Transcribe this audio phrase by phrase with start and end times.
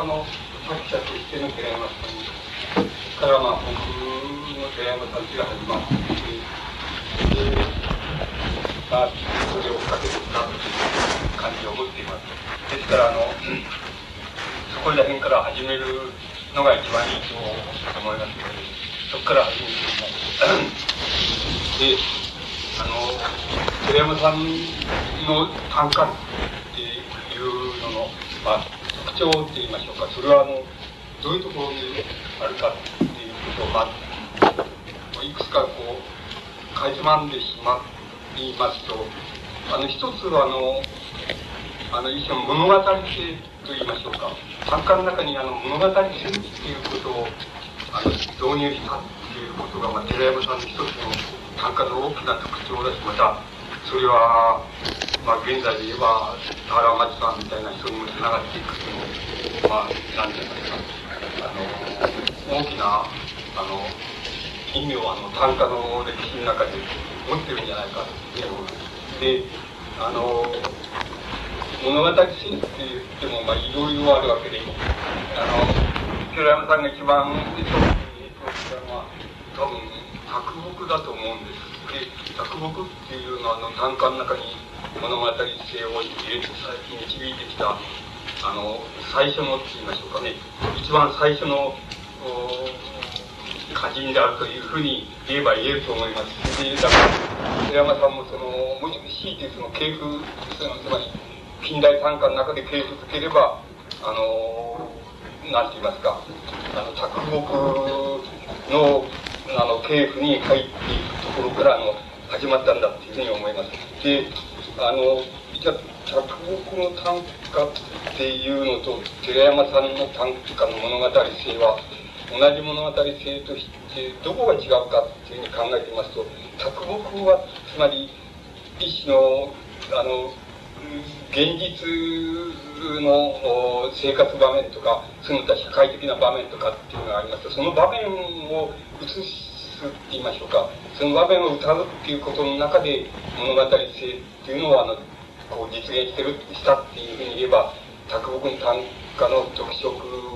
[0.00, 0.24] ょうか、短歌の
[0.68, 2.88] 作者としての寺山さん
[3.20, 3.68] から、まあ、僕
[4.56, 5.94] の寺山さんちが始まって、
[7.34, 7.52] で、
[8.90, 9.12] まあ、
[9.52, 10.58] それを追っかけてきたという
[11.36, 12.24] 感じを持っています。
[12.74, 13.28] ですから、あの、
[14.72, 16.12] そこら辺から始める
[16.54, 18.56] のが一番いいと思いますので、
[19.10, 20.20] そこから始めていきます。
[21.80, 21.96] で、
[22.80, 22.94] あの、
[23.86, 24.40] 寺山さん
[25.26, 26.08] の短歌っ
[26.74, 26.94] てい
[27.36, 28.08] うのの、
[28.44, 30.62] まあ、特徴って言いましょうか、それはあの、
[31.22, 32.04] どういうところに
[32.40, 33.88] あるかっていうことを、まあ、
[35.22, 37.80] いくつかこう、かいつまんでしま
[38.36, 39.06] いますと、
[39.69, 40.84] あの、一つはあの、
[41.96, 43.32] あの、一種の物語性
[43.64, 44.28] と言いましょうか。
[44.68, 47.26] 短歌の中にあの物語性っていうことを
[47.96, 51.16] あの導入したっていうことが、まあ、寺山さんの一つの
[51.56, 53.40] 短歌の大きな特徴だし、また、
[53.88, 54.60] それは、
[55.24, 56.36] まあ、現在で言えば、
[56.68, 60.76] 田原町さんみたいな人にもつながっていくというのまあ、なんていうんですか、
[61.40, 61.64] あの、
[62.52, 63.08] 大きな、
[63.56, 63.80] あの、
[64.76, 66.76] 意味をあの短歌の歴史の中で
[67.26, 68.80] 持ってるんじゃないかっていう
[69.20, 69.44] で、
[70.00, 70.48] あの、
[71.84, 74.56] 物語性って言っても、まあ、いろいろあるわけで、
[75.36, 77.28] あの、寺山さんが一番
[77.60, 79.04] 印象にしたのは、
[79.52, 79.76] 多分、
[80.24, 82.32] 作木だと思うんです。
[82.32, 84.56] で、作木っていうのは、あの、短歌の中に
[85.04, 88.80] 物語性を入れて最近導いてきた、あの、
[89.12, 90.32] 最初のって言いましょうかね、
[90.80, 91.76] 一番最初の、
[93.74, 96.62] 歌人であるというふうに言えば言えると思います。
[96.62, 98.46] で、だから、寺山さんもその、
[98.80, 100.20] もし強いてその系譜、
[100.58, 101.10] つまり、
[101.62, 103.62] 近代短歌の中で形成づければ、
[104.02, 104.90] あの、
[105.52, 106.20] なんて言いますか、
[106.74, 107.40] あの、着目
[108.72, 109.04] の、
[109.58, 111.94] あの、系譜に入っていくところからの
[112.28, 113.70] 始まったんだっていうふうに思います。
[114.02, 114.26] で、
[114.78, 115.22] あの、
[115.60, 115.72] じゃ
[116.06, 116.16] 着
[116.46, 117.18] 目の短
[117.52, 117.70] 歌っ
[118.16, 121.78] ていうのと、寺山さんの短歌の物語性は、
[122.30, 126.24] 同じ物語性としてどこが違うかっていうふうに考えてみますと、
[126.58, 128.08] 着目は、つまり、
[128.78, 129.52] 一種の、
[129.98, 130.32] あの、
[131.30, 131.86] 現実
[133.02, 137.42] の生活場面とか、その他社会的な場面とかっていうのがあります。
[137.44, 138.06] と、その場面
[138.50, 138.70] を
[139.02, 139.20] 映す
[139.86, 143.90] って言いましょうか、その場面を歌うっていうことの中で物語性っ
[144.46, 144.96] ていうのをあの、
[145.50, 147.74] こう実現してる、したっていうふうに言えば、
[148.08, 148.76] 卓木の短
[149.16, 149.88] 歌の特色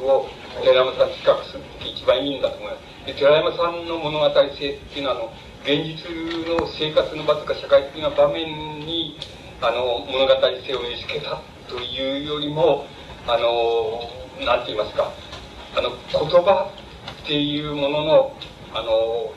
[0.06, 0.28] を
[0.62, 3.06] 寺山さんに比較するって一番いいんだと思います。
[3.06, 5.32] で、寺山さんの物語性っていうのは、あの、
[5.64, 6.04] 現実
[6.46, 9.16] の生活の場とか社会的な場面に
[9.64, 10.34] あの、物語
[10.66, 12.86] 性を見つけたというよりも、
[13.26, 15.10] あの、なんて言いますか、
[15.74, 16.70] あの、言葉
[17.24, 18.36] っていうものの、
[18.74, 19.32] あの、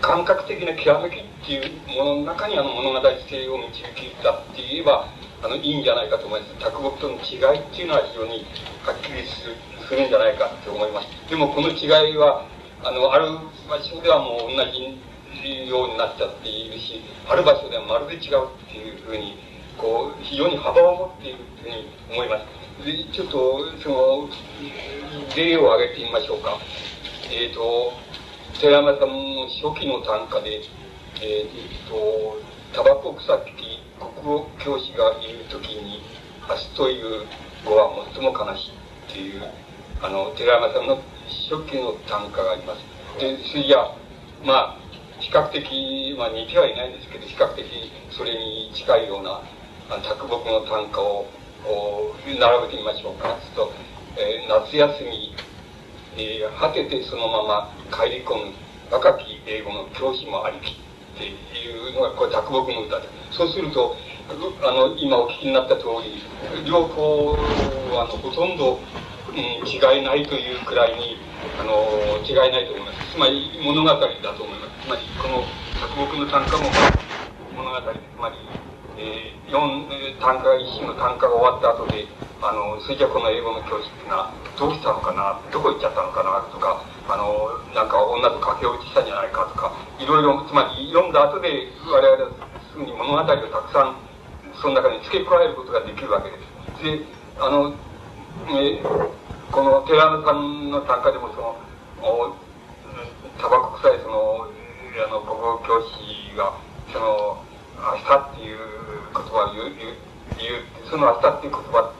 [0.00, 5.06] 感覚的な極めきっていうものの中にあの物語性を導きたって言えば、
[5.42, 6.54] あの、いいんじゃないかと思います。
[6.58, 8.44] 卓木との違いっていうのは非常に
[8.82, 9.54] はっきりする
[9.88, 11.08] するんじゃないかと思います。
[11.30, 12.44] でもこの違いは、
[12.84, 13.26] あの、ある
[13.68, 19.38] 場所ではもう同じようになっちゃっているし、ある場所ではまるで違うっていうふうに、
[19.78, 22.84] こう、非常に幅を持っているというふうに思います。
[22.84, 24.28] で、ちょっと、その、
[25.36, 26.58] 例を挙げてみましょうか。
[27.30, 27.92] えっ、ー、と、
[28.60, 30.60] 寺山さんの初期の短歌で、
[31.20, 32.40] えっ、ー、と、
[32.74, 36.02] タバコ草木国語教師が言うときに、
[36.48, 37.26] 明日という
[37.64, 39.42] 語は最も悲しいっていう、
[40.00, 41.02] あの、寺山さんの
[41.50, 42.82] 初期の短歌があります。
[43.18, 43.94] で、それじゃ
[44.44, 44.78] まあ、
[45.18, 47.66] 比較的、まあ似てはいないんですけど、比較的
[48.10, 49.42] それに近いような、
[50.02, 51.26] 卓木の短歌を
[52.26, 53.36] 並べてみましょうか。
[53.42, 53.72] すると、
[54.16, 55.34] えー、夏休み、
[56.16, 58.52] えー、果ててそのまま帰り込む
[58.90, 60.74] 若き英語の教師もありきっ
[61.18, 63.08] ていうのが、これ卓木の歌で。
[63.32, 63.96] そうすると、
[64.62, 66.22] あの、今お聞きになった通り、
[66.64, 67.36] 両方、
[67.98, 68.78] あの、ほとんど、
[69.28, 71.18] うん、違いないというくらいに、
[71.60, 73.12] あの、違いないと思います。
[73.12, 74.86] つまり物語だと思います。
[74.86, 75.44] つまりこの
[75.80, 76.64] 作木の単価も
[77.54, 78.36] 物語つまり、
[78.96, 82.06] えー、4単価一種の単価が終わった後で
[82.40, 92.30] あのそれじゃこの英語の教師っていうのはどうしたのかなどこ行っちゃったのかなとかあのなんか女と駆け落ちしたんじゃないかとかいろいろ、つまり読んだ後で我々は
[92.70, 93.98] すぐに物語をたくさん、
[94.62, 96.84] その中に付け加えることができるわけです。
[96.84, 97.02] で、
[97.40, 97.74] あの、
[98.46, 98.82] え
[99.50, 101.56] この寺山さんの短歌でもその、
[102.02, 102.36] お
[103.40, 106.54] タバコ臭いその、あの、国語教師が、
[106.92, 107.42] その、
[107.76, 108.58] 明日っていう
[109.14, 109.74] 言葉を言う、
[110.38, 111.98] 言う、その明日っていう言葉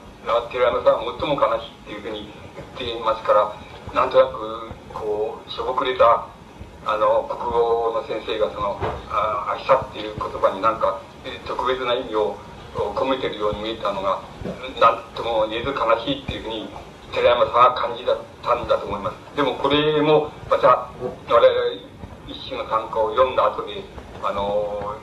[0.51, 3.53] 寺山さんは最も悲しいっていうふうに言っていますから、
[3.93, 6.27] なんとなく、こう、しょぼくれた、
[6.85, 8.77] あの、国語の先生がその、
[9.09, 11.01] あ明日っていう言葉になんか、
[11.45, 12.37] 特別な意味を
[12.75, 14.21] 込めてるように見えたのが、
[14.79, 16.69] なんとも言えず悲しいっていうふうに、
[17.11, 18.13] 寺山さんは感じた
[18.55, 19.35] んだと思います。
[19.35, 21.49] でもこれも、また、我々
[22.27, 23.83] 一種の短歌を読んだ後で、
[24.21, 24.95] あの、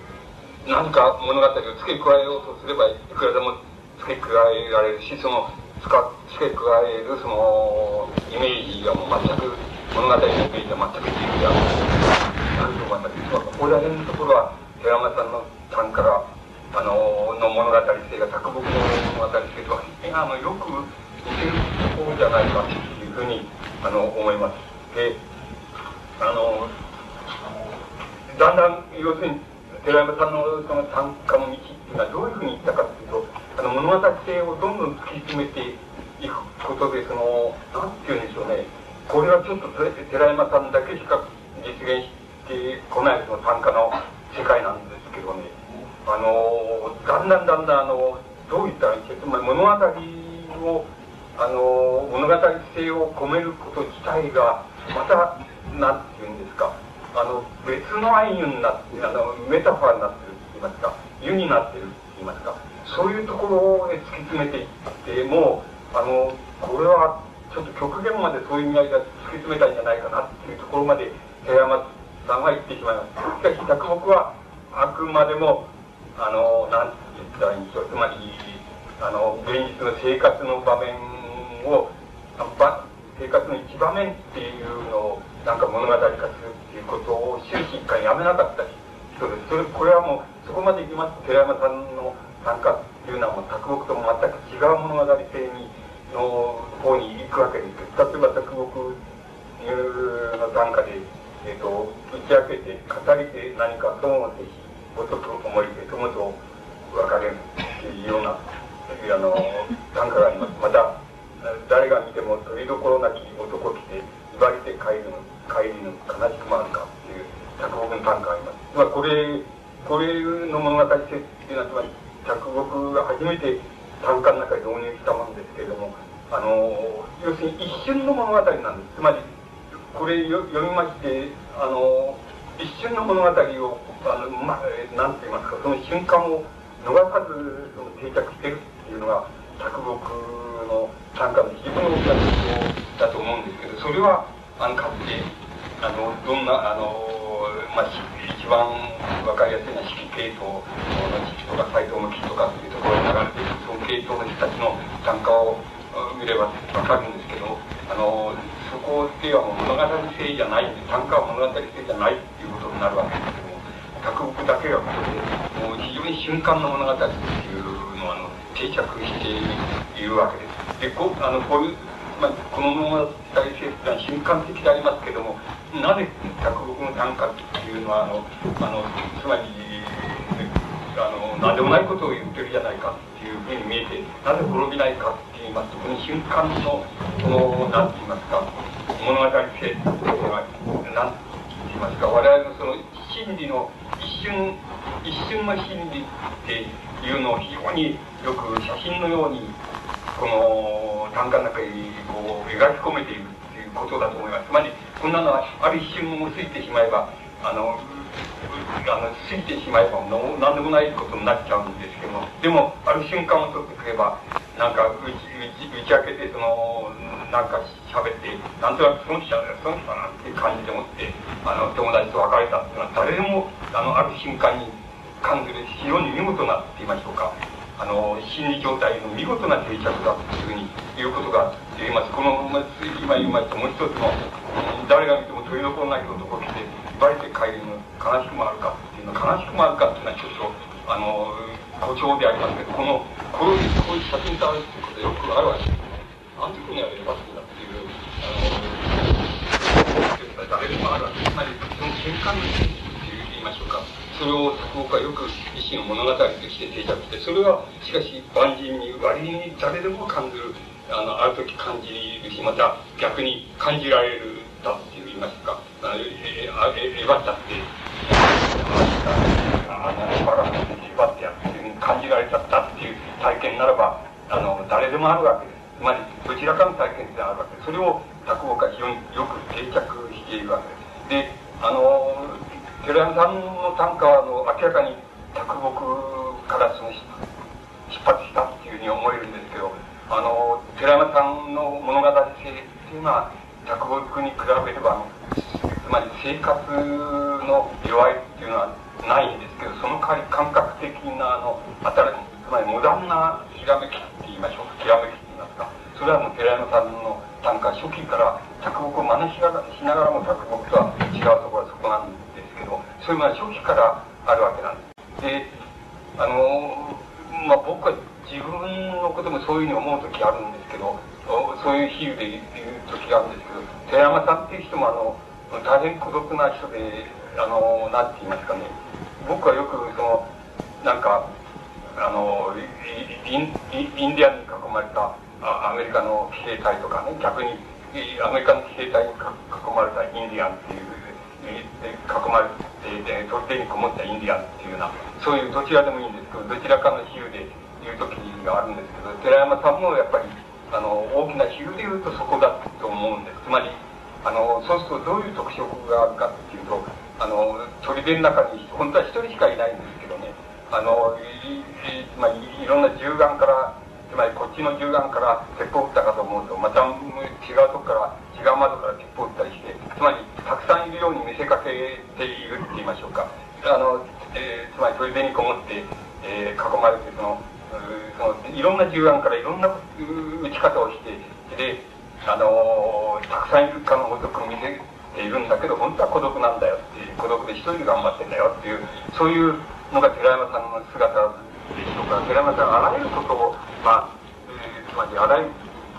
[0.66, 3.58] 何か物語を付け加えようとすれば、いくらでも
[4.00, 5.50] 付け加えられるし、その、
[5.82, 5.94] 付
[6.38, 9.54] け加えるその、イメージがもう全く、
[9.94, 13.14] 物語のイメージは全く違うであると思います。
[13.30, 14.52] ここら辺のところは、
[14.82, 16.35] 寺山さんの短歌が、
[16.76, 19.80] あの、の物語性が、作木の物語性とは、
[20.12, 20.68] あの、よく
[21.24, 21.52] 似てる
[21.96, 22.68] ところじゃないかと
[23.02, 23.48] いうふうに、
[23.82, 24.54] あの、思います。
[24.94, 25.16] で、
[26.20, 26.68] あの、
[28.38, 29.40] だんだん、要するに、
[29.86, 33.26] 寺山さんのその短歌の道っていうのはどういうふうにいったかというと、
[33.56, 35.78] あの物語性をどんどん突き詰めて
[36.20, 38.66] いくことで、その、なんて言うんでしょうね、
[39.06, 41.22] これはちょっと寺山さんだけしか
[41.62, 42.10] 実現し
[42.50, 43.94] てこないその短歌の
[44.34, 45.54] 世界なんですけどね、
[46.06, 48.18] あの、だんだんだんだん、あの、
[48.48, 50.84] どういったらいいんですか、物語を、
[51.36, 52.34] あの、物語
[52.76, 54.64] 性を込めること自体が、
[54.94, 55.36] また、
[55.74, 56.72] なんて言うんですか、
[57.16, 62.54] あの、別のアイユになって、あの、メタファーになってるって言いますか、湯になってるって言いますか、
[62.84, 64.66] そういうところへ突き詰めていっ
[65.04, 67.20] ても、あの、これは、
[67.52, 69.06] ちょっと極限までそういう意味合いが突き
[69.42, 71.10] 詰めたんじゃないかなっていうところまで、
[71.44, 71.88] 寺山
[72.28, 73.42] さんは言ってしまいます。
[73.42, 74.34] しかし、着目は、
[74.72, 75.66] あくまでも、
[76.18, 78.16] あの、なんて言ったらいいんでしょう、つまり、
[79.00, 80.96] あの、現実の生活の場面
[81.68, 81.90] を、
[83.18, 88.64] 生活の一場面っていうのを、なんか物語化するっていうことを終始一回やめなかった
[89.16, 89.48] 人です。
[89.48, 92.14] それ、これはもう、そこまでいきますと、寺山さんの
[92.44, 95.68] 参加っていうのはもう、卓木とも全く違う物語性に、
[96.12, 98.96] の方に行くわけです、例えば卓木
[100.36, 100.96] の短歌で、
[101.46, 104.65] えっ、ー、と、打ち明けて、語りて何か損をせし、
[104.96, 106.32] ごとく思いて、ともと
[106.92, 109.36] 分かれるっていうような、あの、
[109.94, 110.52] 短歌があります。
[110.60, 110.96] また、
[111.68, 115.20] 誰が見ても取りどころなき男来て、威張りて帰るの、
[115.52, 117.24] 帰りの悲しくもあるかっていう
[117.60, 118.56] 卓木の短歌があります。
[118.74, 119.42] まあ、これ、
[119.86, 120.06] これ
[120.50, 121.88] の物語性っていうのは、つまり、
[122.24, 123.60] 着木が初めて
[124.02, 125.94] 短歌の中に導入したものですけれども、
[126.32, 128.96] あの、要するに一瞬の物語なんです。
[128.96, 129.18] つまり、
[129.94, 131.28] これ読みまして、
[131.60, 132.18] あの、
[132.58, 136.44] 一瞬の物語を、あの、まあ、なんて言いますか、その瞬間を
[136.84, 137.70] 逃さず
[138.00, 139.28] 定着してるっていうのが、
[139.58, 139.88] 着木
[140.68, 144.26] の短歌の非常に大きな特徴だと思うんですけど、それは、
[144.58, 145.22] あの、かつて、
[145.80, 147.16] あの、どんな、あの、
[147.74, 147.90] まあ、
[148.46, 148.72] 一番
[149.26, 150.62] わかりやすいのは四季系統の
[151.28, 155.58] 四季とか斎藤の木とかっていうところに流れているその系統の人たちの単価を
[156.14, 157.58] 見ればわかるんですけど
[157.90, 158.32] あの
[158.70, 159.82] そこでは物語
[160.16, 163.45] 性じゃない単価は物語性じゃないっていうことになるわけです
[164.06, 165.02] けども卓木だけがここ
[165.60, 170.80] でもう非常に瞬間の物語っていうのはあの定着しているわけです。
[170.80, 171.76] でこあのこういう
[172.16, 175.36] まあ、この物語性ってのは瞬間的でありますけども
[175.84, 176.08] なぜ
[176.40, 178.24] 着木の短歌っていうのはあの
[178.56, 178.80] あの
[179.20, 179.44] つまり
[180.96, 186.88] あの何でもないことを言ってるじゃないかっていうふうに見えてなぜ滅びないかって言いますとこの瞬間の
[187.20, 188.40] この何て言いますか
[189.04, 190.40] 物語性っていうのは
[190.96, 191.12] 何
[191.76, 192.74] て言いますか我々のその
[193.12, 194.56] 心理の一瞬
[195.04, 196.04] 一瞬の心理っ
[196.46, 196.64] て
[197.06, 199.40] いうのを非常によく写真のように
[200.18, 204.48] この短歌の中にこう描き込めているっていうことだと思います。
[204.48, 207.12] つまり、こんなのはある一瞬も過ぎてしまえば、
[207.42, 207.80] あの、
[208.86, 214.20] あの過ぎてしまえばの何でもないことになっちゃうんですけども、でも、ある瞬間を取ってくれば、
[214.58, 216.92] なんか打ち打ち明けて、その、
[217.30, 217.60] なんか
[217.92, 221.12] 喋って、なんとなくその人だ、その人だなって感じでもって、
[221.44, 224.70] あの、友達と別れたっていうのは、誰でも、あの、ある瞬間に
[225.20, 227.32] 感じる非常に見事なって言いましょうか。
[227.78, 230.66] あの心理状態の見事な定着だというふうに
[230.96, 234.08] 言うことが言えますこの今言いましたもう一つの
[234.88, 240.52] 誰が見ても取り残らない男来てバレて帰るの悲しくもあるかっていうのは悲しくもあるかっていうのはちょっと
[240.88, 241.34] あの
[241.80, 245.80] 誇張でありますけどこのこういうこういう写真とあるっていうことよくあるわけです
[246.40, 247.84] なんでここにあればすんだっていう
[248.24, 248.32] あ
[250.40, 252.40] の誰でもあるわけつまりその瞬間の
[253.36, 253.84] いましょうか。
[254.18, 260.54] それを作僕はよく一種の物語として定着して、それはしかし万人に割に誰でも感じる、
[260.88, 261.92] あの、ある時感じ
[262.24, 267.52] るし、また逆に感じられるだって言いますか、あのえ、え、え、えばったって、
[269.68, 275.56] あんなにバカなってえばってやって感じられちゃったっていう体験ならば、あの、誰でもあるわけです。
[275.78, 277.66] つまり、どちらかの体験であるわけです。
[277.66, 279.84] それを落語家非常によく定着
[280.16, 280.62] しているわ
[281.08, 281.28] けです。
[281.28, 282.24] で、あの、
[282.86, 284.96] 寺山さんの短歌は、あの、明らかに
[285.34, 289.72] 卓木からその出発したっていうふうに思えるんですけど、
[290.08, 293.30] あの、寺山さんの物語性っていうのは、
[293.66, 295.04] 卓木に比べれば、
[295.96, 296.60] まり生活
[297.48, 298.76] の弱いっていうのは
[299.08, 312.26] ないんですけど、その代わり感覚的な、あの、新しい、つまりモダンなひらめきって言いましょうか、ひらめきって言いますか、それはもう寺山さんの短歌、初期から卓木を真似しながらも卓木とは違うところはそこなんです。
[312.56, 314.88] けどそういうのは初期からあるわけなんで
[315.20, 315.46] すで
[316.18, 316.96] あの
[317.46, 320.98] まあ僕は自分のこともそういうふうに思う時あるんですけど
[321.62, 322.42] そういう比喩で言う
[322.88, 323.60] 時があるんですけど
[323.92, 325.16] 寺山さんっていう人もあの
[325.50, 327.06] 大変孤独な人で
[327.38, 328.66] あのなんて言いますかね。
[329.28, 330.26] 僕はよくその
[330.84, 331.28] なんか
[331.96, 332.54] あの
[333.26, 337.50] インインディアンに囲まれたアメリカの騎兵隊とかね逆に
[338.22, 339.16] アメリカの騎兵隊に囲
[339.74, 340.96] まれたインディアンっていう
[341.46, 342.48] 囲まれ
[342.82, 344.90] てい取っ手にこもったインディアンっていうような
[345.22, 347.46] そういうどちらでもいいんですけどどちらかの比喩で
[347.82, 350.24] 言う時があるんですけど寺山さんもやっぱり
[350.72, 353.38] あの大きな比喩で言うとそこだと思うんです。
[353.46, 353.70] つまり
[354.26, 356.82] あのそうするとどういう特色があるかっていうと
[357.22, 360.34] あの砦の中に本当は一人しかいないんですけどね。
[360.74, 363.78] あのつまりいろんな銃眼から
[364.10, 371.70] つまりこっちの銃眼から鉄砲撃ったかと思うとまた違うとこから違う窓から鉄砲撃ったりしてつまりたくさんいるように見せかけ
[372.18, 373.30] ているって言いましょうか。
[373.62, 374.02] あの、
[374.34, 375.86] えー、つまり砦にこもって、
[376.26, 377.38] えー、囲まれてその
[378.18, 379.70] そのいろんな銃眼からいろんな
[380.42, 381.14] 撃ち方をして
[381.56, 381.78] で
[382.24, 384.80] あのたくさんいるかのごとく見せ
[385.14, 388.80] ているんだけど本当は孤独なんだよっていう孤独で一人で頑張ってんだよっていう
[389.16, 389.54] そういう
[389.92, 391.12] のが寺山さんの姿
[391.76, 392.20] でしょうか。
[392.26, 393.54] 寺山さんあらゆることを
[393.84, 394.14] まあ、
[394.48, 395.50] えー、つまりあらゆる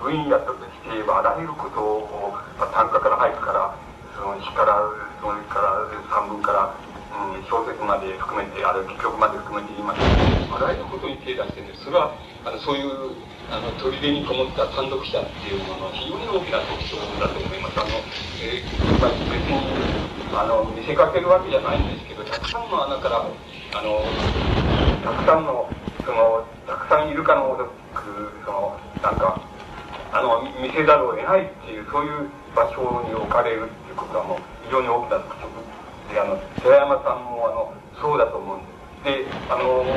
[0.02, 3.76] 分野として言えばあらゆることを、まあ、短歌から俳句から
[4.16, 4.78] その詩から
[5.22, 10.02] それから散文から、うん、小説まで含めてあるいは戯曲まで含めて言います
[10.54, 11.86] あらゆることに手出してるんです。
[11.86, 12.14] それは
[12.46, 13.16] あのそういう
[13.50, 18.04] あの砦にこもった単独者っていうものの非常に大きな特徴だと思いますあの、
[18.44, 19.56] えー、まあ、別に
[20.36, 24.04] あの見せかけるわけじゃないんですけどたくさんの穴からあの
[25.04, 25.70] たくさんの
[26.04, 29.40] そのたくさんいるかのごとくそのなんか
[30.12, 34.38] あの見せざるを得ないっていうそういう場所に置かれるっていうことはもう
[34.68, 35.48] 非常に大きな特徴
[36.12, 39.88] であの寺山さんもあのそうだと思うんですであの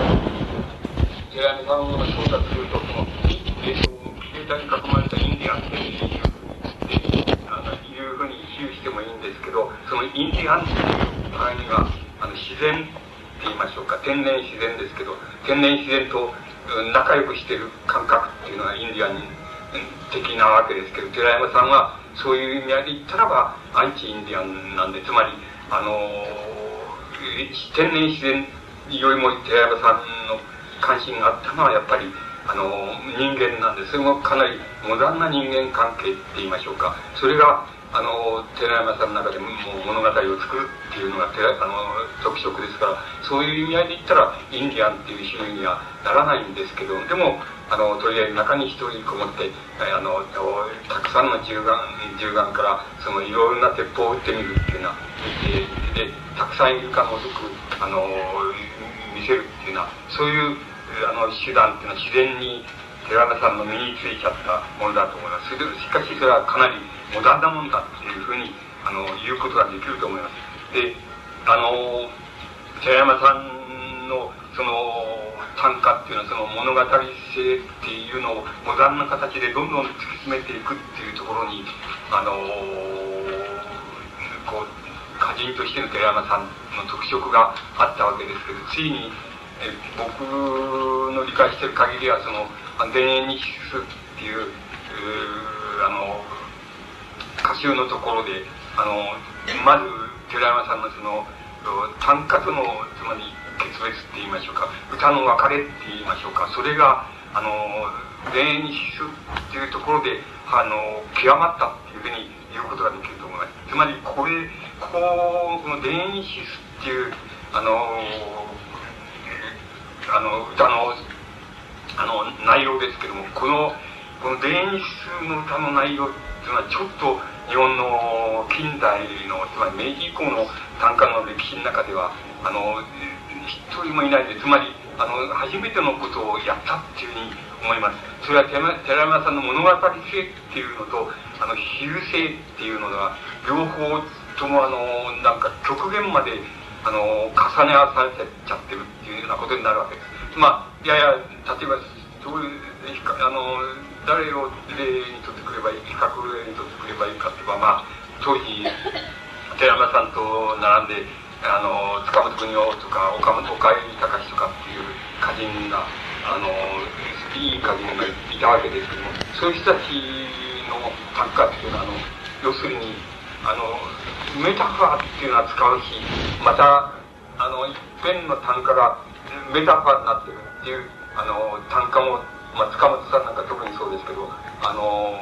[1.34, 3.90] 寺山さんがそうだというとそのえっと
[4.32, 6.24] 携帯に囲まれたインディアンっていう
[7.48, 14.00] あのいうふうに比喩してもいいんですけどそのインディアンっていう場合にはあの自然って言いましょうか。
[14.04, 16.32] 天然自然ですけど天然自然と
[16.92, 19.22] 仲良くしてる感覚っていうのはインディアンに
[20.10, 25.30] 的なわけですけど寺山さんはそういう意味合いで言ったらばアンチインディアンなんでつまり
[25.70, 26.00] あの
[27.76, 28.40] 天然自然
[28.90, 30.00] よりも寺山さん
[30.32, 30.40] の
[30.80, 32.10] 関心があったのはやっぱり
[32.50, 32.66] あの
[33.14, 36.96] 人間なんでそれもかなりモダンな人間関係って言いましょうか。
[37.14, 39.46] それがあの寺山さんの中でも
[39.86, 41.74] 物語を作るっていうのがあの
[42.22, 49.50] 特色ですからそういう意味合いで言ったらインディアンっていう種類にはならないんですけどでもあのとりあえず中に一人こもって
[49.82, 50.22] あの
[50.86, 51.74] たくさんの銃眼
[52.18, 54.94] 銃眼からそのいろいろな鉄砲を撃ってみるっていうのは
[55.42, 57.50] ででたくさんいるかのごとく
[57.82, 58.06] あの
[59.18, 60.56] 見せるっていうのはそういう
[61.06, 62.64] あの手段っていうのは自然に
[63.08, 65.50] 寺田さんの身についちゃったものだと思います。
[65.50, 66.74] しかしそれはかなり
[67.14, 68.54] モダンなものだっていうふうに
[68.84, 70.34] あの言うことができると思います。
[70.74, 70.94] で
[71.46, 72.10] あの
[72.82, 76.80] 寺山さんのその短歌っていうのはその物語
[77.34, 81.64] 性っていうのをモダンな形でどんどん突き詰めていくっていうところに
[82.10, 82.32] あの
[84.48, 84.68] こう
[85.20, 89.12] 歌人としての寺山さんの特色があったわけですけどついに
[89.60, 90.24] え僕
[91.12, 92.48] の理解してる限りはその
[92.80, 94.48] 「田園にシス」っていう
[95.84, 96.24] あの
[97.38, 98.44] 歌集のところで
[98.76, 99.12] あの
[99.64, 99.84] まず
[100.30, 101.26] 寺山さんのその
[102.00, 102.62] 短歌との
[102.96, 103.20] つまり
[103.58, 107.50] 決別って言いましょうか歌の別れって言いましょうかそれがあの
[108.32, 113.50] 田園に死すっていうところであの極まったっていうふうに言うことができると思います。
[113.68, 114.48] つまりこれ
[114.80, 117.12] ここの田園に死すっていう
[117.52, 118.00] あの
[120.10, 120.90] あの歌の
[121.98, 123.70] あの内容ですけどもこの
[124.22, 126.08] この田園詩の歌の内容っ
[126.42, 130.46] ていうのはちょっと日本の近代のつまり明治以降の
[130.78, 132.10] 短歌の歴史の中では
[132.42, 132.82] あの
[133.46, 134.66] 一人もいないでつまり
[134.98, 137.30] あの初めてのことをやったっていうふうに
[137.62, 141.06] 思いますそれは寺山さんの物語性っていうのと
[141.38, 143.14] あの比喩性っていうのが
[143.46, 144.02] 両方
[144.38, 146.38] ともあのなんか極限まで
[146.84, 150.38] あの重ね合わされちゃってるっていうようなことになるわけです。
[150.38, 151.76] まあいやいや例えば
[152.24, 152.60] どういう
[153.20, 153.60] あの
[154.06, 157.84] 誰を例にとってくればいい比較例にとってくればいいかっていうまあ
[158.24, 158.64] 当時
[159.58, 161.04] 寺山さんと並んで
[161.44, 164.84] あの塚本邦夫とか岡本岡井隆とかっていう
[165.20, 165.84] 歌人が
[166.24, 166.48] あの
[167.36, 169.92] いい歌人がいたわけですけどもそういう人たち
[170.68, 170.76] の
[171.16, 171.92] 短歌っていうのはあの
[172.44, 172.96] 要するに
[173.44, 176.00] あのメタファーっていうのは使うし
[176.44, 176.92] また
[177.38, 178.98] あの一辺の短歌が
[179.52, 180.84] メタファーになってるっていう
[181.16, 182.20] あの短歌も
[182.54, 184.26] まあ、塚本さんなんか特にそうですけど、
[184.62, 185.14] あの、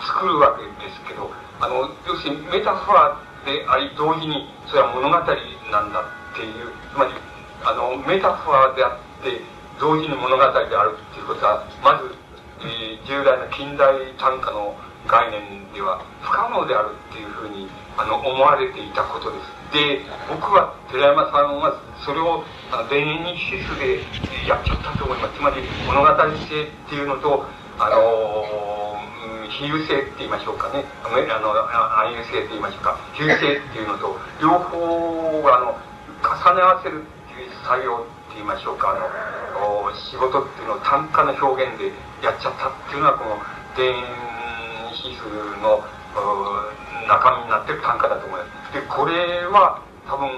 [0.00, 1.28] 作るわけですけど、
[1.60, 7.12] あの、要するにメタファーであり、同時にそれは物語なんだっていう、つまり、
[7.64, 9.40] あの、メタファーであって、
[9.80, 12.14] 同時に物語であるっていうことは、まず、
[12.64, 19.62] えー、従来の近代短歌の概念では不可能であるっていうふうにあの思われていたことです。
[19.72, 24.04] で、僕は寺山さんはそれをあの田園にシスで
[24.46, 25.34] やっちゃったと思います。
[25.36, 26.08] つまり物語
[26.46, 27.44] 性っていうのと、
[27.78, 30.84] あのー、比喩性って言いましょうかね。
[31.04, 31.08] あ
[31.40, 32.98] の、暗喩性って言いましょうか。
[33.14, 35.76] 比喩性っていうのと、両方あの、
[36.22, 37.04] 重ね合わせるっ
[37.34, 38.90] ていう作業って言いましょうか。
[38.90, 39.08] あの、
[39.94, 41.92] 仕事っていうのを単価の表現で
[42.22, 43.36] やっちゃったっていうのは、この
[43.74, 44.04] 田園
[45.02, 45.26] シス
[45.58, 45.82] の
[47.08, 48.72] 中身になってる単価だと思います。
[48.72, 50.30] で、これは多分、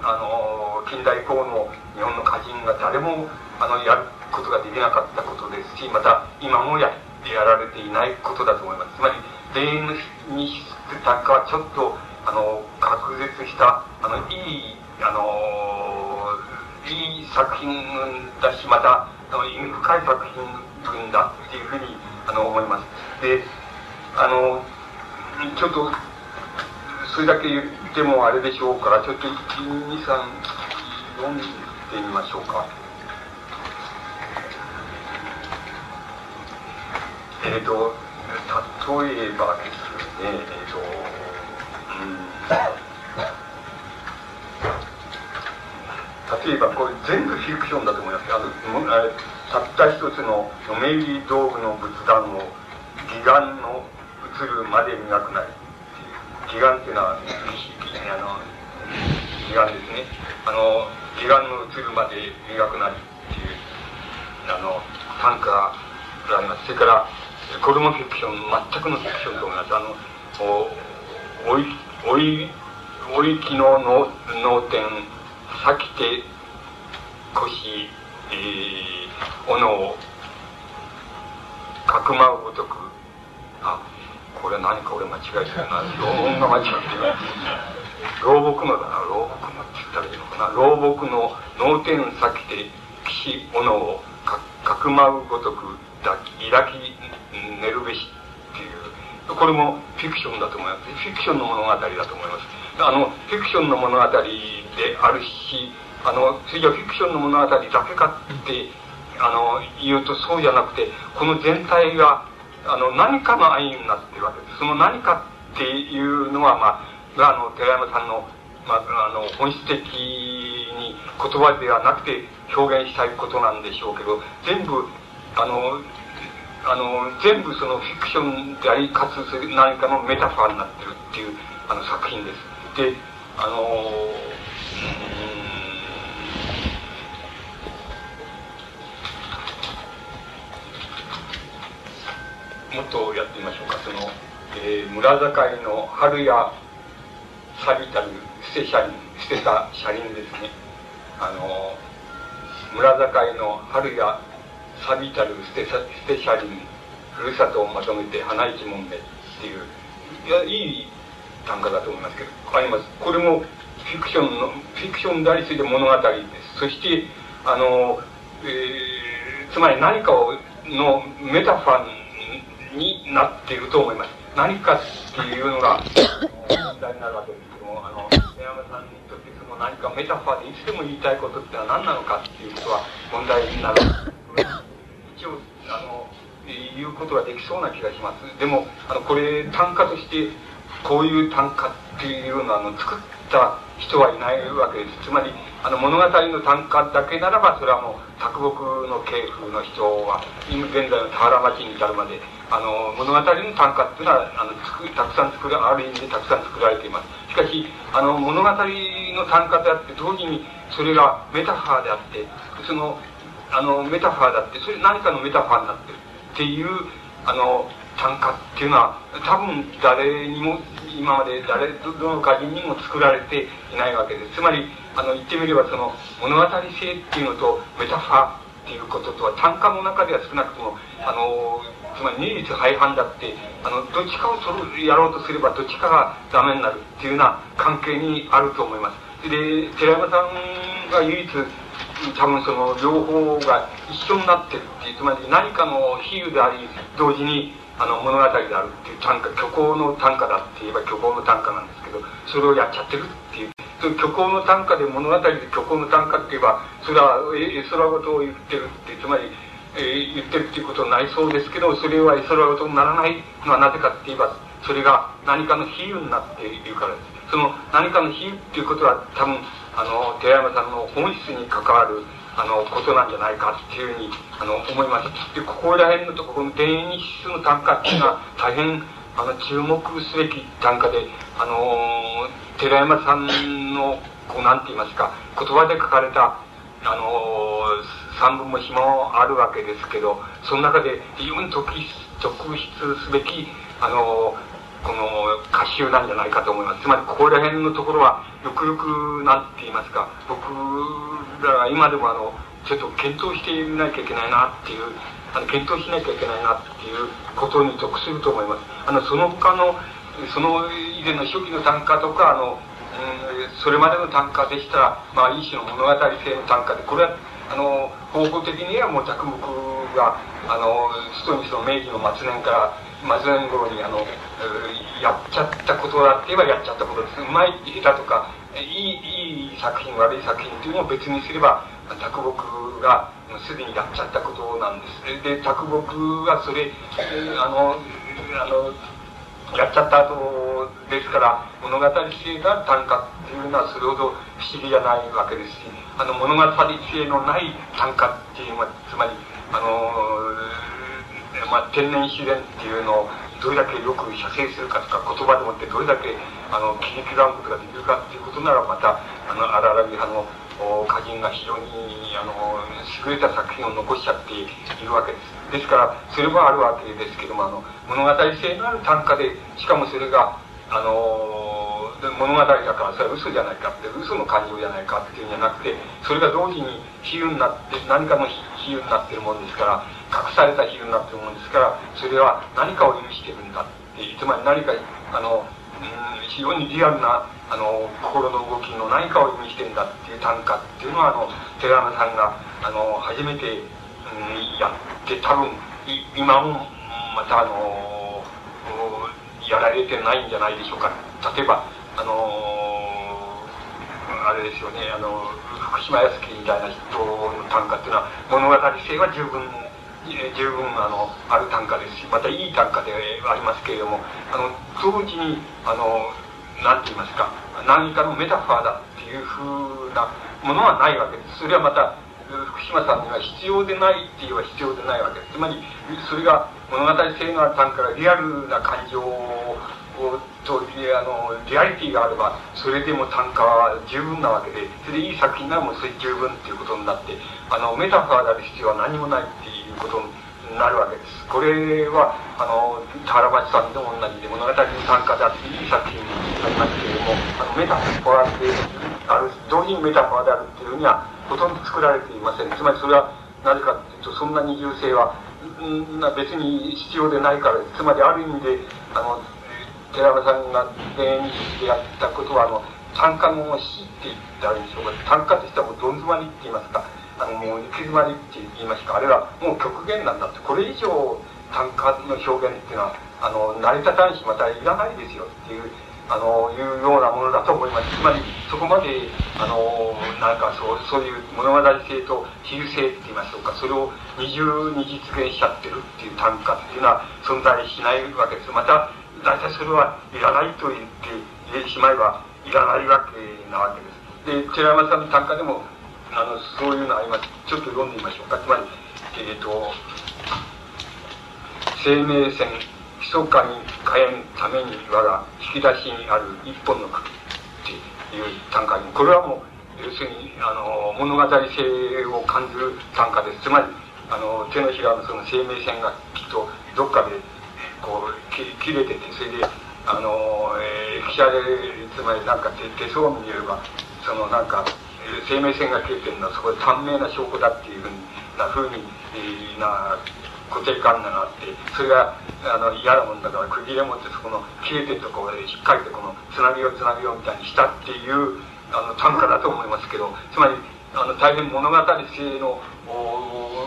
[0.00, 3.28] あの、近代以降の日本の歌人が誰も、
[3.60, 6.88] あの、やることができなかったことですし、また今もや
[7.28, 8.96] やられていないことだと思います。
[8.96, 9.14] つまり、
[9.52, 9.68] 霊
[10.32, 16.32] にして単価はちょっと、あの、隔絶した、あの、いい、あの、
[16.88, 17.68] いい作品
[18.40, 23.22] だし、また、あの、意味深い作品群だっていうふうに、あの、思います。
[23.22, 23.44] で、
[24.22, 24.62] あの、
[25.56, 25.90] ちょっと、
[27.14, 27.62] それだけ言っ
[27.94, 29.32] てもあれでしょうから、ちょっと1、
[29.88, 30.04] 2、3、
[31.16, 31.42] 読んで
[31.94, 32.66] みましょうか。
[37.46, 37.94] えっ、ー、と、
[39.00, 39.88] 例えばです
[40.20, 40.76] ね、えっ、ー、と、
[41.96, 42.20] うん、
[46.50, 48.50] 例えばこれ全部フィクションだと思いますあの
[49.50, 52.42] たった一つの嫁入り道具の仏壇を
[53.08, 53.82] 義眼の
[54.40, 55.52] 映るまで磨くなり
[56.48, 57.20] 義眼っていうのはあ
[58.16, 58.40] の
[59.44, 60.04] 義眼ですね。
[60.46, 60.88] あの
[61.20, 62.98] 義眼の映るまで磨くなりっ
[63.28, 63.52] ていう
[64.48, 64.80] あの
[65.20, 66.64] 短歌があります。
[66.64, 67.06] それから
[67.58, 68.32] 子供フィクション
[68.72, 69.94] 全くのフィクションと思いますあの
[70.40, 71.64] おおい
[72.08, 72.48] おい
[73.12, 74.80] おいきの脳天
[75.64, 76.22] さきて
[77.34, 77.90] 腰、
[78.30, 79.96] えー、斧を
[81.86, 82.76] かくまうごとく
[83.62, 83.82] あ
[84.42, 87.04] これ何か俺間違えてるな老音が間違ってる
[88.24, 92.70] 老木のだな老木のって言ったらいいのかな老木の脳天さきて
[93.04, 96.96] 岸斧をかかくまうごとく抱き抱き
[97.60, 98.08] 寝るべし
[98.52, 102.60] っていうこれもフィクションだと思いますフィクションの物語だと思います。
[102.80, 104.18] あのフィクションの物語で
[105.00, 105.72] あるし
[106.04, 108.72] あのそれじゃフィクションの物語だけかって
[109.20, 112.24] あの言うとそうじゃなくてこの全体が
[112.66, 116.84] あの何かの愛になってるわけですその何かっていうのはま
[117.24, 118.28] ああの寺山さんの,、
[118.66, 122.24] まあ、あの本質的に言葉ではなくて
[122.56, 124.86] 表現したいことなんでしょうけど全部
[125.36, 125.80] あの
[126.64, 129.16] あの全部そのフィクションでありかつ
[129.48, 131.36] 何かのメタファーになってるっていう
[131.68, 132.36] あの作品です。
[132.76, 132.94] で
[133.38, 134.10] あの
[142.74, 143.78] もっとやってみましょうか。
[143.82, 143.98] その、
[144.62, 145.26] えー、村境
[145.62, 146.52] の春や
[147.58, 148.08] 錆びたる
[148.54, 150.50] 捨て車輪捨てた車輪ですね。
[151.18, 151.74] あの
[152.72, 154.20] 村境の春や
[154.86, 156.46] 錆びたる捨て捨て車輪
[157.12, 159.00] ふるさとをまとめて花一門目っ
[159.40, 159.66] ていう
[160.26, 160.86] いやいい
[161.46, 162.84] 短歌だと思いますけどあります。
[163.00, 166.60] これもフィクションのフィクションでありついて物語です。
[166.60, 167.04] そして
[167.44, 167.98] あの、
[168.44, 171.99] えー、つまり何かをのメタファー
[172.72, 174.10] になっていると思います。
[174.36, 174.80] 何かっ
[175.14, 175.82] ていうのが
[176.48, 182.80] 問題になるわけですけども、あの、山さんにとってその何かメタファーでいつでも言いたいことってのは何なのかっていうことは
[183.12, 183.82] 問題になる。
[185.16, 186.06] 一応、あの、
[186.46, 188.38] 言うことができそうな気がします。
[188.38, 190.28] でも、あの、これ、単価として、
[190.84, 192.98] こういう単価っていうのは、あの、作っ
[193.30, 195.08] た人はいないわけです。
[195.08, 202.16] つまり、あの物語の単価だけならばそれはもう卓木の系譜の人は今現在の田原町に至るまで
[202.48, 208.56] あの物語の単価っていうのはあのつくたくさん作らある意味でたくさん作られていますしかしあの物語の
[209.28, 212.24] 単価であって同時にそれがメタファーであって
[212.64, 212.96] その
[213.52, 215.96] あのメタファーだってそれ何かのメタファーになってる
[216.32, 216.68] っていう
[217.26, 217.68] あの
[218.00, 220.58] 単価っていうのは多分誰にも
[220.88, 224.36] 今まで誰どの歌人にも作られていないわけです。
[224.36, 224.64] つまり
[224.96, 231.60] あの言ってみればその物語性っていうのとメタファーっていうこととは単価の中では少なくともあの
[231.96, 239.28] つまり二律背反だってあのどっちかをそるやろうとすればどっちかがダメになるっていうような関係にあると思います。
[239.28, 241.28] で寺山さんが唯一
[242.16, 259.32] 多分その両方が一緒になってるっていうつまり何かの比喩であり同時にあの物語であるっていう単価虚構の単価だって言えば虚構の単価なんですけどそれをやっちゃってるっていう虚構の短歌で物語で虚構の短歌って言えばそれは絵空事を言ってるってつまり、
[259.80, 263.16] えー、言ってるっていうことになりそうですけどそれは絵空事にならない
[263.48, 269.40] のはなぜかって言えばそれが何かの比喩になっているからですその何かの比喩っていうことは多分
[269.72, 272.04] あの寺山さんの本質に関わる
[272.36, 275.34] あのことなんじゃないかっていうふうにあの思います。
[275.34, 278.82] でここら辺のところの田園日数の短歌っていうのは大変
[279.16, 286.38] あの注目すべき短歌であの寺山さんのこうなんて言いますか言葉で書かれた
[286.84, 287.50] あの
[288.20, 291.84] 三分も詞もあるわけですけどその中で非常に特筆
[292.20, 292.56] 特筆
[293.04, 293.48] すべき
[293.80, 294.36] あの
[294.82, 296.82] この歌集なんじゃないかと思います。
[296.82, 300.48] つまりここら辺のところはよくよくなんて言いますか僕
[301.44, 302.32] らは今でもあの
[302.64, 304.96] ちょっと検討してみなきゃいけないなっていう
[305.34, 308.64] あの検討しなきゃいけないなっていうことに属すると思います。
[308.86, 309.76] あのその他の
[310.32, 317.16] その以前の初期の単価とかあの、うん、それまでの単価でしたら、まあ、一種の物語性の単価でこれは
[317.52, 319.40] あの方法的にはもう着目
[319.96, 324.04] があの人にその明治の末年から末年頃にあの
[325.00, 327.20] やっちゃったことだって言えばやっちゃったことです。
[327.20, 332.36] うまい下手とかいいいい作品悪い作品っていうのを別にすれば着目
[332.80, 333.12] が
[333.46, 335.22] すでにやっちゃったことなんです。
[335.22, 335.80] で着目
[336.26, 336.70] がそれ
[337.38, 337.76] あの
[338.36, 338.72] あの
[339.56, 345.56] やっちゃった後ですから物語性が短歌っていうのはそれほど不思議じゃないわけですし
[345.98, 349.10] あの物語性のない短歌っていうのはつまり
[349.52, 349.66] あの、
[351.46, 356.12] まあ、天然自然っていうのをどれだけよく写生するかとか言葉でもってどれだけ
[356.52, 360.26] あの切り刻むことができるかっていうことならまたあの荒々派の
[360.84, 362.60] 歌人が非常にあの
[363.06, 364.44] 優れた作品を残しちゃってい
[364.84, 365.40] るわけです。
[365.50, 370.38] ですからそれもあるわけですけどもあの物語性のある短歌でしかもそれが
[370.70, 371.40] あの
[372.18, 383.64] 物語だからそれは嘘じゃないかって嘘の感情じゃないかっていうんじゃなくてそれが同時に比喩になって何かの比喩になってるもんですから隠された比喩になってるもんですからそれは何かを意味してるんだっ
[383.96, 384.74] てつまり何か
[385.14, 395.50] あの、うん、非常にリアルなあの心の動きの何かを意味してるんだっていう短歌っていうのはあの寺山さんがあの初めて、うん、やって多分
[395.86, 396.66] い今も
[397.14, 398.22] またあの
[399.50, 400.92] やられてないんじゃないでしょうか
[401.36, 402.70] 例えばあの
[404.30, 405.26] あれですよねあの
[405.58, 408.54] 福島康樹みたいな人の短歌っていうのは物語
[408.86, 409.42] 性は十分
[410.08, 414.00] 十分あのある短歌ですしまたいい短歌でありますけれども
[414.32, 416.08] あの同時にあの
[416.64, 417.32] 何て言いますか
[417.66, 420.08] 何かのメタファーだっていうふうな
[420.42, 421.40] ものはないわけです。
[421.40, 421.96] それはまた
[422.30, 425.32] 福島さんには必要でないって言えば必要でないわけです。
[425.32, 425.60] つまり
[426.08, 429.58] それが物語性のある単価がリアルな感情を
[430.44, 437.12] とあのリアリティがあればそれでも単価は十分なわけでそれでいい作品ならもうそれ十分っていうことになって
[437.50, 441.24] あのメタファーである必要は何もないっていうことになるわけです。
[441.26, 446.04] これは、あの、原町さんでも同じで、物語の参加であっていい作品に
[446.44, 448.52] ありますけれども、あのメタファーで
[449.08, 452.50] ある、同時にメタファーであるっていうふうには、ほとんど作られていません。
[452.52, 453.12] つまりそれは、
[453.44, 455.14] なぜかというと、そんな二重性は、
[455.60, 457.78] ん別に必要でないからです。
[457.78, 458.58] つまりある意味で、
[458.94, 459.22] あの、
[459.92, 460.66] 寺山さんが
[460.96, 462.62] 田園にやったことは、あの、
[462.94, 464.92] 単価の死って言ってあるんでしょうか。
[465.06, 466.84] 単価としてはもうどん詰まりって言いますか。
[467.20, 471.20] あのう行き詰まりって言いますかあれはもう極限なんだってこれ以上
[471.52, 475.70] 単価の表現っていうのはあの成り立たんしまたいらないですよっていう
[476.10, 477.94] あの、いうようなものだと思います。
[477.94, 478.18] つまり、
[478.50, 479.06] そこまで、
[479.38, 488.50] あの、なんかそう、そういう物語性と比喩性って言いましょうか、それを二重に実現しちゃってるっていう単価っていうのは存在しないわけです。
[488.50, 488.90] また、
[489.22, 493.14] 大体それはいらないと言ってしまえば、いらないわけ
[493.46, 494.50] なわけです。
[494.50, 495.62] で、寺山さんの単価でも、
[496.12, 497.28] あの、そういうのあります。
[497.46, 498.38] ちょっと読んでみましょうか。
[498.38, 498.62] つまり、
[499.18, 499.70] えっ、ー、と、
[501.84, 502.48] 生命線、
[503.00, 509.42] 密かに火炎ために我が引き出しにある一本の茎っていう単価に、これはも
[509.78, 513.42] う、要するに、あの、物語性を感じる単価です。
[513.44, 513.66] つまり、
[514.10, 517.14] あの、手のひらのその生命線がきっとどっかで、
[517.80, 519.44] こう、切れてて、それで、
[519.86, 521.40] あの、えー、汽車で、
[521.96, 523.62] つまりなんか手手相を見れば、
[524.04, 524.64] そのなんか、
[525.28, 527.90] 生命線が切れてるのはそこで短命な証拠だっていうふう
[528.38, 528.84] なふうに、
[529.14, 529.98] えー、な
[530.50, 540.54] 固定観念があってそれがあの嫌なもんだから区切れ持ってそこの切れてるところでしっかりとこのつなげようつなげようみたいにしたっていうあの短歌だと思いますけどつまり
[540.94, 542.58] あの大変物語性の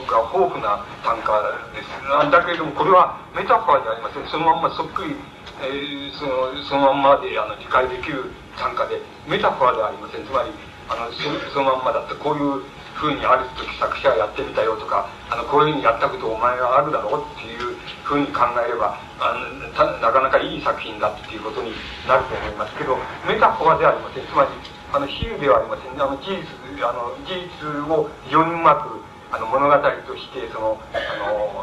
[0.04, 1.40] が豊富な短歌
[1.72, 5.16] ですなんだけれどもこれはメタファーじゃありませんそのまんまそっくり、
[5.64, 10.26] えー、そのそのまんまであの理解できる短歌でメタファーではありません。
[10.26, 10.52] つまり
[10.94, 11.12] あの
[11.50, 12.62] そのまんまだってこういう
[12.94, 17.74] ふうにある時作者がやってみたよとかあのこういうふうにやったことお前はあるだろうっていう
[18.06, 21.74] ふうに考えればあのなかなかいい作品だっていうことに
[22.06, 24.28] なると思いますけどメタフォーではありません。
[24.30, 24.50] つまり
[24.94, 26.46] あの比喩ではありませんあの事実
[26.86, 29.02] あの事実を非常にうまく
[29.34, 30.78] あの物語としてその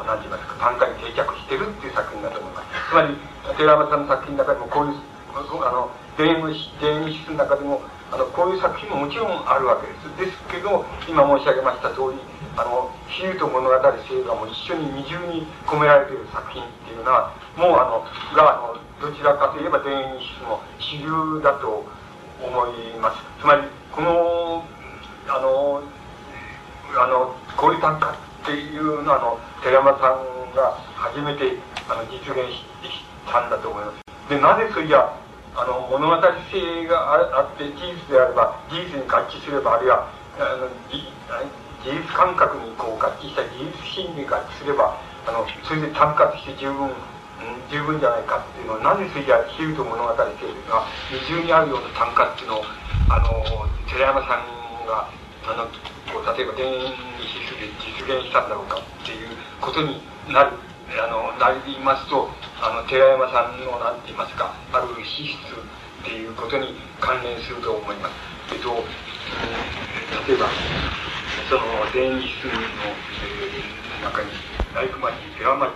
[0.02, 2.90] 何て言いますか短歌に定着してるっていう作品だと思います。
[2.90, 3.14] つまり
[3.54, 4.98] 寺山さんの作品の中でもこういう
[5.30, 5.90] あの
[6.20, 7.80] 田園詩の中でも
[8.12, 10.30] あのこういう作品ももちろんあるわけです。
[10.30, 12.20] ですけど今申し上げました通り
[12.56, 18.04] あの比喩と物語性がもう一緒に二重に込められている作品っていうのはもうあの
[18.37, 21.87] があのどちらかといえば田園詩の主流だと
[22.42, 23.22] 思います。
[23.40, 24.64] つまりこの
[25.28, 25.83] あの
[26.98, 31.56] あの氷短歌っていうのはあの寺山さんが初めて
[31.88, 32.64] あの実現し
[33.30, 34.00] たんだと思います。
[34.28, 35.19] でなぜそいや
[35.56, 36.16] あの物語
[36.50, 40.06] 性があって事実であれば事実に合致すればあるいは
[40.38, 46.94] あの事実感覚にこう合致した事実心理が合致すればあのそれで単価として十分、うん、
[47.70, 52.64] 十分じゃないかっていうのはなぜそれじゃ比喩と物語性が二重にあるような単価っていうのを
[53.10, 53.42] あの
[53.90, 55.10] 寺山さんが
[55.44, 55.66] あの
[56.12, 59.28] こう例えば田園指数で実現したんだろうかっていう
[59.60, 60.69] ことになる。
[60.98, 62.29] あのなりますと
[62.61, 68.14] あの寺山さんの何て言いますかある資質っていうことに関連すると思います。
[68.53, 68.74] えっと、
[70.26, 70.50] 例えば
[71.48, 72.55] その田園指数の、
[73.22, 74.31] えー、中に
[74.74, 75.70] 大工町寺町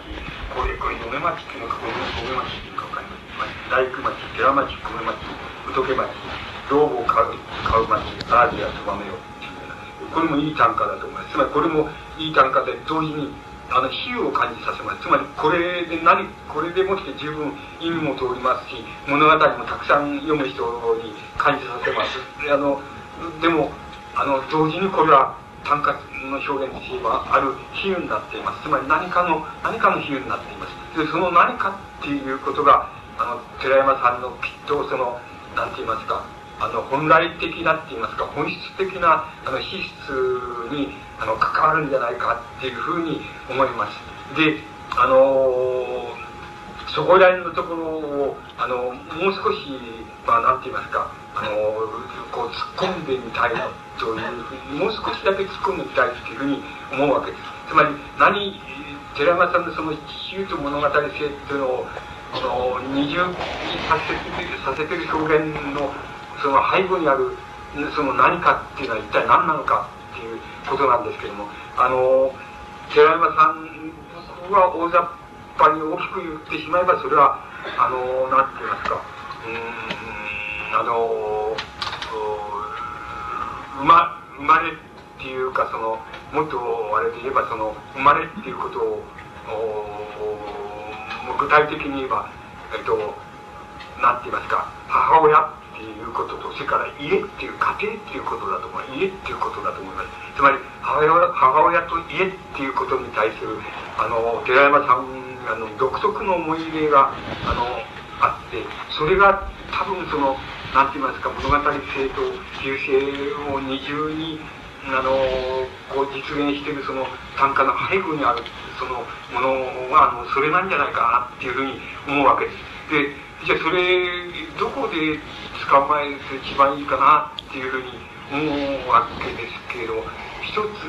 [0.55, 5.18] これこれ米町っていうのか米町っていうか分かります大工町寺町米町
[5.70, 6.11] 仏町
[6.70, 9.14] 道具を買う買う町アージアツバメよ
[10.14, 13.31] これもいい単価だと思いますつまりこれもいい単価で同時に
[13.70, 15.03] あの比喩を感じさせます。
[15.03, 20.62] つまりこれで何これでもって十分意味も通りますし物語もたくさん読む人
[21.03, 22.18] に感じさせます。
[22.53, 22.81] あの
[23.40, 23.70] でも
[24.14, 25.92] あの同時にこれは短歌
[26.29, 28.62] の表現としてはある比喩になっています。
[28.62, 30.98] つまり何かの何かの比喩になっています。
[30.98, 35.18] でその何かっていうことがあの寺山さんのきっとその
[35.57, 36.24] 何て言いますか
[36.61, 44.61] あの本来的なって言いますか本質的なあの資質にあの関わるんじゃないかっていうふうに思いますで
[44.96, 46.14] あの
[46.94, 49.66] そこら辺のところをあのもう少し
[50.27, 51.50] まあ何て言いますかあの
[52.31, 53.50] こう突っ込んでみたい
[53.98, 57.42] というふうにもう少しだけ突っ込んでみたいっていうふうに思うわけです。
[57.68, 58.61] つまり何
[59.16, 61.87] 寺山さんのその比喩と物語性っていうのを
[62.33, 63.35] あの二重に
[63.90, 65.92] させてさせてる表現の
[66.42, 67.37] その背後にある
[67.94, 69.88] その何かっていうのは一体何なのか。
[70.14, 70.38] っていう
[70.70, 72.31] ことなんですけどもあの
[72.94, 75.03] 寺山さんは大雑
[75.59, 77.42] 把に大きく言ってしまえばそれは
[77.79, 79.03] あの何て言いますか
[79.46, 81.57] うんあの
[83.79, 84.74] 生ま生まれっ
[85.18, 85.98] ていうかその
[86.33, 86.59] もっと
[86.96, 89.03] あれで言えばその生まれっていうことを
[91.38, 92.31] 具体的に言えば
[92.77, 92.96] えっと
[94.03, 103.59] 何て言いますか母親いうこととそれから家っていう家庭っていうことだと思い家っていうことだと思いますつまり母親母親と家っていうことに対する
[103.99, 107.12] あの寺山さんあの独特の思い入れが
[107.44, 107.66] あの
[108.20, 108.62] あって
[108.97, 110.37] それが多分その
[110.75, 111.55] 何て言いますか物語
[111.94, 112.23] 性と
[112.61, 114.40] 比喩性を二重に
[114.87, 115.11] あの
[115.88, 118.42] こう実現しているその短歌の背後にある
[118.79, 119.01] その
[119.33, 122.57] ものはあのそれなんじゃないかなっていうふうに思うわけです。
[122.90, 124.00] でじゃあそれ
[124.59, 125.20] どこで
[125.68, 127.92] 捕まえると一番いいかなっていうふうに
[128.33, 130.02] 思うわけですけれども
[130.40, 130.88] 一つ、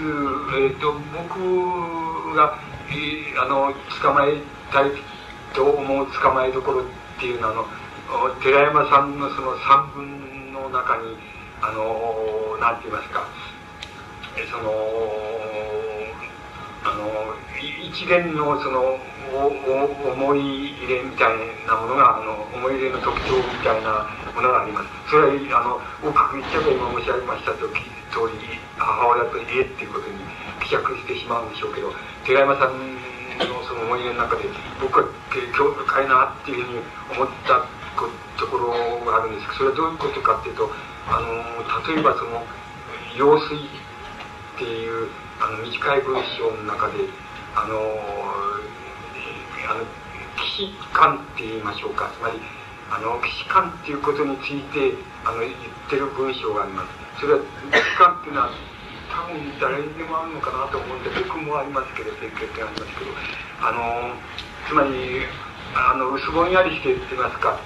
[0.56, 4.40] えーと、僕が、えー、あの捕まえ
[4.72, 4.92] たい
[5.54, 6.86] と思う捕まえどころっ
[7.20, 7.66] ていうのは
[8.08, 11.18] あの寺山さんのその三文の中に
[11.62, 13.28] あのなんて言いますか
[14.50, 14.72] その
[16.86, 17.34] あの
[17.82, 18.98] 一連のその
[19.34, 21.34] おお思い入れみたい
[21.66, 25.10] なものがあの思い入れの特徴みたいなものがあります。
[25.10, 27.66] それはあの大く言っちゃえば今申し上げましたと
[28.14, 30.22] 通り母親と家っていうことに
[30.62, 31.92] 希釈してしまうんでしょうけど
[32.24, 32.78] 寺山さん
[33.50, 34.46] のその思い出の中で
[34.80, 35.10] 僕は
[35.58, 36.80] 興味深いなっていうふうに
[37.18, 37.66] 思った
[38.38, 38.72] ところ
[39.06, 40.70] があるんですけどそれはどういうことかっていうと
[41.08, 42.46] あの例えばその
[43.18, 46.94] 用水っていうあの短い文章の中で
[47.56, 47.76] あの
[49.68, 49.86] あの
[50.36, 52.12] 騎士官って言いましょうか。
[52.18, 52.40] つまり
[52.92, 54.94] あの騎士官っていうことについて
[55.26, 55.54] あの言っ
[55.90, 57.22] てる文章があります。
[57.22, 57.40] それは
[57.72, 58.50] 騎士官っていうのは
[59.10, 63.12] 多分誰にでもあるのかなと思うんで僕もありますけど経験ありますけど。
[63.62, 64.14] あの
[64.68, 65.24] つまり
[65.74, 67.60] あの薄ぼんやりしてって言いますか。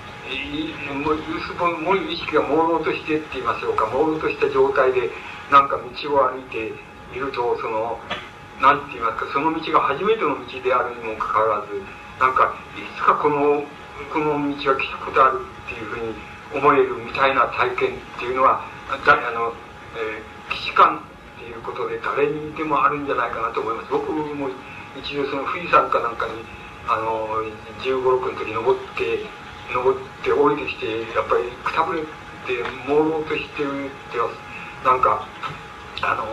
[0.94, 3.86] もう薄ぼんもう意識が朦朧としてって言いましょうか。
[3.88, 5.10] 朦朧とした状態で
[5.52, 5.84] なんか道
[6.16, 6.74] を歩いて
[7.14, 8.00] いるとその
[8.62, 11.82] なんて言いますかその道が初めての道であるにもかかわらず
[12.20, 13.64] なんかいつかこの
[14.12, 16.14] この道は来たことあるっていうふうに
[16.54, 18.66] 思えるみたいな体験っていうのは
[19.06, 19.54] だあの、
[19.96, 23.92] えー、騎士官っていうことで誰にでもあるんじゃないかなと思います。
[23.92, 24.50] 僕も
[24.98, 26.34] 一度その富士山かなんかに
[26.88, 27.28] あの
[27.80, 29.24] 1 5 6の時登って
[29.72, 34.18] 登って降りてきてやっぱりくたぶれて朦朧としてるって
[34.84, 35.28] なんか
[36.02, 36.26] あの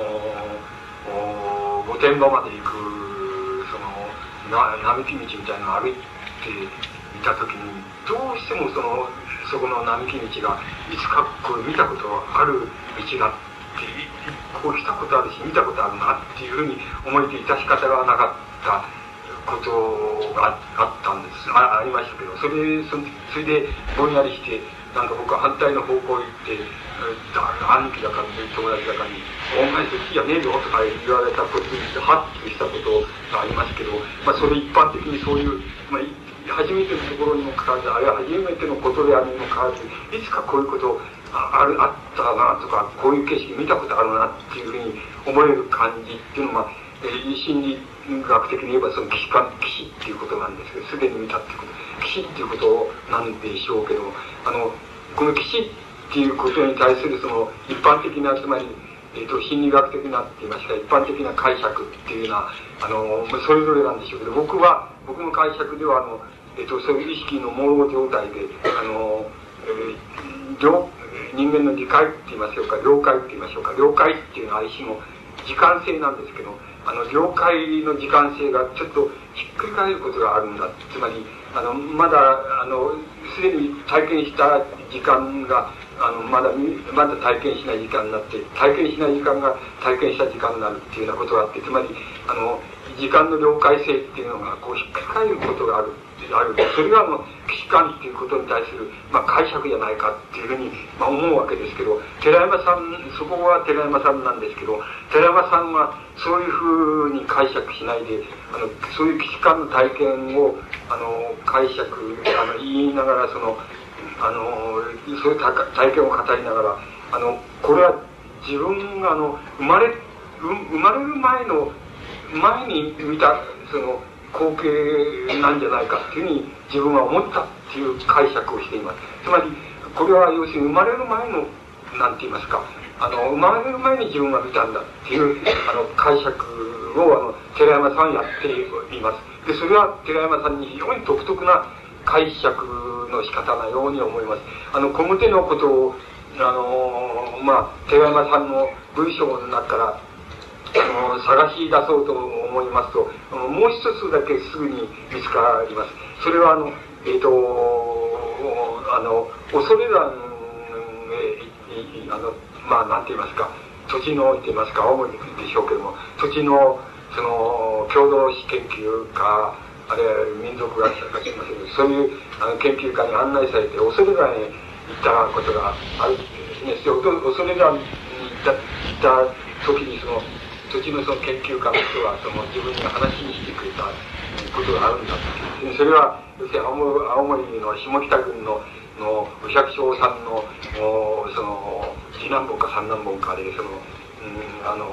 [1.87, 3.91] 御殿場まで行くその
[4.51, 5.99] な並木道みたいなのを歩いて
[6.51, 9.09] いた時にどうしてもその
[9.51, 13.33] そこの並木道がいつかこう見たことある道だっ
[13.79, 13.87] て
[14.63, 18.85] こう来たことあるし見たことあるなっていうふうに思えて致し方がなかった
[19.47, 21.51] ことがあったんです。
[21.51, 22.99] あありましたけどそれそ
[23.33, 24.61] それでぼんやりして
[24.95, 29.21] なんか僕は反対の方向へ行って兄貴だか友達だかに
[29.61, 33.05] 「お前そっちじゃねえぞ」とか言われたことにハッとしたこと
[33.35, 33.93] がありますけど、
[34.25, 36.03] まあ、それ一般的にそういう、まあ、
[36.49, 39.85] 初めてのところにもかかわらずあるいは初めてのことであるにもかかわらず
[40.17, 41.01] いつかこういうこと
[41.33, 46.71] ああるあったなとかこういう景色見たことあるなっていうふうに思える感じっていうのは、
[47.03, 47.79] えー、心理
[48.09, 51.73] 学的に言えばその騎士官騎士っていうことなんですけどすでに見たっていうこと
[52.07, 54.13] 騎士っていうことなんでしょうけど
[54.47, 54.73] あの
[55.17, 55.71] この騎士
[56.11, 58.67] っていうことに対するその一般的なつまり
[59.17, 62.53] えーと、心理学的なって言いますか一般的な解釈っていうのは
[62.85, 66.21] あのそれぞれなんでしょうけど僕は僕の解釈ではあの、
[66.61, 68.45] えーと、そういう意識の朦朧状態で
[68.77, 69.25] あの、
[69.65, 75.01] えー、人間の理解って言いましょうか了解って言いましょうか了解っていうのは一種の
[75.49, 76.53] 時間性なんですけど
[76.85, 80.69] あの了解の時間性がちょっとひっくり返ることがあるんだ。
[80.93, 81.25] つまり
[81.57, 82.19] あのまだ
[82.63, 82.95] あの
[83.35, 84.61] すでに体験した
[84.93, 86.53] 時間があのまだ
[86.93, 91.89] まだ体験しない時間になって体験しない時間が体験した時間になるっていうようなことがあってつまり
[92.29, 92.61] あの
[93.01, 95.93] 時間の了解性っていうのがこうひっくり返ることがある
[96.33, 96.57] ある。
[96.75, 102.83] それがあの危機感っていうことに対する、まあ、解釈じゃないかっていうふうに、まあ、思うわけですけど寺山さん
[103.19, 104.81] そこは寺山さんなんですけど
[105.13, 110.57] 寺山さんはそういうふうに解釈しないであのそういう危機感の体験を
[110.89, 113.59] あの解釈あの言いながらその
[114.21, 114.83] あの
[115.23, 115.41] そういう
[115.75, 116.79] 体験を語りながら
[117.13, 118.03] あのこれは
[118.47, 119.93] 自分があの生まれ
[120.41, 121.73] 生まれる前の
[122.33, 124.01] 前に見たその
[124.33, 128.99] 光景なんじゃないかっていうふうに自分は思ったっていう解釈をしています。
[129.25, 129.51] つまり
[129.95, 131.47] これは要するに生まれる前の
[131.99, 132.61] なんて言いますか
[133.01, 135.41] あの生まれる前に自分が見たんだっていう
[135.71, 139.19] あの解釈をあの寺山さんやっています。
[139.47, 141.67] でそれは寺山さんに非常に独特な
[142.07, 144.43] 解釈の仕方なように思います。
[144.73, 145.95] あの小牟手のことを
[146.39, 150.01] あのまあ寺山さんの文章の中から
[150.77, 153.11] あの探し出そうと思いますと
[153.49, 155.91] もう一つだけすぐに見つかります。
[156.23, 156.69] それはあの
[157.05, 157.29] えっ、ー、と
[158.93, 160.13] あの恐れ山
[161.19, 162.33] へあの
[162.69, 163.51] まあなんて言いますか
[163.89, 166.79] 土地の言いますか青森でしょうけども土地の
[167.15, 177.95] その共同史研究家あるいは民族学者かしませんけどそういうあの研究家に案内されて恐れ山へ行ったことがあるんですね恐れ山に行
[178.43, 179.31] った行っ
[179.63, 180.23] た時にその
[180.71, 183.87] 土地のその研究家の人はその自分に話にしてくれた
[184.51, 185.15] ことがあるんだ
[185.79, 186.75] それは要するに青
[187.25, 188.61] 森の下北郡の
[188.99, 190.43] のお百姓さんの
[190.75, 194.89] その次男坊か三男坊かでその、うん、あの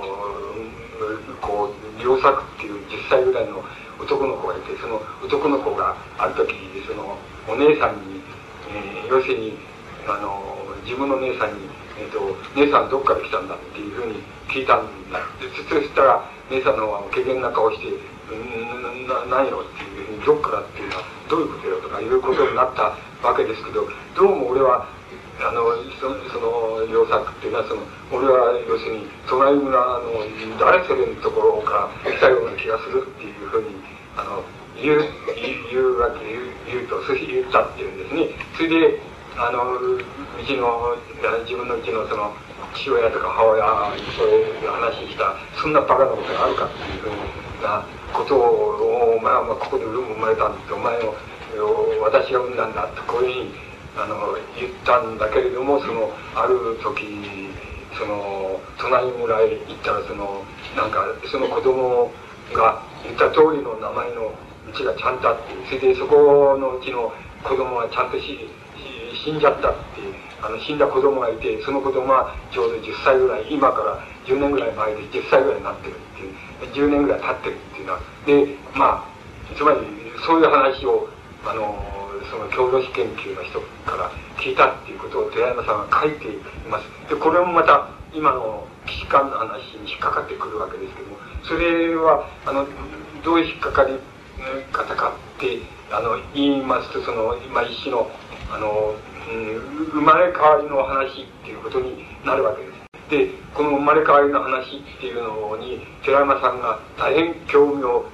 [1.42, 3.64] こう良作っていう10歳ぐらいの
[4.04, 6.54] 男の子がいてその男の子がある時
[6.88, 8.22] そのお姉さんに、
[8.70, 9.58] えー、要するに
[10.08, 10.40] あの
[10.84, 12.20] 自分の姉さんに、えーと
[12.60, 17.88] 「姉さんどっから来たんだ?」っていうふうに聞いたんだってそしたら姉さんの方は怪げな顔して
[18.32, 22.84] 「うんな何よ」っていうふうに「どっから?」っていうのはどういうことよとかいうことになった
[23.26, 24.86] わけですけどどうも俺は
[25.40, 25.64] あの
[26.00, 27.82] そその良作っていうのはその
[28.12, 30.04] 俺は要するに隣村の
[30.60, 33.68] 誰それのところから来たような気がするっていうふうに
[34.18, 34.44] あの
[34.76, 35.02] 言う
[35.72, 38.30] 言うわけ言う言うとそして言ったっていうんですね。
[38.56, 39.02] それで
[39.38, 40.00] あのう
[40.46, 40.96] ちの
[41.46, 42.34] 自分のうちのその
[42.76, 51.16] 父親とか母親にそういう話したそんなバカなことがあるかっていうふうなことをお前はここで生まれたんだってお前を
[52.02, 53.52] 私が産んだんだってこういうふうに
[53.96, 57.50] あの言ったんだけれどもそのある時
[57.98, 60.44] その隣村へ行ったらその
[60.76, 62.12] なんかその子供
[62.54, 64.32] が言った通りの名前の
[64.68, 67.12] うちがちゃんとあってそれでそこのうちの
[67.44, 68.50] 子供がちゃんとし
[69.24, 70.02] 死んじゃったって
[70.42, 76.54] あの死んだ子供がいてその子供はちょうど10歳ぐらい今から10年ぐらい前で10歳ぐらいになってるっていう。
[76.72, 79.80] 10年ぐらい経ってるっていうのはでまあつまり
[80.26, 81.10] そういう話を
[81.46, 81.76] あの
[82.32, 86.40] その郷土史研究の人から聞いたっていうことを寺山さんが書いてい
[86.70, 86.88] ます。
[87.10, 92.68] でこれもまた今の危機感の話に引っかかってくるわけですけどもそれはあの
[93.24, 94.00] どう引っかかり
[94.72, 95.60] 方かって
[95.92, 98.10] あの言いますとその今一種の
[98.52, 98.96] あの、
[99.30, 102.74] うん、生まれ変わりの話っていうことになるわけです。
[103.10, 108.06] でこの生まれ変わりの話っていうのに寺山さんが大変興味を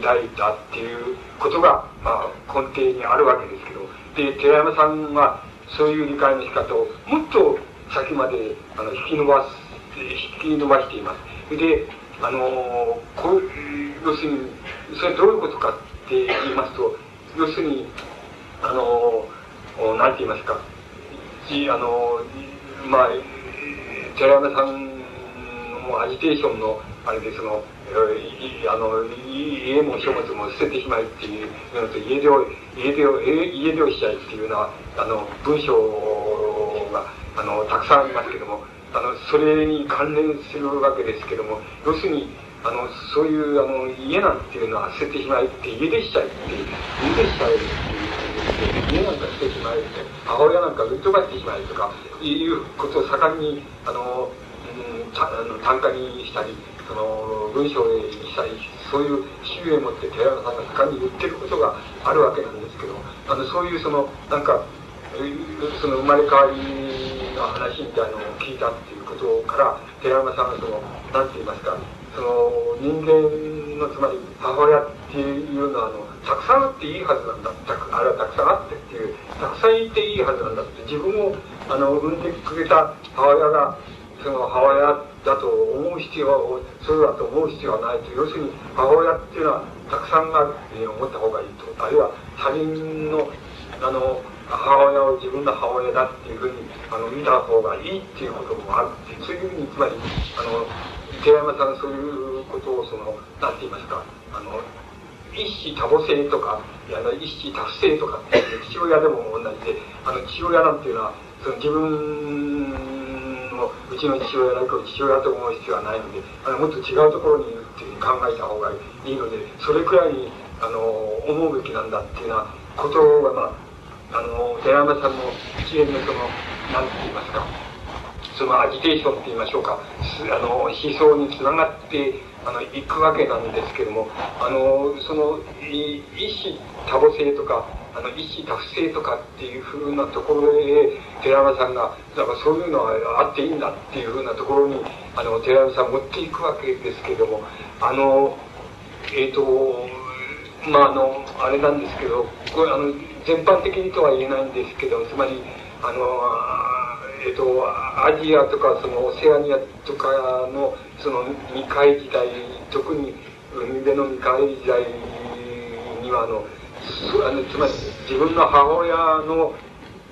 [0.00, 5.44] 抱いたっていうことが、まあ、根底にあるわけですけどで寺山さんは
[5.76, 7.58] そういう理解の仕方をもっと
[7.94, 9.56] 先まであの引き伸ばす
[10.42, 11.14] 引き伸ばしていま
[11.50, 11.56] す。
[11.56, 11.86] で
[12.22, 13.42] あのこう
[14.04, 14.38] 要するに
[14.98, 16.96] それどういうことかって言いますと
[17.36, 17.86] 要するに
[18.62, 19.26] あの
[19.98, 20.60] 何て言いますか。
[21.52, 22.22] あの
[22.88, 23.08] まあ
[24.16, 24.88] 寺山さん
[25.88, 27.62] のアジテーションのあれでその
[28.70, 32.46] あの家も書物も捨ててしまいっていうのと家出を
[32.76, 34.70] 家出を家出をしちゃいっていうような
[35.02, 35.76] あの文章
[36.92, 38.64] があのたくさんありますけども
[38.94, 42.28] あのそれに関連するわけですけども要するに
[42.64, 46.66] あのそういうあの家なんていうのは捨ててしまいって家出しちゃいって
[47.00, 48.14] 家出しちゃえっていう
[48.86, 51.90] 家なんか捨ててしまいって母親なんか売り飛ばしてしまいとか
[52.20, 56.54] いうことを盛んにあの、うん、たあの単価にしたり
[56.86, 58.52] その文章にしたり
[58.90, 61.74] そういう主義を持って寺山さんが盛んに言ってることが
[62.04, 62.94] あるわけなんですけど
[63.26, 64.62] あのそういうそのなんか
[65.80, 70.80] その生まれ変わりの話みたいなのを聞いたっていうことから寺山さんがその
[71.12, 71.76] 何て言いますか
[72.16, 81.36] その人間のつまり母親っていうのはあのたくさんあっていいはずなんだたくあれはたくさんあってっていうたくさんいていいはずなんだって自分を
[81.68, 83.78] あの産んでくれた母親が
[84.24, 88.10] その母親だと思う必要はそうだと思う必要はないと。
[88.16, 91.66] 要するに母親っていうのはたくさんあるって思った方がいいと。
[91.84, 93.28] あるいは他人の
[93.82, 94.22] あの
[94.56, 96.56] 母親を自分の母親だっていうふうに
[96.90, 99.92] あの見た方がいいっていうこともあるってそういうふうにつまり
[100.36, 100.66] あの
[101.24, 104.60] 寺山さんそういうことをその何て言いますかあの
[105.32, 106.60] 一子多母性とか
[106.92, 112.70] あの一子多父性とかって父親でも同じであの父親なんていうのはその自分
[113.56, 120.28] のうちの父親なんかを父親と思う必要はないのであのもっと違うところにいるっていうふうに考えた方がいいのでそれくらいに
[120.60, 120.78] あの
[121.26, 123.61] 思うべきなんだっていうようなことがまあ
[124.12, 125.32] あの寺山さんの
[125.64, 126.28] 一連のその
[126.68, 127.46] 何て言いますか
[128.36, 134.08] そのアジテーションって言いましょうかあの思想につながってあの行くわけなんですけども
[134.40, 137.64] あのその一子多母性とか
[137.96, 144.76] あの一子多父性とかっていうふうなところへ寺山さんがだからそういうのはあっていいんだっていうふうなところに
[145.16, 147.40] あの寺山さん持っていくわけですけども
[147.80, 148.36] あの
[149.14, 149.88] えっ、ー、と
[150.68, 152.92] まああのあれなんですけどこれあの
[153.26, 155.42] 全般的にとは言えないんですけどつまり
[155.82, 156.02] あの
[157.24, 160.10] えっ、と、アジアとかそのオセアニアとか
[160.52, 162.26] のその未開時代
[162.70, 163.14] 特に
[163.54, 164.82] 海辺の未開時代
[166.02, 166.44] にはあの
[167.24, 167.72] あのつまり
[168.10, 169.54] 自分の母親の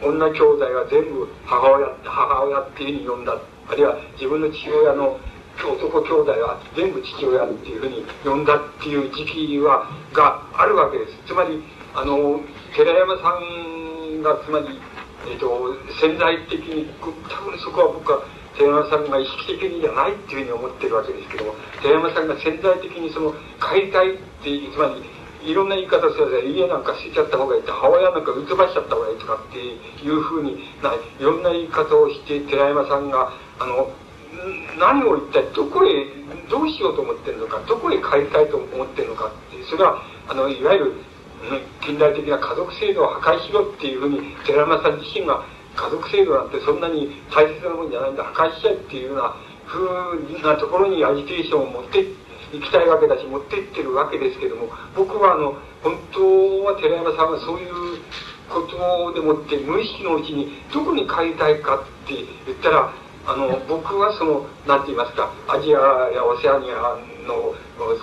[0.02, 3.40] 女兄弟が全部母親母親っていうふうに呼んだ。
[3.68, 5.18] あるいは自分の父親の
[5.58, 11.12] 男兄弟は全部父親っていうふうに呼んだっていう時期はがあるわけです。
[11.26, 11.62] つまり
[11.94, 12.40] あの
[12.74, 14.80] 寺山さんがつまり
[15.26, 18.24] え、ー、と、潜在的に、多分そこは僕は、
[18.56, 25.04] 寺山さんが意識的にじゃないっていうふうに思ってるわけですけども、寺山さんが潜在的にその、帰りたいっていう、つまり、
[25.44, 33.88] いろんな言い方すると家なんか捨てちゃった方がいいと母親なんかうつばしちゃった方がいいとかっていうふうにないろんな言い方をして寺山さんがあの
[34.78, 36.04] 何を一体どこへ
[36.50, 40.92] どうしようと思ってるのかどこへ帰りたいと思ってるのかってそれはあのいわゆる
[41.84, 48.24] 近代的な家族制度を破壊しろっていうふうに寺山さん自身が家族制度なんてそんなに大切なもんじゃないんだ。
[48.24, 49.34] 破壊しちゃえっていうような
[49.64, 52.04] ふうなところにアジテーションを持って
[52.52, 58.02] 行きたいわけだし持って行ってるわけですけども僕はあの本当は寺山さんはそういう
[58.50, 62.14] ことでもって無意識のうちにどこに帰りたいかって
[62.46, 62.92] 言ったら
[63.26, 67.54] あの僕はその何て言いますかアジアやオセアニアの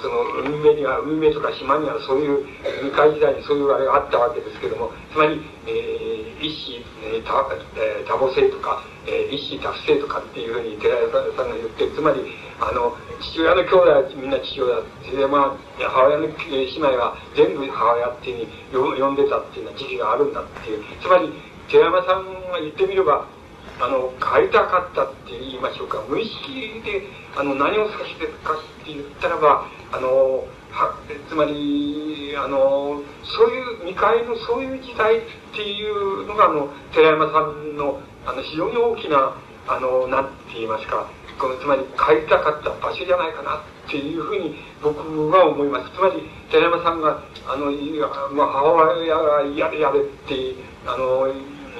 [0.02, 2.46] その海辺には海辺とか島にはそういう
[2.82, 12.22] 未開時代にそういうあれがあったわけですけどもつまり、えー、一子、えー、多母性とか、えー、一子多父性とかっていうふうに寺屋さんが言ってつまり
[12.60, 20.84] あの父親の兄弟はみんな父親で、まあ、母親の姉妹は全部母親っていうふうに呼んでたっていうような時期があるんだっていう。
[21.02, 21.32] つまり
[21.70, 23.28] 寺山さんが言ってみれば
[23.80, 27.04] あの変えたかったって言いましょうか無意識で
[27.36, 30.98] あの何を指してるかって言ったらばあのは
[31.30, 35.22] つまりあのそういう未開のそういう時代っ
[35.54, 41.10] ていうのがあの寺山さんのあの非常に大きなあのなんて言いますか
[41.40, 44.98] このつまり帰りたかった場所じゃないかなっていうふうに僕
[45.30, 45.94] は思います。
[45.94, 47.72] つまり寺山さんがあの、
[48.34, 50.56] まあ、母親が嫌でやれって
[50.86, 51.30] あの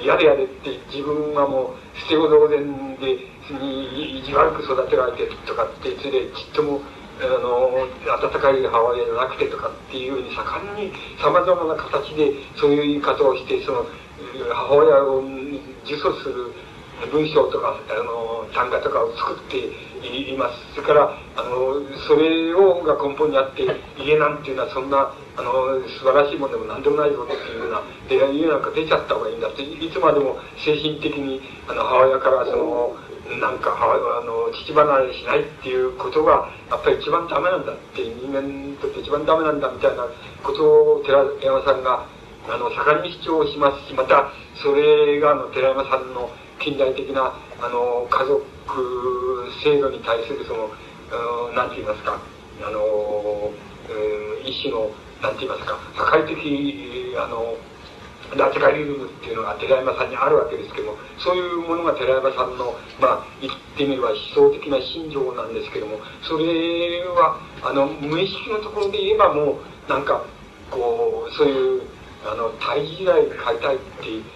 [0.04, 6.80] やれやれって自分はもう捨て子同然でに意地悪く育てられてとかってそれでちっとも
[7.20, 13.86] あの温かい母親じゃなくてとかっていうふうに盛んにさまざまな形でそういう言い方をしてその
[14.52, 16.52] 母親を呪詛する
[17.06, 19.58] 文章とかあの短歌とかを作って
[20.02, 20.74] います。
[20.74, 23.62] それからあのそれをが根本にあって
[23.98, 29.62] 家なんていうのはそんなあの素晴らしいものでも何でもないぞっていうようなで家なんか出ちゃった方がいいんだって。
[29.62, 32.96] いつまでも精神的にあの母親からその
[33.40, 40.06] なんかあの父離れしないっていうことがやっぱり一番ダメなんだって人間にとって一番ダメなんだみたいな
[40.42, 42.06] ことを寺山さんが
[42.48, 44.32] あの盛んに主張しますしまた
[44.62, 46.30] それがあの寺山さんの
[46.60, 48.42] 近代的なあの家族
[49.62, 50.70] 制度に対するその
[51.54, 52.20] 何て言いますか
[52.62, 53.50] あの、
[53.88, 54.90] えー、一種の
[55.22, 57.56] 何て言いますか破壊的あの
[58.36, 70.24] ラテカリズムっていうのが寺山さんにあるわけですけどもそういうものが寺山さんのまあ言ってみれば思想的な信条なんですけどもそれはあの無意識のところで言えばもうなんか
[70.70, 71.82] こうそういう
[72.26, 73.84] あの胎児時代に変えたいって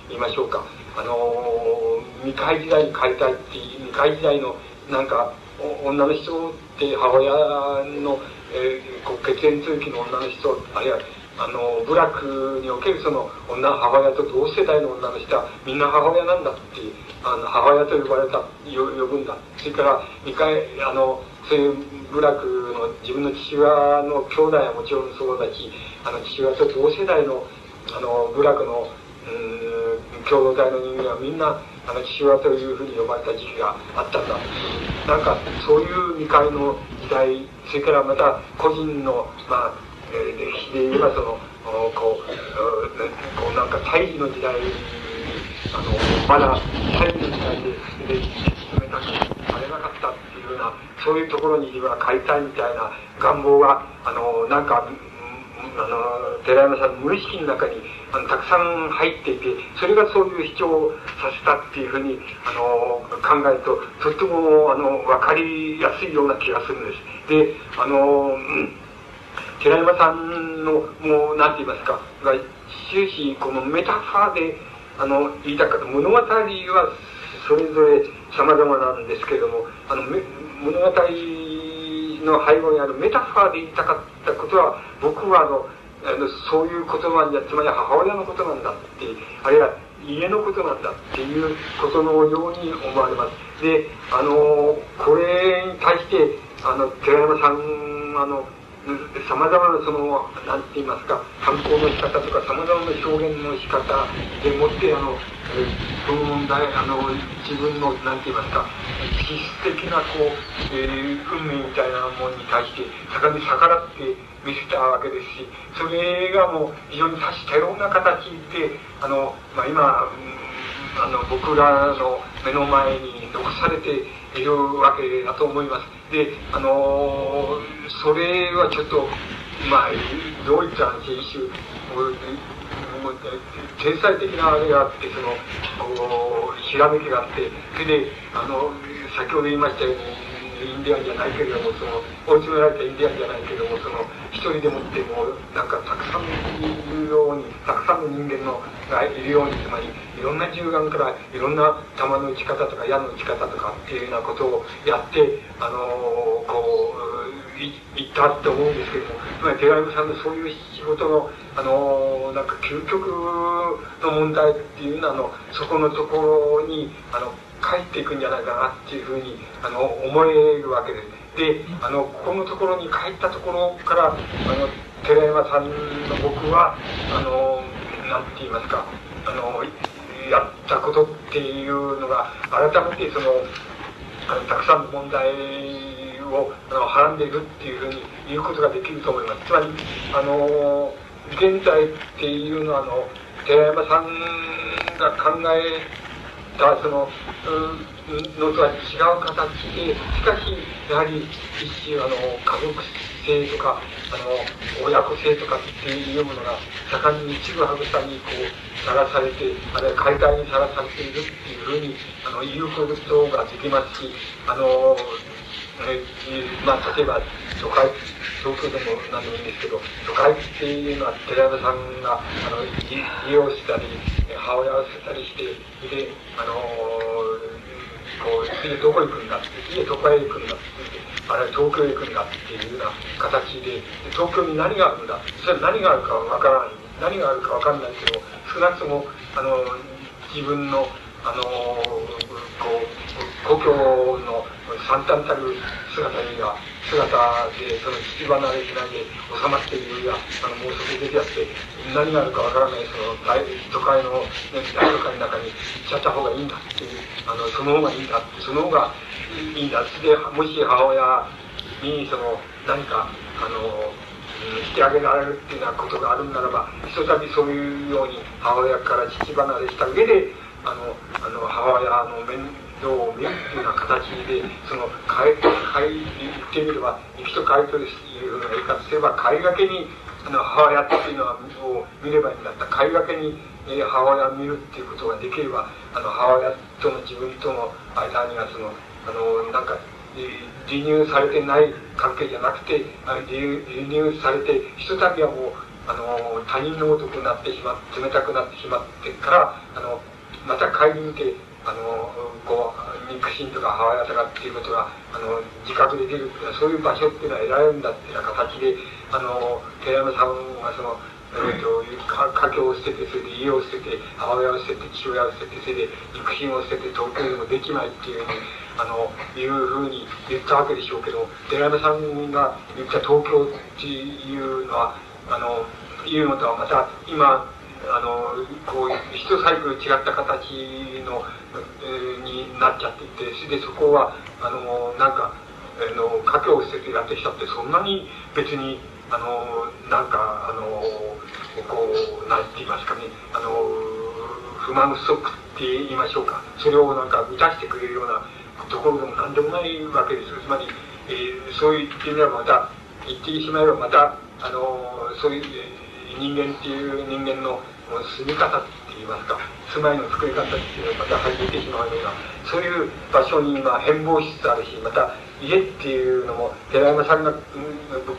[0.08, 0.64] 言いましょうか。
[0.96, 4.56] あの未開時代に変えたいって未開時代の
[4.90, 5.32] なんか
[5.84, 7.32] 女の人って母親
[8.02, 8.18] の、
[8.52, 10.98] えー、血縁続きの女の人あるいは
[11.38, 16.60] あの部落におけるその女母親と同世代の女の人はみんな母親なんだって
[17.24, 19.36] あの母親と呼ばれた呼ぶんだ。
[19.56, 21.76] それから2回あのそういう
[22.12, 25.72] 部落の自分の父親の兄弟はもちろんそうだし
[26.04, 27.46] あの父親と同世代の
[27.96, 28.88] あの部落の
[29.26, 29.71] うん
[30.28, 34.36] 共同体の人間はみんなあの父親というふうに呼ばれた時期があったんだ。
[35.06, 35.36] なんか
[35.66, 39.74] そういう未開の時代それからまた個人のまあ
[40.14, 41.38] え歴史で言えばその
[41.94, 42.26] こう
[43.40, 44.54] こうなんか大義の時代
[45.74, 45.90] あの
[46.28, 46.60] まだ
[47.00, 47.72] 大義の時代で
[48.14, 49.04] で進めたく
[49.50, 50.72] されなかったっていうような
[51.04, 54.88] そういうところには帰りたいみたいな願望があのなんか
[55.76, 57.76] あの寺山さんの無意識の中に
[58.12, 59.46] あのたくさん入っていて
[59.78, 67.02] それがそういう主張をさせたっていうふうにあの考えるととってもあの分かりやすいような気がするんです。
[67.28, 68.36] であの、
[69.62, 72.34] 寺山さんのもう何て言いますかが
[72.90, 74.56] 終始このメタファーで
[74.98, 76.92] あの言いたかった物語は
[77.48, 78.02] それぞれ
[78.36, 80.86] 様々なんですけれどもあの物語
[82.24, 85.66] の背後にあるメタファーで言いたかったことは僕はあの
[86.04, 89.06] あのそういうことなんだつまり母親のことなんだって
[89.44, 89.70] あるいは
[90.04, 93.62] 家のことなんだっていうことのように思われます。
[93.62, 98.48] であのこれに対してあの寺山さんあの
[99.28, 103.78] さまざまなその何て言いますか観光の仕方とかさまざまな表現の仕方
[104.42, 105.14] でもってあの
[106.06, 106.98] その問題あの
[107.46, 108.66] 自分の何て言いますか
[109.22, 110.34] 実質的なこう、
[110.74, 112.82] えー、運命みたいなものに対して
[113.14, 114.02] 盛んに逆らって
[114.42, 115.46] 見せたわけですし
[115.78, 120.10] それがもう非常に多種多様な形であの、まあ、今
[120.98, 126.12] あの僕らの目の前に残されてるわけだと思います。
[126.12, 127.60] で、あの
[128.02, 129.08] それはちょっと、
[129.70, 129.90] まあ、
[130.46, 131.48] どういった人、種、
[133.82, 135.34] 天才的なあれがあって、その、
[136.70, 138.72] ひらめきがあって、それで、あの、
[139.16, 140.00] 先ほど言いましたように、
[140.62, 146.24] インディアンじゃないけれども、その、追い詰められたインディアンじゃないけれども、その、一人でもってもう、なんかたくさん
[146.62, 155.78] いるように、たくさんの人間のがいるように、つまり、いろんな銃眼からいろんな弾の打ち方とか矢の打ち方とかっていうようなことをやって、あの
[156.46, 157.02] こう、
[157.98, 163.06] いったと思うんですけれども、つまり寺山さんのそういう仕事の、あのなんか究極
[164.02, 167.32] の問題っていうのは、あの、そこのところに、あの、
[167.62, 171.22] 帰っていくんじゃないかなっていうふうに、あの、思えるわけです。
[171.36, 174.68] で、あの、ここのところに帰ったところから、あの、
[175.04, 175.70] 寺山さん
[176.08, 176.76] の僕は、
[177.10, 177.62] あの、
[178.08, 178.84] なんて言いますか、
[179.24, 179.64] あの、
[180.30, 183.30] やったことっていうのが、改めてその、
[184.28, 185.28] あのたくさんの問題
[186.22, 189.46] をあのはらんでいるっていうふうに言うことができると思います。
[189.46, 189.66] つまり、
[190.14, 190.94] あの、
[191.32, 191.88] 現在っ
[192.18, 193.08] ていうのは、あの、
[193.46, 196.01] 寺山さんが考え
[196.58, 197.08] が、その、
[198.38, 200.58] のとは違う形で、しかし、
[200.90, 201.26] やはり
[201.62, 202.82] 一種、あの、家族
[203.24, 203.80] 性とか、
[204.12, 206.58] あの、親子性とかっていうものが
[206.90, 211.94] 盛んに一部はぐさにこう、さらされて、あるいは解体にさらされているっていうふうに、
[212.26, 214.10] あの、言うことができますし、
[214.46, 214.96] あの、
[216.64, 217.20] まあ、例えば、
[217.60, 217.90] 都会、
[218.42, 222.64] 東京でも何でもいいんですけど、都会っていうのは寺山さんが、あの、
[223.28, 223.86] 家をしたり、
[224.36, 225.42] 母親を捨てたりして、
[225.90, 226.54] で、あの
[228.22, 230.62] こう、次どこ行くんだって、次どこへ行くんだって、
[231.28, 233.82] あれ東京へ行くんだっていうような形で、
[234.14, 236.82] 東京に何があるんだ、それは何があるかわからない。
[237.02, 238.22] 何があるかわかんないけど、
[238.54, 239.58] 少なくとも、あの、
[240.34, 240.86] 自分の、
[241.24, 244.44] あの、こう、故郷の
[244.88, 245.54] 惨憺たる
[245.94, 246.58] 姿には、
[246.90, 247.06] 姿
[247.58, 251.46] で、その父離れしないで収まっているや、あの、もうそこ出てやって、
[251.94, 253.38] 何があるかわからない、その、大
[253.70, 258.90] 都会の、ね、大都会の中に行っちゃった方がいいんだっていう、あの、その方がいいんだって、その方が
[259.30, 261.30] いいんだって、で、もし母親
[261.82, 262.34] に、その、
[262.66, 263.06] 何か、
[263.38, 263.94] あの、
[264.66, 270.94] してあげられるっていうようなことがあるならば、ひとたびそういうように母親から父離れした上で、あの、
[271.24, 272.38] あの母親の面
[272.80, 279.86] 倒を見るっていうような形で、その、かい、かい、言ってみれば、生きと帰というような言い方すれば、帰りがけに、
[280.26, 282.66] あの、母親っていうのは、を見ればいいんだった。
[282.66, 288.70] 帰りがけに、えー、母親を見るっていうことができれば、あの、母親との自分との間には、その、
[289.06, 289.78] あの、なんか、
[290.68, 295.52] 離乳されてない関係じゃなくて、離乳されて、ひとたびはもう、
[295.88, 300.00] あの、他人のごとくなってしまって、冷たくなってしまってから、あの、
[300.46, 301.34] また帰り見て、
[301.64, 302.10] あの、
[302.44, 308.74] こう、肉親とか母親とかっていうことが、あの、自覚できるっていうのは、そういう場所っていうのは得られるんだっていうような形で、
[309.12, 310.98] あの、寺山さんはその、
[311.32, 318.38] えーと、家境を捨てて、それで家を捨てて、母親を捨てて、父親を捨てて、それで肉親を捨てて、東京でもできないっていうふうに、
[318.76, 324.96] あの、いうふうに言ったわけでしょうけど、寺山さんが言った東京っていうのは、
[325.30, 325.64] あの、
[326.04, 327.48] いうのとはまた、今、
[327.90, 331.24] あの、こう、一サイクル違った形の、
[331.82, 335.34] えー、になっちゃっていて、それでそこは、あの、なんか、
[335.80, 338.78] あの、家境を捨ててやってきたって、そんなに別に、
[339.10, 340.62] あの、なんか、あの、
[341.68, 341.88] こ
[342.24, 343.02] う、なんて言いますかね、
[343.34, 343.50] あの、
[344.58, 346.42] 不満不足って言いましょうか。
[346.58, 348.22] それをなんか満たしてくれるような
[348.70, 350.28] ところでも何でもないわけです。
[350.40, 350.66] つまり、
[351.08, 352.70] えー、そう言ってみればまた、
[353.06, 357.60] 言ってしまえばまた、あの、そういう、え、人間っていう人間の
[358.00, 359.38] 住み方って言いますか、
[359.74, 362.12] 住まいの作り方っていうのがまた入ってしまうような、
[362.48, 367.40] そういう場所に今変貌しつつあるし、また、家っていうのも寺山さんがぶっ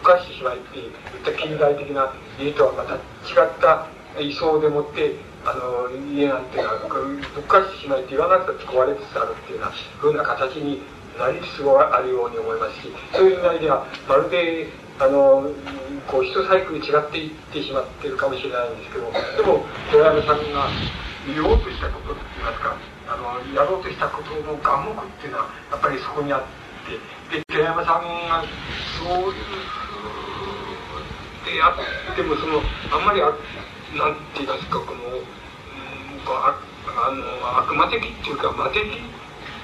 [0.03, 0.91] 返してしまいっていっ
[1.23, 3.87] た近代的な家とはまた違った
[4.19, 5.15] 位相でもって
[5.45, 6.79] あの家なんていうのは
[7.35, 10.81] ぶっ返してしまいって言わなくて壊れつつあるっていうようなふうな形に
[11.17, 14.67] なりつつあるように思いますしそういう意味ではまるで
[15.03, 15.51] あの
[16.07, 20.71] こう一サイクル違っていってしまってるかもしれないんですけどでも寺山さんが
[21.27, 22.79] 言おうとしたことって言いますか
[23.11, 26.53] あのやろうとしたことの眼目っていうのはやっぱりそこにあって。
[27.31, 28.43] で寺山さんが
[28.99, 29.43] そういう
[31.45, 32.59] であってもその
[32.91, 33.31] あんまりあ
[33.95, 35.23] なんて言いますかこの、うん、
[36.27, 36.59] あ
[37.07, 38.85] あの悪魔的っていうか魔的っ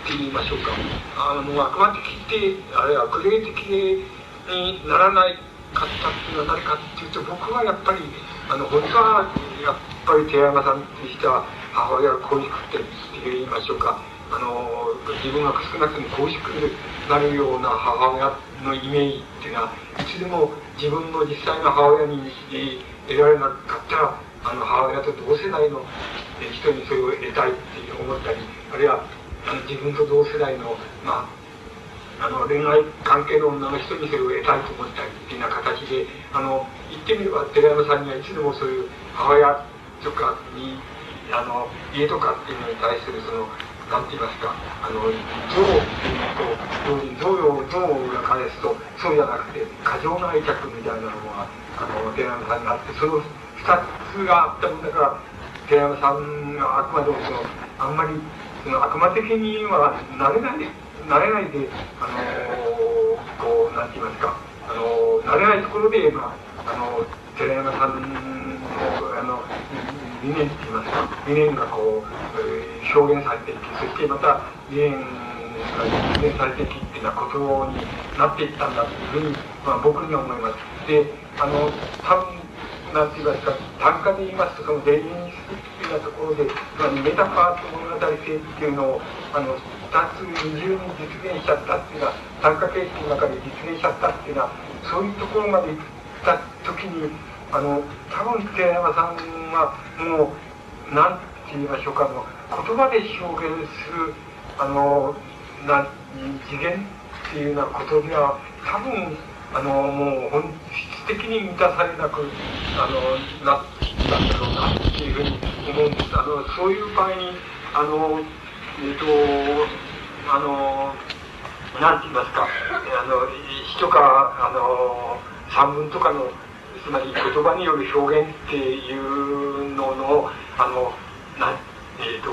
[0.08, 0.72] て言いましょうか
[1.18, 4.19] あの悪魔的ってあれ悪霊的で
[4.50, 5.38] にならない
[5.74, 8.00] かったっていうのは何かっていうと僕はやっぱり
[8.50, 9.30] あの本当は
[9.62, 9.76] やっ
[10.06, 14.02] ぱり寺山さんとしては母親が恋しくてって言いましょうか。
[14.32, 14.94] あの
[15.26, 16.54] 自分が少なくとも恋しく
[17.10, 18.30] なるような母親
[18.62, 22.30] のイメージっていうのはいつでも自分の実際の母親に
[23.08, 25.82] 得られなかったらあの母親と同世代の
[26.54, 28.38] 人にそれを得たいって思ったり
[28.72, 29.02] あるいは
[29.50, 31.39] あの自分と同世代のまあ
[32.20, 39.66] あの恋愛関係の女の人にそれを得たいと思ったりっていうような形であの言ってみれば寺山さんにはいつでもそういう母親
[40.04, 40.76] とかに
[41.32, 43.48] あの家とかっていうのに対するその
[43.90, 44.54] なんて言いますか
[44.84, 45.64] あの像
[46.86, 51.48] と像を像を裏返すとそうじゃなくて過剰な愛着みたいなのが
[51.78, 53.26] あの寺山さんにあってその2
[54.14, 55.20] つがあったもんだから
[55.68, 57.42] 寺山さんがあくまでもその
[57.80, 58.20] あんまり
[58.64, 61.70] その悪魔的にはなれない慣れないで、
[62.02, 64.38] あのー、こう、なんて言いますか、
[64.70, 66.36] あのー、慣れないところで、ま
[66.66, 69.44] あ、あのー、寺山さんの、あの、
[70.22, 72.08] 理念って言いますか、理念がこう、
[72.42, 75.86] えー、表現されていき、そしてまた理念が
[76.20, 77.40] 実現されていきっていうようなこと
[77.72, 77.78] に
[78.18, 80.88] なっていったんだというふうに、まあ、僕には思います。
[80.88, 81.06] で、
[81.40, 81.72] あの、
[82.04, 82.40] 多分、
[82.94, 86.44] なんて言いますか、単価で言いますと、そのデイリーにするっていうようなところで、
[86.78, 89.02] まあ、メタファーと物語性っていうのを、
[89.34, 89.56] あの、
[89.90, 94.52] つ二重に実現しちゃったっていうのは参加形式の中で実現しちゃったっていうのは
[94.90, 95.78] そういうところまで行っ
[96.24, 97.12] た時に
[97.52, 97.82] あの
[98.12, 99.16] 多分寺山さん
[99.52, 101.18] はもう何
[101.50, 104.14] て言いましょうかの言葉で表現する
[104.60, 105.16] あの
[105.66, 105.88] な
[106.50, 106.86] 次元
[107.30, 109.18] っていうようなことでは多分
[109.54, 112.30] あのもう本質的に満たされなく
[112.78, 113.66] あのなっ
[114.10, 115.40] たんだろうなっていうふうに
[115.72, 116.14] 思うんです。
[116.14, 117.32] あのそういう場合に
[117.74, 118.20] あの
[118.82, 119.06] えっ、と、
[120.32, 120.96] あの、
[121.82, 123.28] なんて言いますか、あの、
[123.74, 125.20] 詩とか、あの、
[125.50, 126.32] 散文とかの、
[126.86, 130.94] つまり言葉による表現っていうのの、あの、
[131.38, 131.52] な
[132.00, 132.32] えっ、ー、と、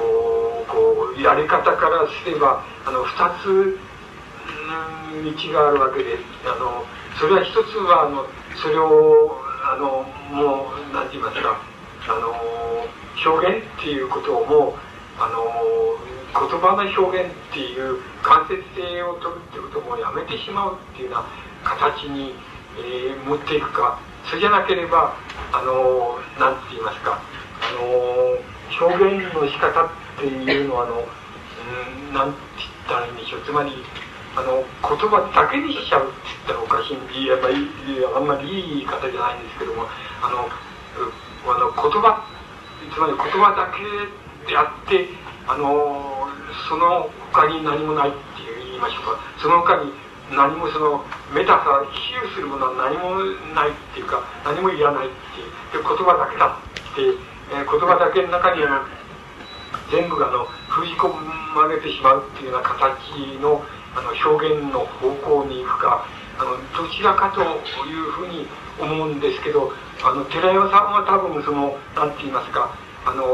[0.69, 3.79] こう、やり方からすれば、あの、二つ、
[5.25, 6.85] 道があるわけで、あの、
[7.19, 11.59] それは一つは、あの、それを、あの、もう、なんて言いますか、
[12.09, 12.87] あの、
[13.25, 14.75] 表現っていうことをもう、
[15.19, 16.07] あの、
[16.37, 21.27] 言葉の表現っていう間接性を取るってこともやめてしまうっていうような
[21.65, 22.35] 形に、
[22.77, 23.99] えー、持っていくか。
[24.27, 25.15] それじゃなければ
[25.53, 27.17] あの何て言いますか。
[27.17, 28.37] あの
[28.77, 31.07] 表現の仕方っていうのはあの
[32.13, 33.43] 何、て言ったらいいんでしょう。
[33.47, 33.71] つまり
[34.37, 37.57] あの言葉だけにしちゃうって言ったらおかしいんでやっぱり
[38.15, 39.89] あんまりいい言い方じゃないんですけども
[40.21, 42.21] あのあの言葉
[42.93, 43.81] つまり言葉だけ
[44.51, 45.09] であって
[45.49, 46.29] あの
[46.69, 49.21] その他に何もないっていう言いましょうか。
[49.39, 49.93] その他に
[50.33, 53.15] 何もそのメタファー比喩するものは何も
[53.55, 55.11] ないっていうか何もいらないっ
[55.71, 57.03] ていう言葉だけだって、
[57.55, 58.83] えー、言葉だけの中にあの
[59.91, 61.07] 全部があの封じ込
[61.55, 63.63] まれてしまうっていうような形の
[63.95, 66.05] あの表現の方向に行くか
[66.39, 68.47] あのどちらかというふうに
[68.79, 69.73] 思うんですけど
[70.05, 72.77] あの寺山さんは多分その何て言いますか
[73.07, 73.25] あの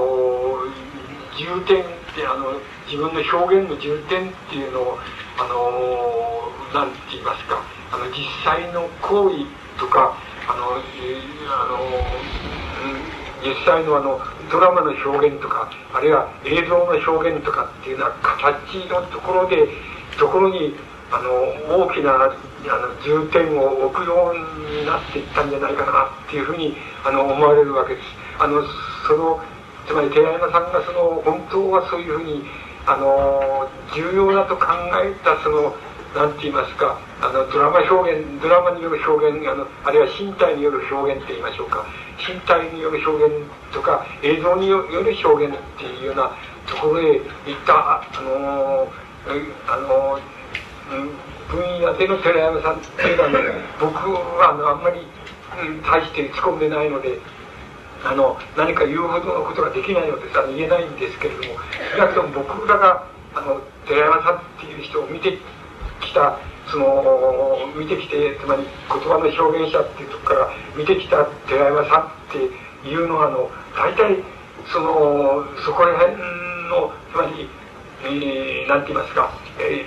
[1.34, 1.82] 重点
[2.12, 4.98] ってあの自分の表現の重点っていうのを
[5.40, 9.48] あの何て言いますかあの実際の行為
[9.80, 10.16] とか
[10.48, 11.78] あの、あの、
[13.42, 19.68] 実際のあのドラマの表現とかあるいは映像の表現とかっていうような形のところで
[20.18, 20.74] ところに
[21.10, 22.34] あの大きなあの
[23.02, 28.06] 重点を置くようになっていったんじゃないかなっていうふうにあの思われるわけです。
[28.38, 28.62] あの
[29.06, 29.40] その
[29.86, 32.44] つまり寺山さんがその本当はそういうふうに
[32.86, 34.66] あの重要だと考
[35.02, 35.74] えたその
[36.14, 41.86] 何て言いますかあのドラマ表現ドラマによる表現あのあるいは身体による表現って言いましょうか。
[42.18, 43.34] 身体による表現
[43.72, 44.88] とか映像による
[45.24, 46.30] 表現っていうような
[46.66, 48.88] ところへ行ったあの
[49.66, 50.20] あの
[51.48, 53.38] 分野での寺山さんっていうのはね
[53.80, 55.00] 僕はあのあんまり、
[55.66, 57.18] うん、大して打ち込んでないので
[58.05, 60.32] あの何か言うほどのことができないのです。
[60.57, 61.55] 言えないんですけれども
[61.98, 65.38] だけども僕らがあの寺山さんっていう人を見て
[66.00, 66.38] きた
[66.70, 74.22] その見てきてつまり言葉の表現者っていうとこから見てきた寺山さんっていうのはあの大体
[74.72, 77.48] そのそこら辺のつまり、
[78.05, 79.84] えー、なんて言いますか、え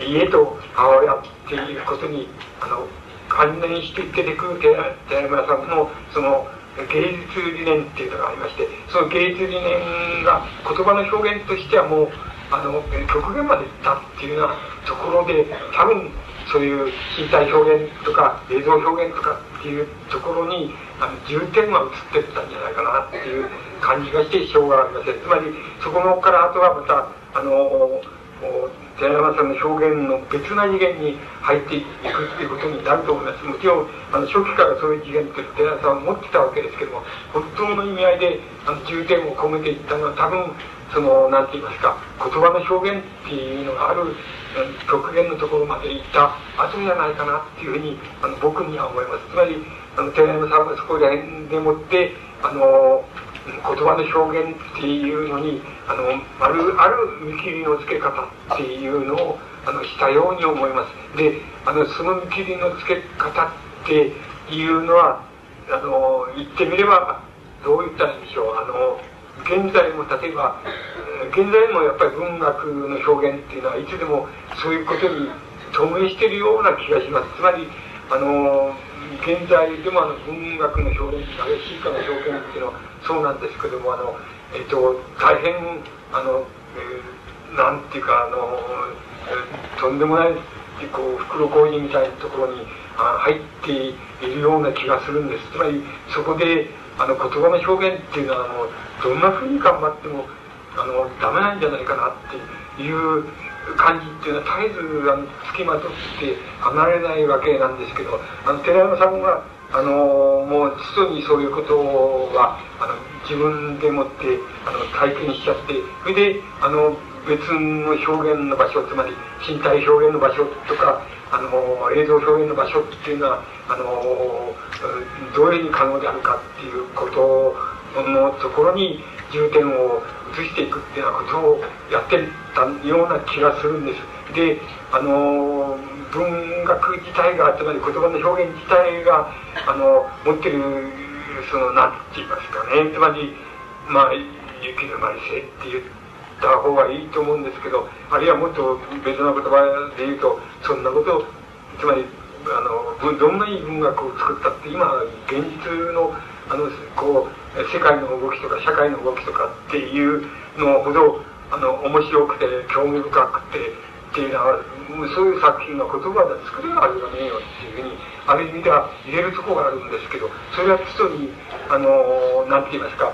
[0.00, 2.28] ー、家と母親っていうことに
[2.60, 2.86] あの
[3.28, 6.46] 関連して出てくる寺山さんのその
[6.86, 12.08] 芸術理念っていうのがありましてその芸術理念が言葉の表現としてはもう
[12.50, 14.54] あの極限までいったっていうような
[14.86, 16.10] ところで多分
[16.50, 21.80] そういう身体表現とか映像表現とかっていうところにあの重点が
[22.12, 23.48] 移ってったんじゃないかなっていう
[23.80, 25.20] 感じがしてしょうがありません。
[25.20, 25.52] つまり
[25.82, 28.00] そこのからあとはまたあの
[28.98, 33.44] 寺山さんの表現の別な次元に入っていくっていうことになると思います。
[33.44, 40.52] もちろんあの初期からそういう次元って寺山さんは持ってたわけですけども本当の意味合いであの重点を込めていったのは多分
[40.92, 44.16] その何て言いますか言葉の表現っていうのがある
[44.90, 49.30] 極限のところまで行った後じゃないかなっていうふうにあの僕には思います。
[49.30, 49.56] つまり
[49.96, 53.04] あの寺山さんはそこら辺でもってあの
[53.52, 58.22] 言葉の表現っていうのにあのあるある見切りのつけ方
[58.54, 61.16] っていうのをあのしたように思います。
[61.16, 63.50] であのその見切りのつけ方っ
[63.86, 64.12] て
[64.50, 65.24] いうのは
[65.70, 67.22] あの言ってみれば
[67.64, 68.54] どう言ったんでしょう。
[68.56, 69.00] あの
[69.44, 70.60] 現在も例えば
[71.30, 74.26] 現在もやっぱり文学の表現っていうのはいつでも
[74.62, 75.30] そういうことに
[75.72, 77.36] 透明してるような気がします。
[77.36, 77.68] つまり
[78.10, 78.74] あの
[79.22, 84.16] 現在でもあの文学の表現あるいは詩歌の表現っていうのはそうなんですけどもあの、
[84.54, 85.54] えっと、大変
[86.12, 86.44] あの、
[86.76, 88.60] えー、なんていうかあの、
[89.28, 90.32] えー、とんでもない
[90.92, 92.62] こう袋小路みたいなところに
[92.96, 95.52] あ入っているような気がするんです。
[95.52, 95.82] つまり
[96.14, 98.70] そこであの言葉の表現っていうのはあの
[99.02, 100.26] どんなふうに頑張っても
[100.76, 102.14] あのダメなんじゃないかなっ
[102.76, 103.24] ていう
[103.76, 111.76] 感じっていうのは絶えずあの付きまとって離れないわけなんですけどあの寺山さんはあのもうすぐにそういうこと
[112.34, 112.94] はあの
[113.28, 116.96] 自分でもってあの体験しちゃってそれであの
[117.28, 119.12] 別の表現の場所つまり
[119.46, 123.84] 身体表現の場所とかあの映像表現の場所っていうのはあの
[125.36, 127.54] どういうふうに可能であるかっていうこと
[128.08, 129.00] のところに
[129.32, 130.02] 重点を
[130.32, 131.60] 移していくっていうようなことを
[131.92, 132.18] やって
[132.54, 134.34] たような気がするんです。
[134.34, 134.60] で、
[134.92, 135.78] あの、
[136.12, 139.32] 文学自体が、つまり言葉の表現自体が、
[139.66, 140.60] あの、持ってる、
[141.50, 143.34] その、なんて言いますかね、つまり、
[143.88, 144.12] まあ、
[144.60, 145.84] 雪のまりせって言っ
[146.40, 151.24] た方がいいと思うんですけど、あるいはもっと別な言葉で言うと、そんなこと
[151.78, 152.04] つまり、
[152.44, 152.60] あ
[153.06, 154.84] の、どんないい文学を作ったって、今、
[155.26, 156.12] 現実の、
[156.50, 156.66] あの、
[156.96, 157.37] こう、
[157.72, 160.26] 世界の動きとか社会の動きとかっていう
[160.58, 164.60] のほど、あの、面白くて、興味深くて、っていうのは、
[165.14, 167.96] そういう作品の言葉で作れるはずがねえよっていうふうに、
[168.26, 171.30] ある意味では入れるところがあるんですけど、それは基礎に、
[171.68, 173.12] あの、なんて言いますか、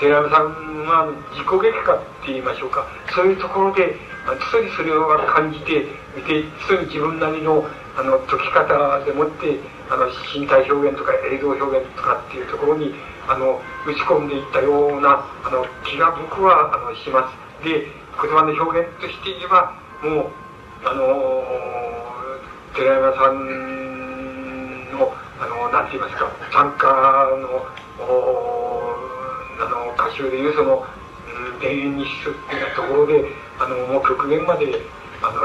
[0.00, 3.94] 寺山さんは自己劇化って言いましょうか、そういうところで、
[4.38, 7.66] 基礎にそれを感じて、で、基礎に自分なりの、
[7.98, 9.58] あの、解き方でもって、
[9.92, 12.94] あの身体表現とか映像表現とかっていうところに
[13.28, 17.64] あの打ち込んでいったようなあの気が僕はあのします。
[17.64, 17.86] で
[18.20, 20.26] 言葉の表現として言えばもう
[20.84, 21.44] あの
[22.74, 26.86] 寺山さんのあのなんて言いますか参加
[27.40, 27.66] の
[29.60, 30.84] あの歌集でいうその
[31.60, 33.24] 「田園日誌」っていうところで
[33.58, 34.82] あのもう極限まで
[35.22, 35.40] あの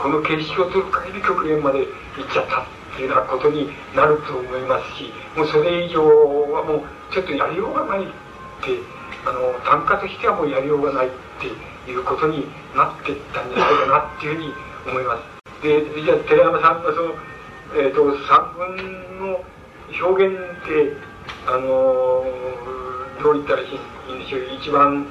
[0.00, 2.64] この形式を取る限り極限まで行っちゃったっ
[2.96, 8.78] ていうようなことになると思いますしもうそれ以上はもうちょっとやりようがないって
[9.26, 14.52] あの単価としてはもうやりようがないっていうことになっていったんじゃないかなっていうふうに
[14.86, 15.40] 思います。
[15.62, 17.14] でじゃあ寺山さんがその、
[17.76, 19.44] えーと、散文の
[20.08, 20.96] 表現って
[21.46, 22.24] あの
[23.22, 25.06] どう言ったらいいんでしょう一番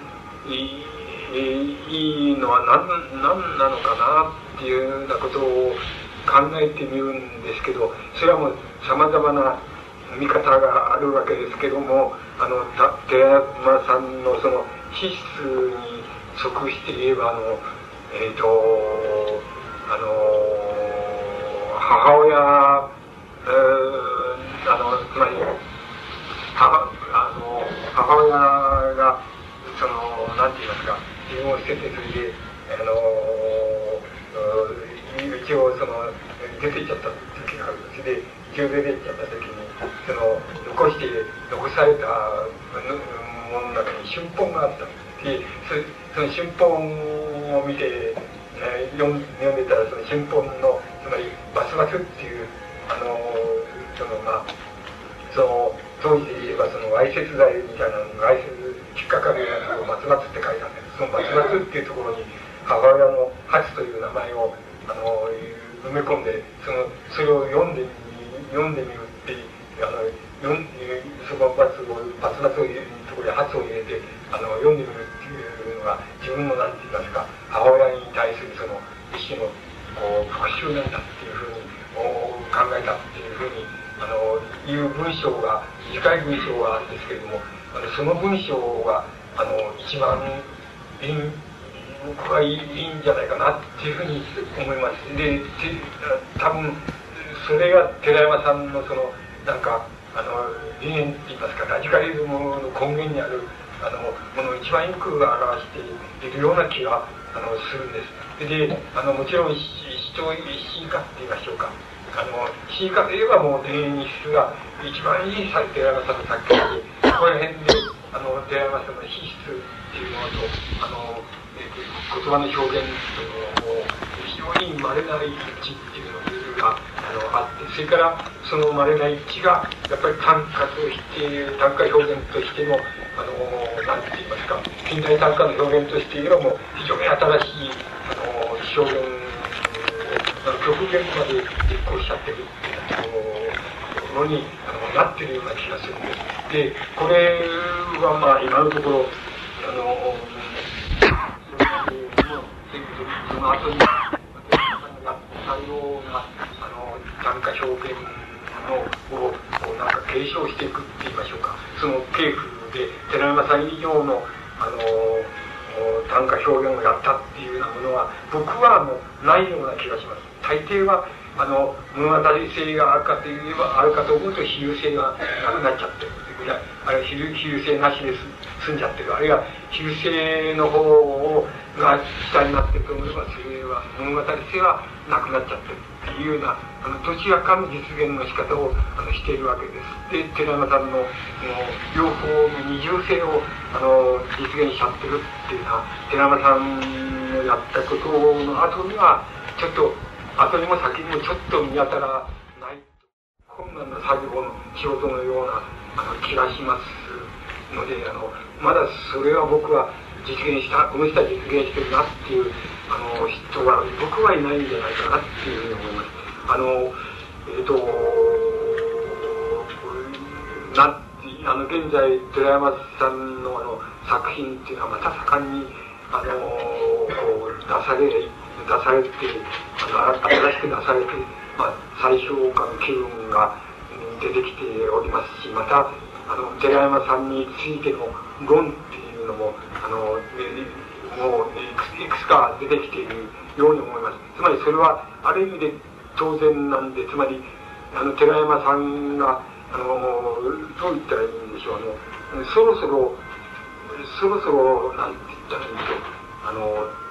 [0.47, 5.75] いいいいのは何何なのかなっていうようなことを
[6.25, 8.55] 考えてみるんですけどそれはもう
[8.87, 9.59] さまざまな
[10.17, 12.65] 見方があるわけですけどもあの
[13.07, 16.03] 寺山さんのその資質に
[16.37, 17.41] 即して言えばあの
[18.13, 19.41] えっ、ー、と
[19.91, 20.07] あの
[21.77, 22.89] 母親、
[23.45, 25.35] えー、あのつまり
[26.55, 28.29] 母あの母親
[28.95, 29.21] が
[29.79, 30.97] そのなんて言いますか
[31.29, 32.33] 自分を捨ててそれで
[32.73, 32.93] あの
[35.49, 35.93] 一応その
[36.61, 38.21] 出ていっちゃった時があるそれで
[38.53, 39.58] 一応出ていっちゃった時に
[40.07, 41.05] その残して
[41.51, 44.85] 残されたものの中に春本があった。
[45.23, 45.43] で
[46.15, 48.15] その春本を見て、
[48.97, 52.47] 読んでたらその春本のつまりバスバスっていう
[52.89, 53.19] あの
[53.97, 54.45] そのまあ
[55.33, 62.23] その当時で言えばそのわいせつ罪みたいなのわいせつ引っかかるようなところバツバツって書いてあるんですそのバツバツっていうところに
[62.63, 64.55] 母親のハツという名前を
[64.87, 65.27] あの
[65.83, 67.85] 埋め込んでそのそれを読んで
[68.51, 69.08] 読んでみる
[69.81, 70.03] あの
[70.41, 70.67] 読ん
[71.27, 74.01] そこバツをバツバツを入れるところに発を入れて
[74.31, 78.79] あの読んでみるっていうのが自分の何て言いますか母親に対するその
[79.15, 79.47] 一種の
[79.95, 81.69] こう復讐なんだっていうふうに
[82.51, 83.65] 考えたっていうふうに
[83.99, 87.41] あのいう文章が短い文章があるんですけれども
[87.75, 89.05] あのその文章が
[89.35, 90.17] あの一番
[91.01, 91.49] いい
[92.05, 94.23] 僕はいいいいんじゃないかなっていうふうに
[94.57, 95.17] 思います。
[95.17, 95.41] で
[96.37, 96.73] 多分
[97.47, 99.11] それが寺山さんのその
[99.49, 99.81] なんか
[100.13, 103.41] あの理念って言いますかラジカリズムの根源にある
[103.81, 103.97] あの
[104.37, 105.25] ものを一番よく表
[105.65, 107.01] しているような気が
[107.33, 108.45] あのするんです。
[108.45, 111.73] であのもちろん主張詩歌って言いましょうか
[112.13, 114.53] あの詩歌といえばもう田園日数が
[114.85, 116.61] 一番いい寺山さんの作品
[117.01, 117.73] でこの辺で
[118.13, 119.57] あの寺山さんの資質っ
[119.91, 120.45] ていうものと
[120.85, 121.25] あの、
[121.57, 123.89] えー、言葉の表現というのを
[124.29, 125.33] 非常に稀な一
[125.65, 126.77] 致っていうのが
[127.09, 132.77] あのあってそれからその稀な一致がやっぱり短歌として短歌表現としての
[133.17, 133.33] あの
[133.83, 137.73] なんて言いますか近代短歌の表現としていえばも非常に新しい
[138.09, 139.29] あの表現
[140.65, 142.45] 極限まで実行しちゃってるっ
[142.87, 143.11] てい
[144.11, 146.29] うのにあのなってるような気がするんです。
[146.51, 147.41] で、これ
[148.01, 149.05] はまあ今のところ、
[149.69, 150.15] あの、
[153.29, 156.58] その後に、やった
[157.29, 157.93] 参加、表現
[158.65, 158.81] の
[159.13, 159.29] を、
[159.77, 161.55] なんか継承していくって言いましょうか。
[161.79, 164.25] その系譜で、寺山さん以上の、
[164.57, 164.81] あの、
[166.09, 170.21] 短歌表現をやったっていうようなものは、僕はもうないような気がします。
[170.41, 171.05] 大抵は
[171.37, 175.15] あの物語性があるかといえばあるかと思うと比喩性が
[175.45, 176.11] なくなっちゃってる。
[176.85, 178.13] あるいは比喩性なしで
[178.65, 179.13] 済んじゃってる。
[179.15, 181.99] あるいは比喩性の方をが
[182.31, 184.21] 主体になってると思えばそれは物語
[184.51, 190.11] 性はなくなっちゃってるっていうようなあのどちらかの実現の仕方をあのしているわけです。
[190.11, 191.05] で寺山さんの
[191.95, 193.41] 両方の二重性を
[193.75, 196.79] あの実現しちゃってるっていうのは寺山さん
[197.31, 198.09] のやったこと
[198.43, 199.23] の後には
[199.59, 199.93] ちょっと
[200.39, 202.23] 後にも先にもちょっと見当たら
[202.63, 202.79] ない
[203.43, 205.59] 困難な作業の仕事のような
[205.99, 208.31] あの気がしますのであの
[208.63, 209.91] まだそれは僕は
[210.23, 212.51] 実現したこの人は実現してるなっていう
[212.87, 216.07] あの人は僕はいないんじゃないかなっていうふうに思います。
[216.47, 216.65] あの
[217.51, 217.75] えっ、ー、と
[220.79, 221.03] な
[221.51, 225.67] あの現在寺山さんのあの作品っていうのはまた盛んに
[226.11, 228.07] あのこう出され
[228.65, 229.09] 出されて
[229.93, 231.11] あの新しく出されて、
[231.57, 233.55] まあ、最小化の機運が
[234.21, 235.91] 出てきておりますしまた
[236.29, 238.07] あの寺山さんについての
[238.45, 239.53] 論っていうのも
[239.83, 240.19] あの
[241.17, 241.49] もう
[242.01, 245.73] いくつか出てきているように思いますつまりそれはある意味で
[246.17, 247.41] 当然なんでつまり
[247.95, 249.41] あの寺山さんが
[249.73, 249.85] あの
[250.79, 251.79] どう言ったらいいんでしょう
[252.33, 253.15] あのそろそろ
[254.19, 255.99] そろそろなんて言ったらいいんでしょう
[256.47, 257.08] あの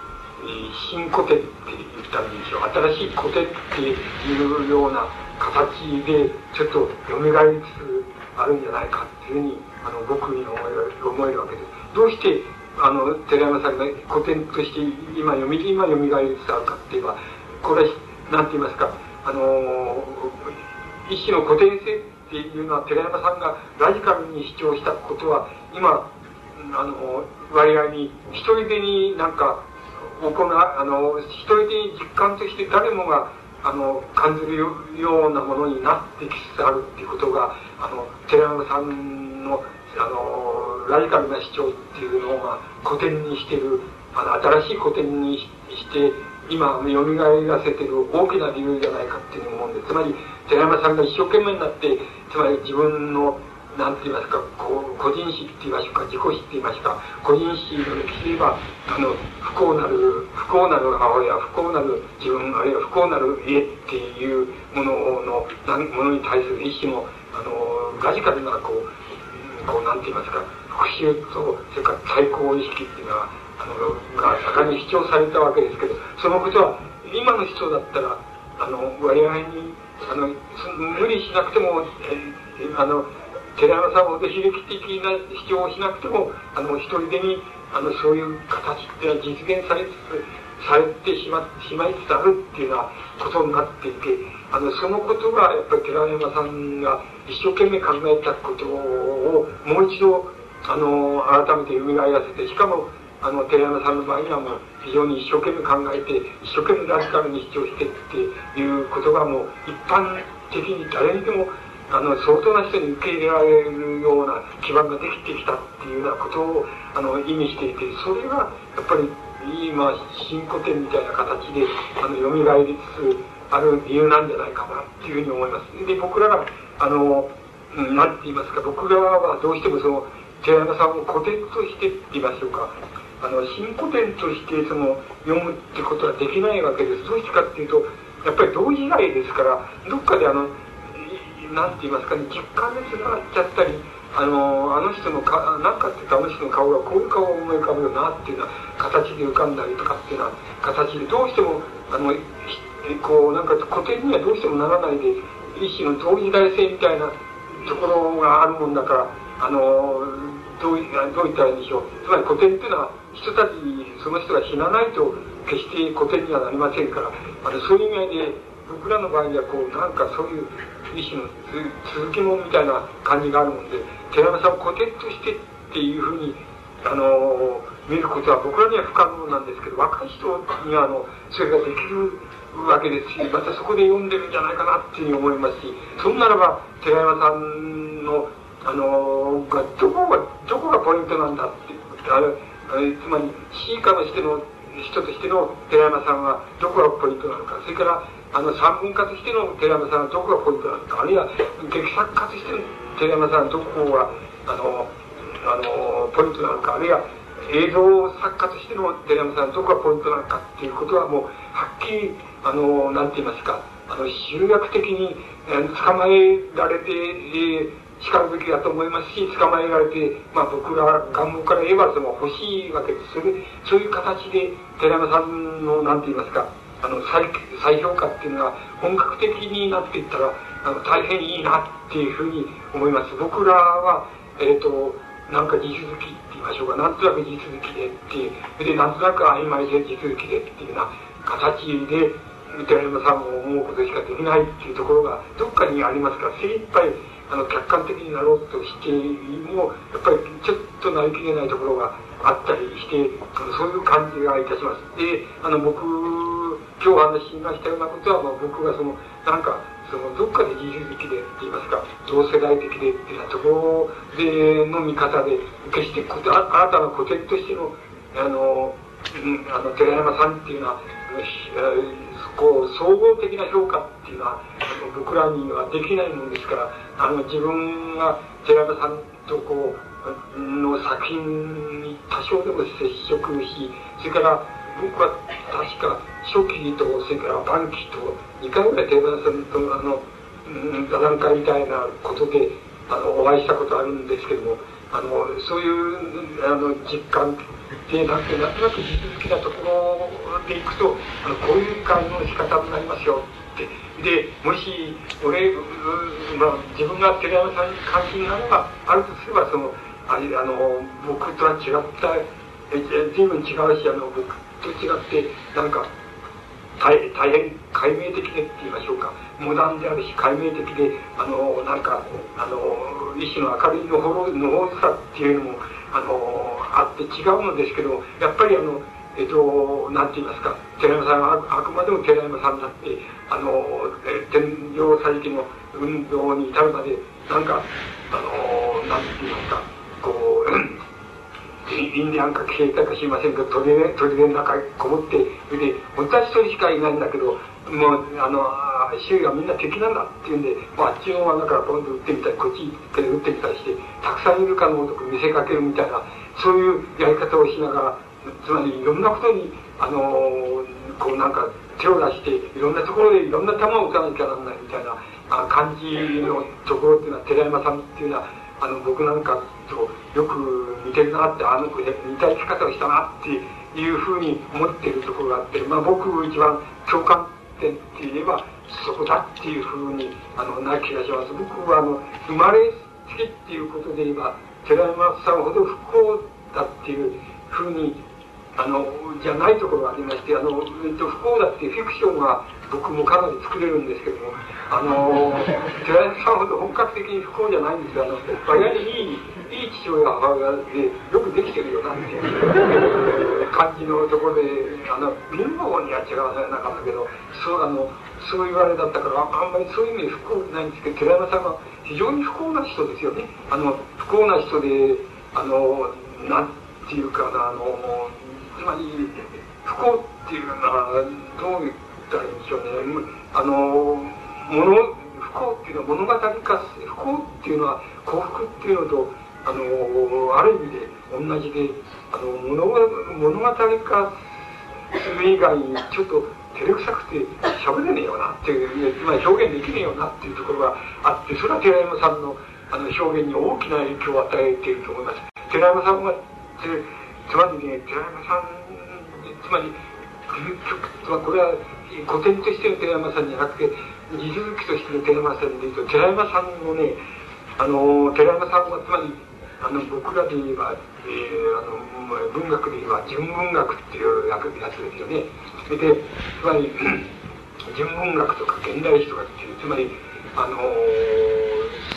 [0.90, 5.08] 新古典って言ったらいいでしょう新しい古典っていうような
[5.38, 8.04] 形でちょっと蘇りつつ
[8.36, 11.68] あるんじゃないかっていうふうにあの僕に思えるわけです。
[11.94, 12.42] どうして
[12.80, 14.80] あの寺山さんが古典として
[15.18, 17.18] 今読み今蘇りつつあるかって言えば
[17.62, 17.90] これは
[18.30, 20.04] 何て言いますかあの
[21.10, 26.10] 一種の古典性っていうのは寺山さんがラジカルに主張したことは今
[26.78, 29.64] あの割合に一人でになんか
[30.20, 39.62] 行う、あの、一人で実感として誰もが、あの、感じるようなものになってきつつあるっていうことが、あの、寺山さんの、
[39.98, 43.80] あの、ラジカルな主張っていうのを、古典にしてる、
[44.14, 45.46] あの、新しい古典にし
[45.92, 46.12] て、
[46.50, 47.04] 今、蘇
[47.46, 50.14] らせてる大きな理由じゃないかっていうふうに思うんで、つまり、
[50.48, 51.98] 寺山さんが一生懸命になって、
[52.30, 53.38] つまり自分の
[53.78, 58.58] なんて言いますか、こう個人史って言いましょうか、自己史って言いますか、個人史の歴史で言えば、
[58.90, 64.90] あの、不幸なる、不幸なる母親、不幸なる自分、あるいは不幸なる家っていうもの
[65.22, 65.46] の、
[65.94, 68.90] ものに対する意思も、あの、ラジカルな、こう、
[69.62, 70.42] こう、なんて言いますか、
[70.74, 73.30] 復讐と、それから最高意識っていうのは、
[73.62, 76.82] あの、が盛んに主張されたわけですけど、そのことは、
[77.14, 78.18] 今の人だったら、
[78.58, 79.70] あの、我々に、
[80.10, 80.34] あの、
[80.98, 81.86] 無理しなくても、
[82.58, 83.06] えあの、
[83.58, 85.18] 寺山さんほど悲劇的な
[85.50, 87.42] 主張をしなくても、あの、一人でに、
[87.74, 90.24] あの、そういう形っていうのは実現されつつ、
[90.66, 92.90] されてしましまいつつあるっていうような
[93.24, 93.98] ことになっていて、
[94.50, 100.30] あの、そのことが、やっぱり寺山さんが一生懸命考えたことを、もう一度、
[100.66, 102.88] あの、改めて蘇らせて、しかも、
[103.22, 107.88] あの、寺山さんの場合にはもう、非常に一生懸命考えて、一生懸命ラジカルに主張してっ
[108.54, 111.46] ていうことがもう、一般的に誰にでも
[111.90, 119.08] あの相当な人に受け入れられるような基盤ができてきたっていうようなことをあの意味していてそれがやっぱり
[119.70, 119.94] 今
[120.28, 121.64] 新古典みたいな形で
[121.96, 125.86] あの蘇りつつある理由なんじゃないかなっていうふうに思います。
[125.86, 126.44] で、僕らが、
[126.78, 127.28] あの、
[127.94, 130.06] なんて言いますか、僕らはどうしてもその、
[130.44, 132.68] 寺山さんを古典としてって言いましょうか、
[133.22, 137.04] あの、新古典としてその、読むってことはできないわけです。
[137.08, 137.86] どうしてかっていうと、
[138.26, 140.48] やっぱり同時代ですから、どっかであの、
[141.52, 143.74] なんて言いますかね、実感でつながっちゃったり、
[144.16, 151.60] あの、あの人のか、なんかってあの人の顔がこういう顔を思い浮かぶよなっていうような形で浮かんだりとかっていうような形で、どうしても、
[151.92, 152.12] あの、
[153.02, 155.20] こう、なんか古典にはどうしてもならないで、
[155.60, 157.10] 一種の同時代性みたいな
[157.68, 159.06] ところがあるもんだから、
[159.40, 159.60] あの、
[160.60, 160.78] どう
[161.14, 161.82] どう言ったらいいんでしょう。
[162.04, 163.52] つまり古典っていうのは、人たち、
[164.02, 165.14] その人が死なないと、
[165.46, 170.46] 決して古典にはなりませんから、あのそういう意味合いで、僕らの場合には、こう、なんかそういう
[170.94, 171.28] 一種の
[171.94, 173.70] 続きもみたいな感じがあるもん。
[173.70, 173.78] で、
[174.12, 174.60] 寺山さん。
[174.60, 175.36] を古典としてっ
[175.72, 176.34] ていうふうに、
[176.84, 179.46] あの、見ることは僕らには不可能なん。
[179.46, 180.26] ですけど、若い人
[180.66, 182.12] には、あの、それができる
[182.68, 184.08] わけですし、またそこで読ん。
[184.08, 184.32] でるん。
[184.32, 186.18] じゃないかなっていうふうに思いますし、そん。
[186.18, 187.88] ならば、寺山さん。
[188.08, 188.28] の、
[188.64, 190.18] あの、が、どこが、
[190.48, 191.36] どこがポイントなん。
[191.36, 191.74] だって、
[192.10, 192.32] あれ、
[192.96, 194.42] つまり、詩歌のしての、
[194.78, 196.22] 人としての寺山さん。
[196.22, 201.28] はどこがポイントなのか、それから、あの、三文化としての寺山さんはどこがポイントなのか、あるいは、
[201.72, 202.58] 劇作家としての
[202.98, 204.10] 寺山さんはどこが、
[204.46, 204.88] あの、
[205.48, 207.00] あの、ポイントなのか、あるいは、
[207.52, 211.22] 映像作家としての寺山さんはどこがポイントなのかっていうことはもう、
[211.56, 212.14] はっきり、
[212.44, 215.16] あの、なんて言いますか、あの、集約的に、
[215.48, 223.14] えー、捕まえられて、えー、しかるべきだと思いますし、捕まえられて、まあ僕ら願望から言えばその欲しいわけです。
[223.14, 223.32] それ
[223.64, 226.46] そういう形で寺山さんの、なんて言いますか、
[226.82, 227.24] あの再
[227.62, 230.32] 再評価っていうのが本格的になっていったら
[230.64, 233.14] あの大変いいなっていうふうに思います。
[233.18, 234.08] 僕らは
[234.40, 234.94] えっ、ー、と
[235.32, 240.90] なんか地続きって言いましょうかなんとなく地続きでっていうでなんとなく曖昧で地続きでっていうような
[241.26, 242.14] 形で
[242.66, 246.90] 寺山さんも思うことしかできないっていうところがどっかにありますから精一杯
[247.30, 248.88] あの客観的になろうとして
[249.52, 251.92] もやっぱりちょっとなりきれないところが
[252.24, 253.10] あったりして
[253.56, 254.80] そういう感じがいたします。
[254.96, 255.84] であの僕
[256.78, 258.94] 今日話しましたようなことは、まあ、僕がその
[259.26, 259.58] なんか
[259.90, 265.38] そのどっかで自主的でって言いますか同世代的でっていうようなところでの見方で
[265.72, 267.72] 決して新たな古典としての
[268.16, 270.80] あの、うん、あの寺山さんっていうのは
[272.36, 274.42] こう総合的な評価っていうのは
[274.94, 285.18] 僕らにはできないもんですからあの自分が寺山さんとこうの作品に多少でも接触しそれから僕は
[285.50, 290.02] 確か初期とそれから晩期と2回ぐらい寺田さんとあの
[290.46, 292.50] うん座談会みたいなことで
[292.88, 294.56] あのお会いしたことあるんですけども
[294.92, 297.36] あのそういうあの実感
[297.92, 303.24] でなんてなんとなく地続きなところでいくとあのこういう感の仕方になりますよ
[303.54, 303.88] って。
[303.98, 304.94] でもし
[305.26, 305.52] 俺、
[306.38, 309.74] まあ、自分が寺山さんに関心があればあるとすればその
[310.06, 312.14] あの僕とは違った
[312.70, 314.22] 随分違うしあの僕
[314.62, 315.86] と違ってなんか
[316.80, 319.12] 大大変解明的でって言いましょうか。
[319.38, 322.02] モダンであるし解明的であのなんか
[322.36, 325.58] あの一種の明るいのほろのほろさっていうのも
[325.92, 328.80] あのあって違うのですけどやっぱりあの
[329.18, 333.66] えっと、なんて言いますか、寺山さんはあくまでも寺山さんだって、あの、
[334.30, 335.42] 天井再起の
[335.74, 336.94] 運動に至るまで、
[337.28, 337.60] なんか、
[338.12, 339.62] あの、なんて言いますか、
[340.02, 340.87] こう、
[341.74, 348.40] インディアンか消えたか知りませんけど、鳥で、鳥の中にこもって、それで、本当は一人しかいないんだけど、もう、あの、
[349.08, 352.64] 周囲がみんな敵なんだっていうんで、もうあっちの罠からポンと撃ってみたり、こっち
[352.94, 356.02] から撃ってみたりして、たくさんいるかのごとく見せかけるみたいな、
[356.40, 357.98] そういうやり方をしながら、
[358.44, 360.64] つまりいろんなことに、あの、
[360.98, 364.96] こうなんか手を出して、いろんなところでいろんな球を打たなきゃならないみたいな
[365.48, 368.26] 感じのところっていうのは、寺山さんっていうのは、
[368.60, 369.88] あの僕なんかと
[370.18, 371.86] よく似てるなってあの子似
[372.16, 373.28] た生き方をしたなって
[373.78, 377.28] いうふうに思っているところがあって、まあ、僕一番共感
[377.60, 378.44] 点って言えば
[378.84, 381.32] そこだっていうふうにあのな気がします。
[381.32, 382.58] 僕はあの生まれ
[383.08, 384.36] つきっていうことで言えば
[384.66, 386.22] 寺山さんほど不幸
[386.54, 387.94] だっていうふうに
[388.56, 388.84] あの
[389.22, 390.50] じゃないところがありましてあの、
[390.84, 394.32] えっと、不幸だっていうフィクションが僕もかなり作れるんですけども
[394.70, 395.32] あの
[395.86, 403.38] 寺山さんほど本格的に不幸じゃないんですがあの割合にいいいい父親母親でよくできてるよなっていう。
[403.58, 404.42] 感じのところで
[404.86, 407.08] あの貧乏には違わなかったけど
[407.42, 407.90] そうあの
[408.30, 413.24] そう言われだったからあんまりそういう意味で不幸ないんですけど寺山さんは非常に不幸な人ですよね。
[413.50, 414.94] あの不幸な人で
[415.34, 415.90] あの
[416.28, 416.52] なん
[416.88, 418.10] ていうかなあの
[418.58, 418.86] つまり
[419.64, 421.04] 不幸っていうのは
[421.40, 421.74] どういう
[422.08, 423.04] ったらいいんでしょうね。
[423.34, 429.12] あの、もの、不幸っていうのは物語化、不幸っていうのは幸福っていうのと、
[429.44, 431.70] あの、ある意味で同じで、
[432.12, 434.12] あの、物物語化
[434.92, 436.24] する以外にちょっと
[436.56, 437.20] 照れくさくて
[437.64, 442.36] 喋れねえよなっていう、つまり表現できねえよなっていうところがあって、それは寺山さんの
[442.70, 445.16] あの表現に大きな影響を与えていると思います。
[445.50, 446.12] 寺山さんは、
[446.60, 448.48] つまりね、寺山さん、
[449.40, 449.72] つまり、
[450.28, 451.54] つまりこれは
[452.06, 456.94] 古典としての寺山さんじゃなくて、地続きとしての寺山さんでいうと、寺山さんのね、
[457.58, 459.14] あの、寺山さんはつまり、
[459.62, 465.24] あの、僕らで言えば、えー、あの、文学で言えば、純文学っていうやつですよね。
[465.66, 466.04] それで、
[466.40, 466.70] つまり、
[467.76, 469.90] 純文学とか現代史とかっていう、つまり、
[470.38, 470.56] あの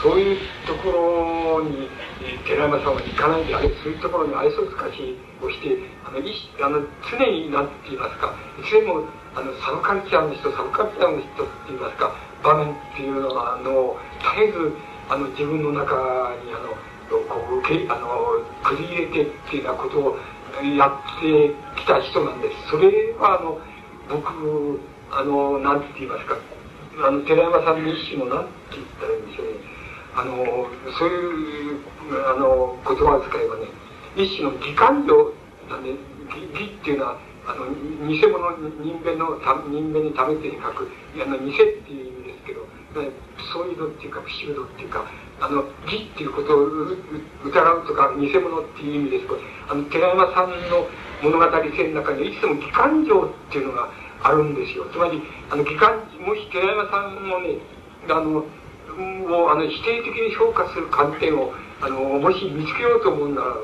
[0.02, 1.88] そういうところに
[2.48, 9.06] 寺山さんは行かないであれそういうところに愛想尽かしをしてあのいあの常に何て言いますかいつでも
[9.36, 12.12] あのサブカルチャーの人サブカルチャーの人って言いますか
[12.44, 13.96] 場面っていうのはあの
[14.36, 14.76] 絶えず
[15.10, 15.96] あの自分の中
[16.44, 16.76] にあの
[17.10, 20.18] こう受けあの繰り入れてっていうようなことを
[20.64, 22.72] やってきた人なんです。
[22.72, 23.60] それはあの
[24.10, 24.80] 僕
[25.12, 26.38] あの何て言いますか
[27.08, 29.54] あの寺山さんの一種の何て言ったらいいんでしょうね。
[30.16, 30.36] あの
[30.98, 31.80] そういう
[32.28, 33.68] あの言葉を使えばね
[34.16, 35.34] 一種の義感情
[35.70, 37.66] なんで義っていうのはあの
[38.08, 38.52] 偽物
[38.82, 39.38] 人間の
[39.68, 40.88] 人間に食べて書く
[41.22, 42.68] あの偽っていう意味ですけど
[43.54, 45.06] そういうのっていうか不思議度っていうか
[45.40, 46.66] あの義っていうことを
[47.44, 49.38] 疑うとか偽物っていう意味ですと
[49.70, 50.86] あの寺山さんの
[51.24, 53.90] 物語性の中にいつも義感情っていうのが
[54.24, 54.86] あるんですよ。
[54.92, 57.58] つまり、あの、機関、もし寺山さんもね、
[58.10, 58.46] あの、
[59.00, 63.56] をあの否定的に評価する観点をあのもし見つけようと思うならね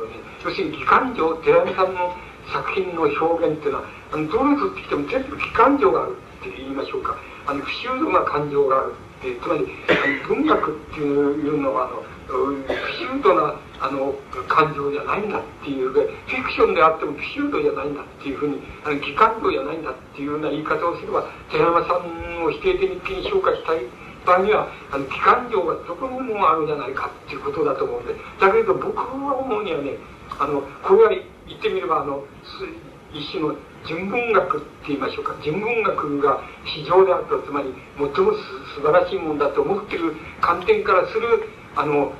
[0.44, 2.16] 要するに機関情寺山さんの
[2.53, 7.18] 作品の表現っていうのはあのどれ取ってきても全部機関情があるって言いましょうか。
[7.48, 14.14] あの不修道な感情があるってつまりあの文学っていうのはあの不修道なあの
[14.48, 23.86] 感情じゃないんだっていうフィクションであっても不修道じゃないんだっていうふうにあの義感情じゃないんだっていうような言い方をすれば寺山さんを否定的に評価したい
[24.26, 29.95] 場合にはあの機関情がどこにもあるんじゃないかっていうことだと思うんでだけど僕は思うにはね
[30.40, 31.11] あのこれは
[31.48, 32.24] 言ってみればあの
[33.14, 33.56] 一種の
[33.88, 35.36] 純文学って言いましょうか。
[35.44, 38.34] 純文学が市場であるとつまり最も
[38.76, 42.11] 素晴らしいものだと思ってる観点からするあの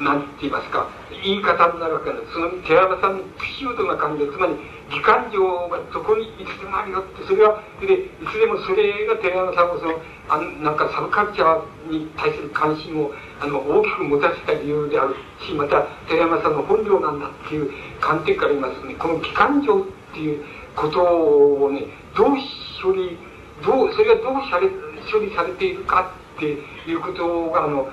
[0.00, 0.88] 何て言いますか。
[1.10, 2.32] 言い方になるわけです。
[2.32, 4.54] その寺山さんの不修道な感じでつまり
[4.90, 13.10] 義感情がそこにいつでもあるよってそれはでいつでもそれが寺山さんをそのあなんかサブカルチャーに対する関心を
[13.40, 15.14] あの大きく持たせた理由である
[15.46, 20.44] しまた寺山さんの本領なんだっていう観点から言いますとねこの義感情っていう
[20.76, 21.86] ことをね
[22.16, 22.36] どう
[22.82, 23.16] 処理
[23.64, 24.68] どうそれがどうされ
[25.10, 26.44] 処理されているかって
[26.88, 27.88] いうことがあの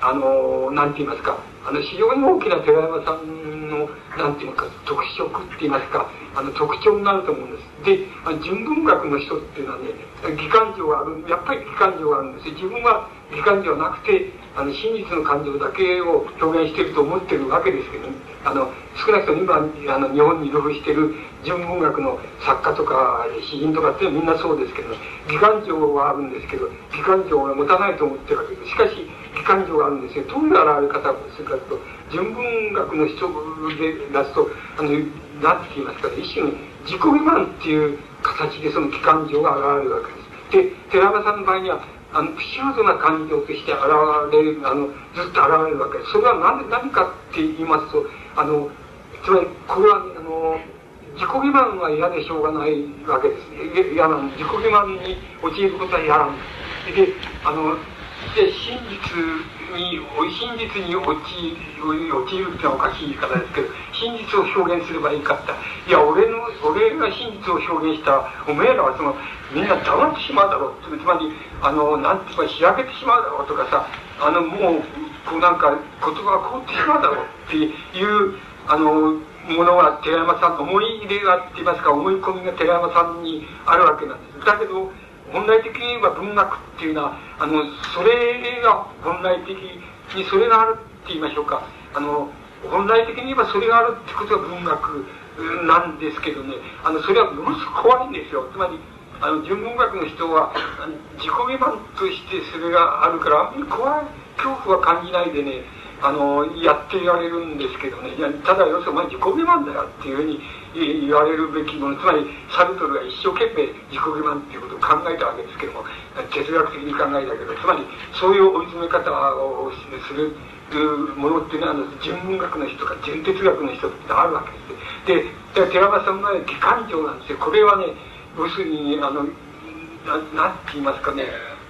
[0.00, 3.88] あのなんて言いますかあの非常に大きな寺山さんの
[4.18, 7.73] なんて言いますか特色って言いますかあの特徴になると思うんです。
[7.84, 8.08] で
[8.42, 9.92] 純文学の人っていうのはね
[10.24, 19.58] 義感情があるやっぱり義感情があるんです自分は義感情なくてあの真実の感情だけを表現していると思ってるわけですけど、ね、あの少なくとも今
[19.94, 24.94] あの日本に流布している純文学の作家とか詩人とかってみんなそうですけど
[25.28, 28.70] 義感情はあるんですけど義感情は持たないと思ってるわけです。
[28.70, 28.94] しかし
[29.34, 30.24] 義感情があるんですよ。
[30.30, 31.80] どういう現れ方をするかというと
[32.12, 33.28] 純文学の人
[33.76, 34.48] で出すと
[34.78, 34.88] あの
[35.42, 36.52] 何て言いますかね一種の
[36.84, 40.24] 自己欺瞞っていう形でその義感情が現れるわけです。
[40.52, 43.80] で寺山さんの場合にはあの不修道な感情として現
[44.32, 46.12] れるあのずっと現れるわけです。
[46.12, 48.06] それは何何かって言いますと
[48.36, 48.70] あの
[49.24, 50.60] つまりこれはあの
[51.14, 53.94] 自己欺瞞は嫌でしょうがないわけです。
[53.94, 56.42] 嫌な自己欺瞞に陥ることは嫌なんで
[56.92, 57.08] すで
[57.44, 57.76] あの
[58.34, 59.00] で真実
[59.74, 65.52] に真実に陥陥るってのはおかしい言い方ですけど真実を表現すればいいかって
[65.90, 69.14] いや俺の俺が真実を表現したらおめえらはその
[69.52, 71.30] みんな黙ってしまうだろうつまり
[71.60, 73.86] あのなんていうかしらけてしまうだろうとかさ
[74.20, 74.82] あのもう
[75.26, 84.46] こうなんか言葉が凍ってしまうだろうっていうあのものが寺山さんの思い入れがって言いますか思い込みが寺山さんにあるわけなんです。
[84.46, 84.90] だけど
[85.32, 87.64] 本来的に言えば文学っていうのはあの
[87.94, 91.62] それが本来的にそれがあるって言いましょうか。
[91.94, 92.30] あの
[92.70, 95.06] 本来的に言えばそれがあるってことが文学
[95.66, 96.54] なんですけどね。
[96.82, 98.48] あのそれはものすごく怖いんですよ。
[98.52, 98.78] つまり
[99.20, 100.52] あの純文学の人は
[101.16, 104.04] 自己欺瞞としてそれがあるからあんまり怖い
[104.36, 105.62] 恐怖は感じないでね
[106.02, 108.10] あのやっていられるんですけどね。
[108.44, 110.40] ただ要するに自己欺瞞だよっていうふうに
[110.74, 115.84] 言われるべきものつまりサルトルが一生懸命自己欺瞞っていうことを考えたわけですけども
[116.34, 117.86] 哲学的に考えたけどつまり
[118.18, 120.34] そういう追い詰め方をする
[121.16, 124.50] ものっていうのは純文学の人とか純哲学の人ってあるわけ
[125.14, 127.94] ですで寺間さんの機関情なんですよこれはね
[128.36, 129.22] 要するにあの
[130.04, 131.24] ななんて言いますかね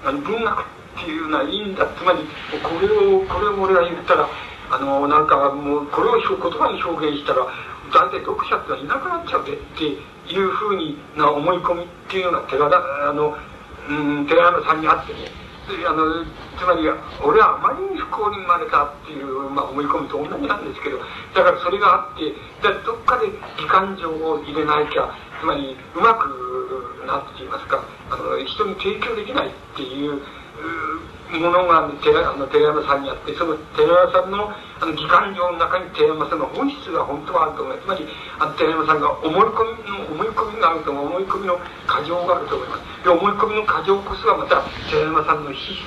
[0.05, 0.65] あの文学っ
[1.05, 2.21] ていうのはいいんだつまり
[2.63, 4.29] これをこれを俺が言ったら
[4.71, 7.47] あのなんかもうこれを言葉に表現したら
[7.95, 12.77] 大体読者ってはいなくなっちゃうでっていうふうにな思い込みっていうのが寺田
[13.09, 13.39] あの、
[13.89, 15.45] うん、寺山さんにあってね。
[15.65, 16.29] あの
[16.61, 16.85] つまり
[17.25, 25.09] 俺はあまりに不幸に生まれたっていう、まあ、思い込みと同じなんですけどだからそれがあってだどっかで時間情を入れなきゃ
[25.41, 26.29] つまりうまく
[27.09, 27.81] なんて言いますか
[28.13, 30.21] あの人に提供できないっていう
[31.33, 37.87] ものが寺あの寺山さんにあってその寺山さんのあの議官状の中に寺山さんの本質が本当はあると思います。
[37.87, 38.07] つまり
[38.39, 43.05] あの寺山さんが思い込みの思い込みがあると思い込みの過剰があると思います。
[43.05, 45.81] で思い込みの過剰こそがまた寺山さんの資質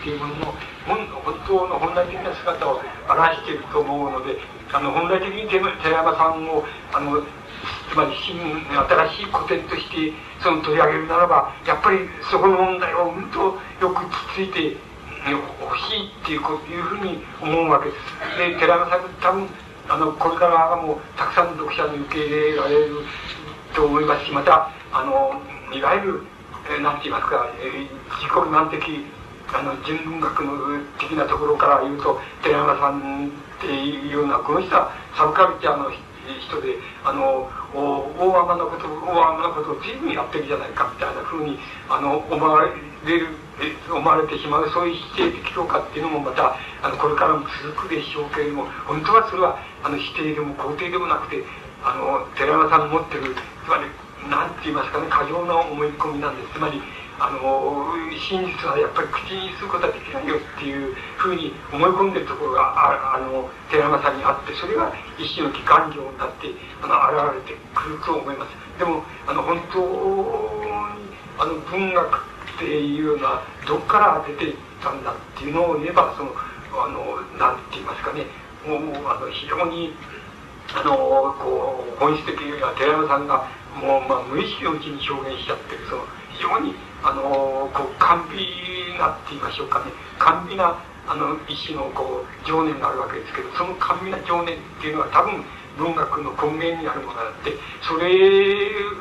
[0.00, 0.54] っていうものの
[0.86, 0.98] 本
[1.46, 4.36] 当の本来的な姿を表していると思うので
[4.72, 7.24] あの本来的に寺山さんをあの
[7.90, 10.12] つまり新新しい古典として
[10.42, 11.98] その取り上げるならばやっぱり
[12.30, 14.04] そこの問題をうんとよく
[14.34, 14.76] つついて
[15.30, 18.38] 欲しいっていういうふうに思うわけです。
[18.38, 19.48] で寺山さん多分
[19.88, 23.04] あのこれからもうたくさんの読者に受け入れられる
[23.74, 25.40] と思いますしまたあの
[25.76, 26.22] いわゆる、
[26.70, 27.88] えー、なんて言いますか、えー、
[28.20, 28.80] 自己満的
[29.52, 33.30] あの純文学の的なところから言うと寺山さんっ
[33.60, 36.00] ていうようなこの人はサブカルチャーの人
[36.32, 43.28] 人であの大雨のこと大雨のことを随分やってるじゃないかみたいなふうにあの思われる
[43.90, 51.44] 思われてしまうそういう否定的評価っていうのもまたあのこれからも続くでしょうけれども本当はそれはあの否定でも肯定でもなくて
[51.84, 53.34] あの寺山さんの持ってる
[53.64, 53.84] つまり
[54.30, 56.54] 何て言いますかね過剰な思い込みなんです。
[56.54, 56.80] つまり
[57.18, 66.50] あの真実はやっぱり口にすることはできないよっていうふうに思い込んでるところがああの寺山さんにあってそれが一種の機関情になって
[66.82, 76.30] あの現れてくると思いますでもあの本当にあの文学っていうのはどっから出ていったんだっていうのを言えばその
[76.74, 78.26] あのなんて言いますかね。
[78.66, 79.92] もうあの非常に
[80.74, 80.96] あの
[81.38, 83.46] こう本質的には寺山さんが
[83.76, 86.74] もう、まあ、無意識のうちに表現しちゃってるその非常に
[87.04, 89.92] あのこう甘美なって言いましょうかね。
[90.18, 95.44] 甘美なあの一種のこう情念があるわけですけどその甘美な情念っていうのは多分
[95.76, 97.52] 文学の根源にあるものであって
[97.84, 98.08] それ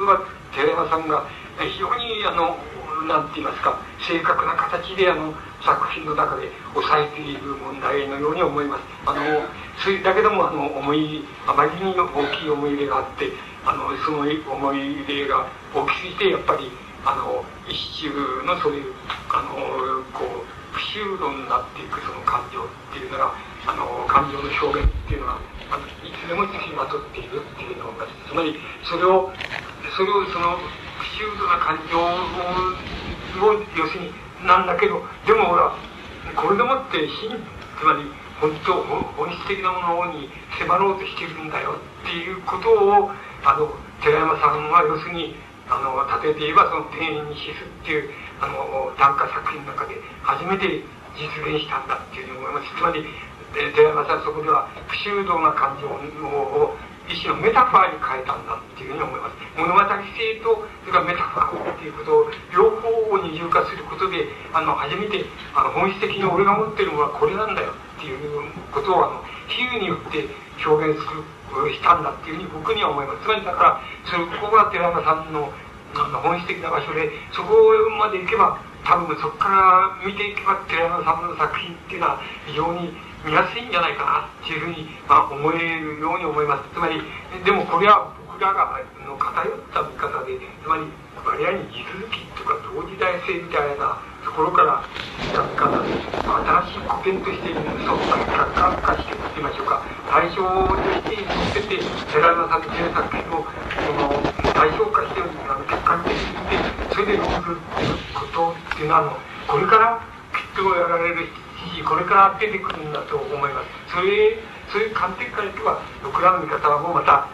[0.03, 1.23] は寺山さんが
[1.63, 2.59] 非常にあの
[3.07, 8.84] なんて言いますか正確な形であの作品の中で抑えている問題のように思います。
[9.05, 9.47] あの
[9.80, 13.31] それだけどもあの思いあまりに大きい思い入れがあって
[13.65, 14.27] あのその思
[14.73, 16.69] い入れが大きすぎてやっぱり
[17.05, 18.13] あの一種
[18.47, 18.93] のそういう
[19.30, 23.34] あのこう不修道になっていくその感情っていうのが
[23.67, 25.39] あの感情の表現っていうのは
[25.71, 29.31] あのいつでもつきまとっているっていうのがつまりそれを
[29.95, 34.11] それをその不修道な感情を要するに
[34.45, 35.75] なんだけどでもほら
[36.35, 37.35] これでもって真
[37.80, 38.07] つまり
[38.39, 38.84] 本当
[39.15, 43.11] 本質的なものに迫ろうとしてるんだよっていうことを
[43.45, 43.71] あの
[44.01, 45.35] 寺山さんは要するに
[45.69, 48.10] あの例えて言えばその「天に死す」っていう
[48.41, 50.84] あの短歌作品の中で初めて
[51.15, 53.06] 実現したんだっていうふうに思いますつまり
[53.53, 56.76] 寺山さんそこでは不修道な感情を
[57.07, 70.26] 一種のメタファーに変えたんだっていうふうに思います物語性とそれからメタファーっていうことを両方を二重化することであの初めてあの本質的に俺が持ってるものはこれなんだよっていうことをあの比喩によって
[70.65, 71.23] 表現する
[71.73, 75.49] したんだっていうふうに僕には思いますつまりだからそここが寺山さんの
[75.93, 77.53] 本質的な場所でそこ
[77.99, 79.47] まで行けば多分そこか
[80.01, 82.91] ら見ていけば寺山さんの作品っていうのは非常に
[83.23, 86.99] 見やすいんじゃないかなっていうふうに、まあ、思えるように思いますつまり
[87.45, 90.84] でもこれは僕らがの偏った見方でつまり
[91.23, 94.83] 割合に地続きとか同時代性みたいなところから
[95.33, 99.83] 学科が新しい古典としてそう客観化していきましょうか。
[100.09, 101.77] 対象として乗せて
[102.11, 104.21] 寺山さんの作品をその
[104.53, 106.57] 対象化してあの客観的に見て
[106.93, 109.17] それで論ずるっていうことっていうのは
[109.47, 110.01] これから
[110.33, 111.27] きっとやられる
[111.75, 113.93] しこれから出てくるんだと思います。
[113.93, 114.37] それ
[114.71, 117.27] そういう観点から言えば僕らの見方はもうまた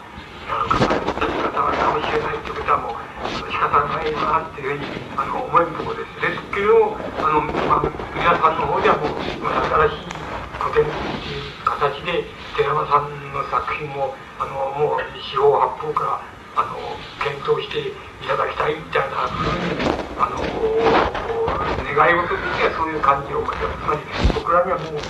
[0.50, 4.86] 方はかもしれないということはもう仕方ないなっていうふうに
[5.16, 7.40] あの思えるところですですけどあの、
[7.70, 10.20] まあ、皆さんの方ではもう新しい
[10.58, 12.24] 古典っていう形で
[12.56, 16.76] 寺山さんの作品もあのもう四方八方からあの
[17.22, 19.86] 検討していただきたいみたいなふうに
[20.18, 20.42] あの
[21.94, 23.50] 願い事としてはそういう感じをつ
[23.86, 24.00] まり
[24.34, 25.02] 僕らにはもう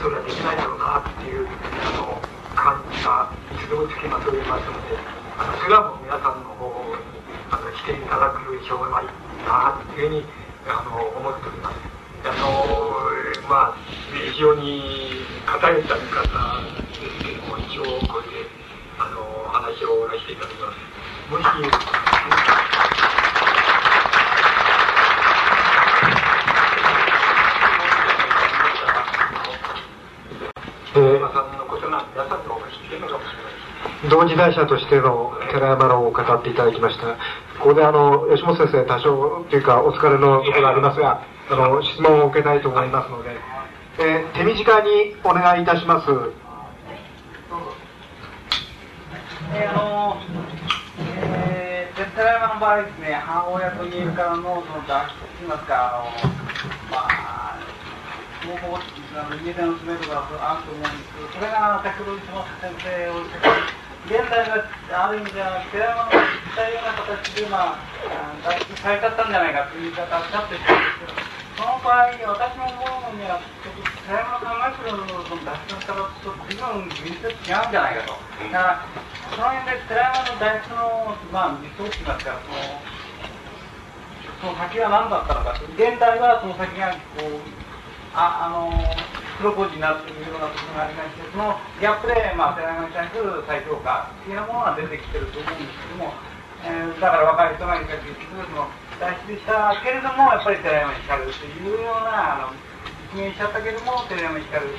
[0.00, 2.19] それはできないだろうなっていうあの
[2.60, 4.92] 感じがいつでもつきまといますので
[5.40, 7.00] あのそれはもう皆さんの方に
[7.48, 9.08] あのしていただくしょうがない
[9.48, 10.28] なっていうふうに
[10.68, 11.80] あの思っております。
[12.20, 12.68] あの
[13.48, 13.76] まあ
[14.12, 18.44] 非常に偏った見方ですけども一応これで
[19.00, 20.76] あの話を終わらせていただきます。
[21.32, 21.44] もし
[30.92, 31.49] えー
[34.08, 37.18] 同時代者としての寺山論を語っていただきました。
[37.60, 43.36] ここであの、吉本先生多少というかお疲れのところがありますが、あの、質問を受けたいと思いますので、
[43.98, 46.06] えー、手短にお願いいたします。
[49.52, 50.16] えー、あの
[51.22, 56.30] えー、寺山の場合ですね、母親と家からのその脱出といいますか、あの
[56.90, 57.58] まあ、
[58.46, 58.80] もう
[59.18, 63.20] あの家での詰めとかあると思うんですけど、それが先ほど石本先生を
[64.06, 64.64] 現代が
[65.04, 67.84] ある意味では寺山の実際ような形で、まあ、
[68.42, 73.36] 脱出されちゃったんじゃないかという言い方をおっしゃってるんですけど、その場合、私も思うのには、
[74.08, 78.16] 寺山の考えてるその脱出の仕方と随分現実違うんじゃないかと。
[78.48, 78.88] だから、
[79.28, 82.56] その辺で寺山の脱出の、まあ、理想といいますか、その、
[84.40, 85.68] その先は何だったのかと。
[85.76, 87.44] 現代はその先が、こう、
[88.16, 88.72] あ、あの、
[89.40, 96.12] 黒工事になっているようなことがありまして、そのギャップで、まあ、寺山に対する再評価というようなものが出てきてると思うんですけども、
[96.60, 98.68] えー、だから若い人がいた結局その
[99.00, 102.52] 脱出したけれども、やっぱり寺山に光るというような、あの、
[103.16, 104.76] 実現しちゃったけれども、寺山に光る。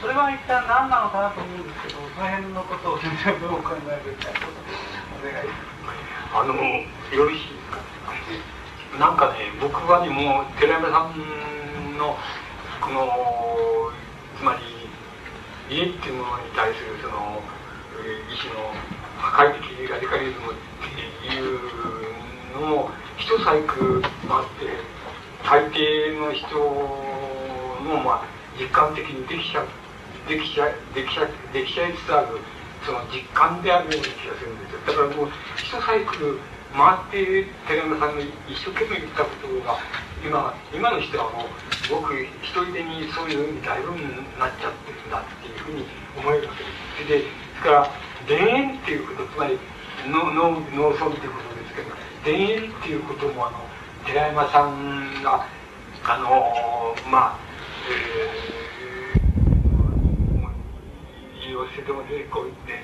[0.00, 4.32] それは一体何なのかなと思うんですけど、その辺のことを先生どうお考えですか
[5.12, 5.52] お願いし
[5.84, 6.00] ます。
[6.32, 8.96] あの、よろしいですか？
[8.96, 12.16] なんかね、僕はね、もう、寺山さんの、
[12.80, 13.04] この
[14.40, 14.64] つまり
[15.68, 17.44] 家っていうものに対するその
[18.24, 18.72] 意志の
[19.20, 20.56] 破壊的ラディカリズムっ
[21.20, 21.60] ていう
[22.56, 24.02] のも一サイクル
[24.32, 24.80] あって
[25.44, 28.26] 大抵の人のまあ
[28.58, 29.66] 実感的にできちゃ
[30.26, 32.40] できちゃできちゃできちゃいつつある
[32.86, 35.28] その実感であるような気がするんですよだからもう
[35.60, 36.40] 一サイクル
[36.72, 39.76] 回って寺山さんの一生懸命言ったことが
[40.22, 43.92] 今今の人はもうすごく一人でにそういうふうにだいぶ
[44.38, 45.84] なっちゃってるんだっていうふうに
[46.16, 46.70] 思えるわけで
[47.00, 47.08] す。
[47.08, 47.24] でで
[47.56, 47.88] すから
[48.28, 49.58] 田園っていうことつまり
[50.06, 51.90] 農農農村っていうことですけど
[52.24, 53.58] 田園っていうこともあの
[54.06, 55.46] 寺山さんが
[56.04, 57.38] あのまあ、
[57.88, 62.76] えー、利用してでも出てこいって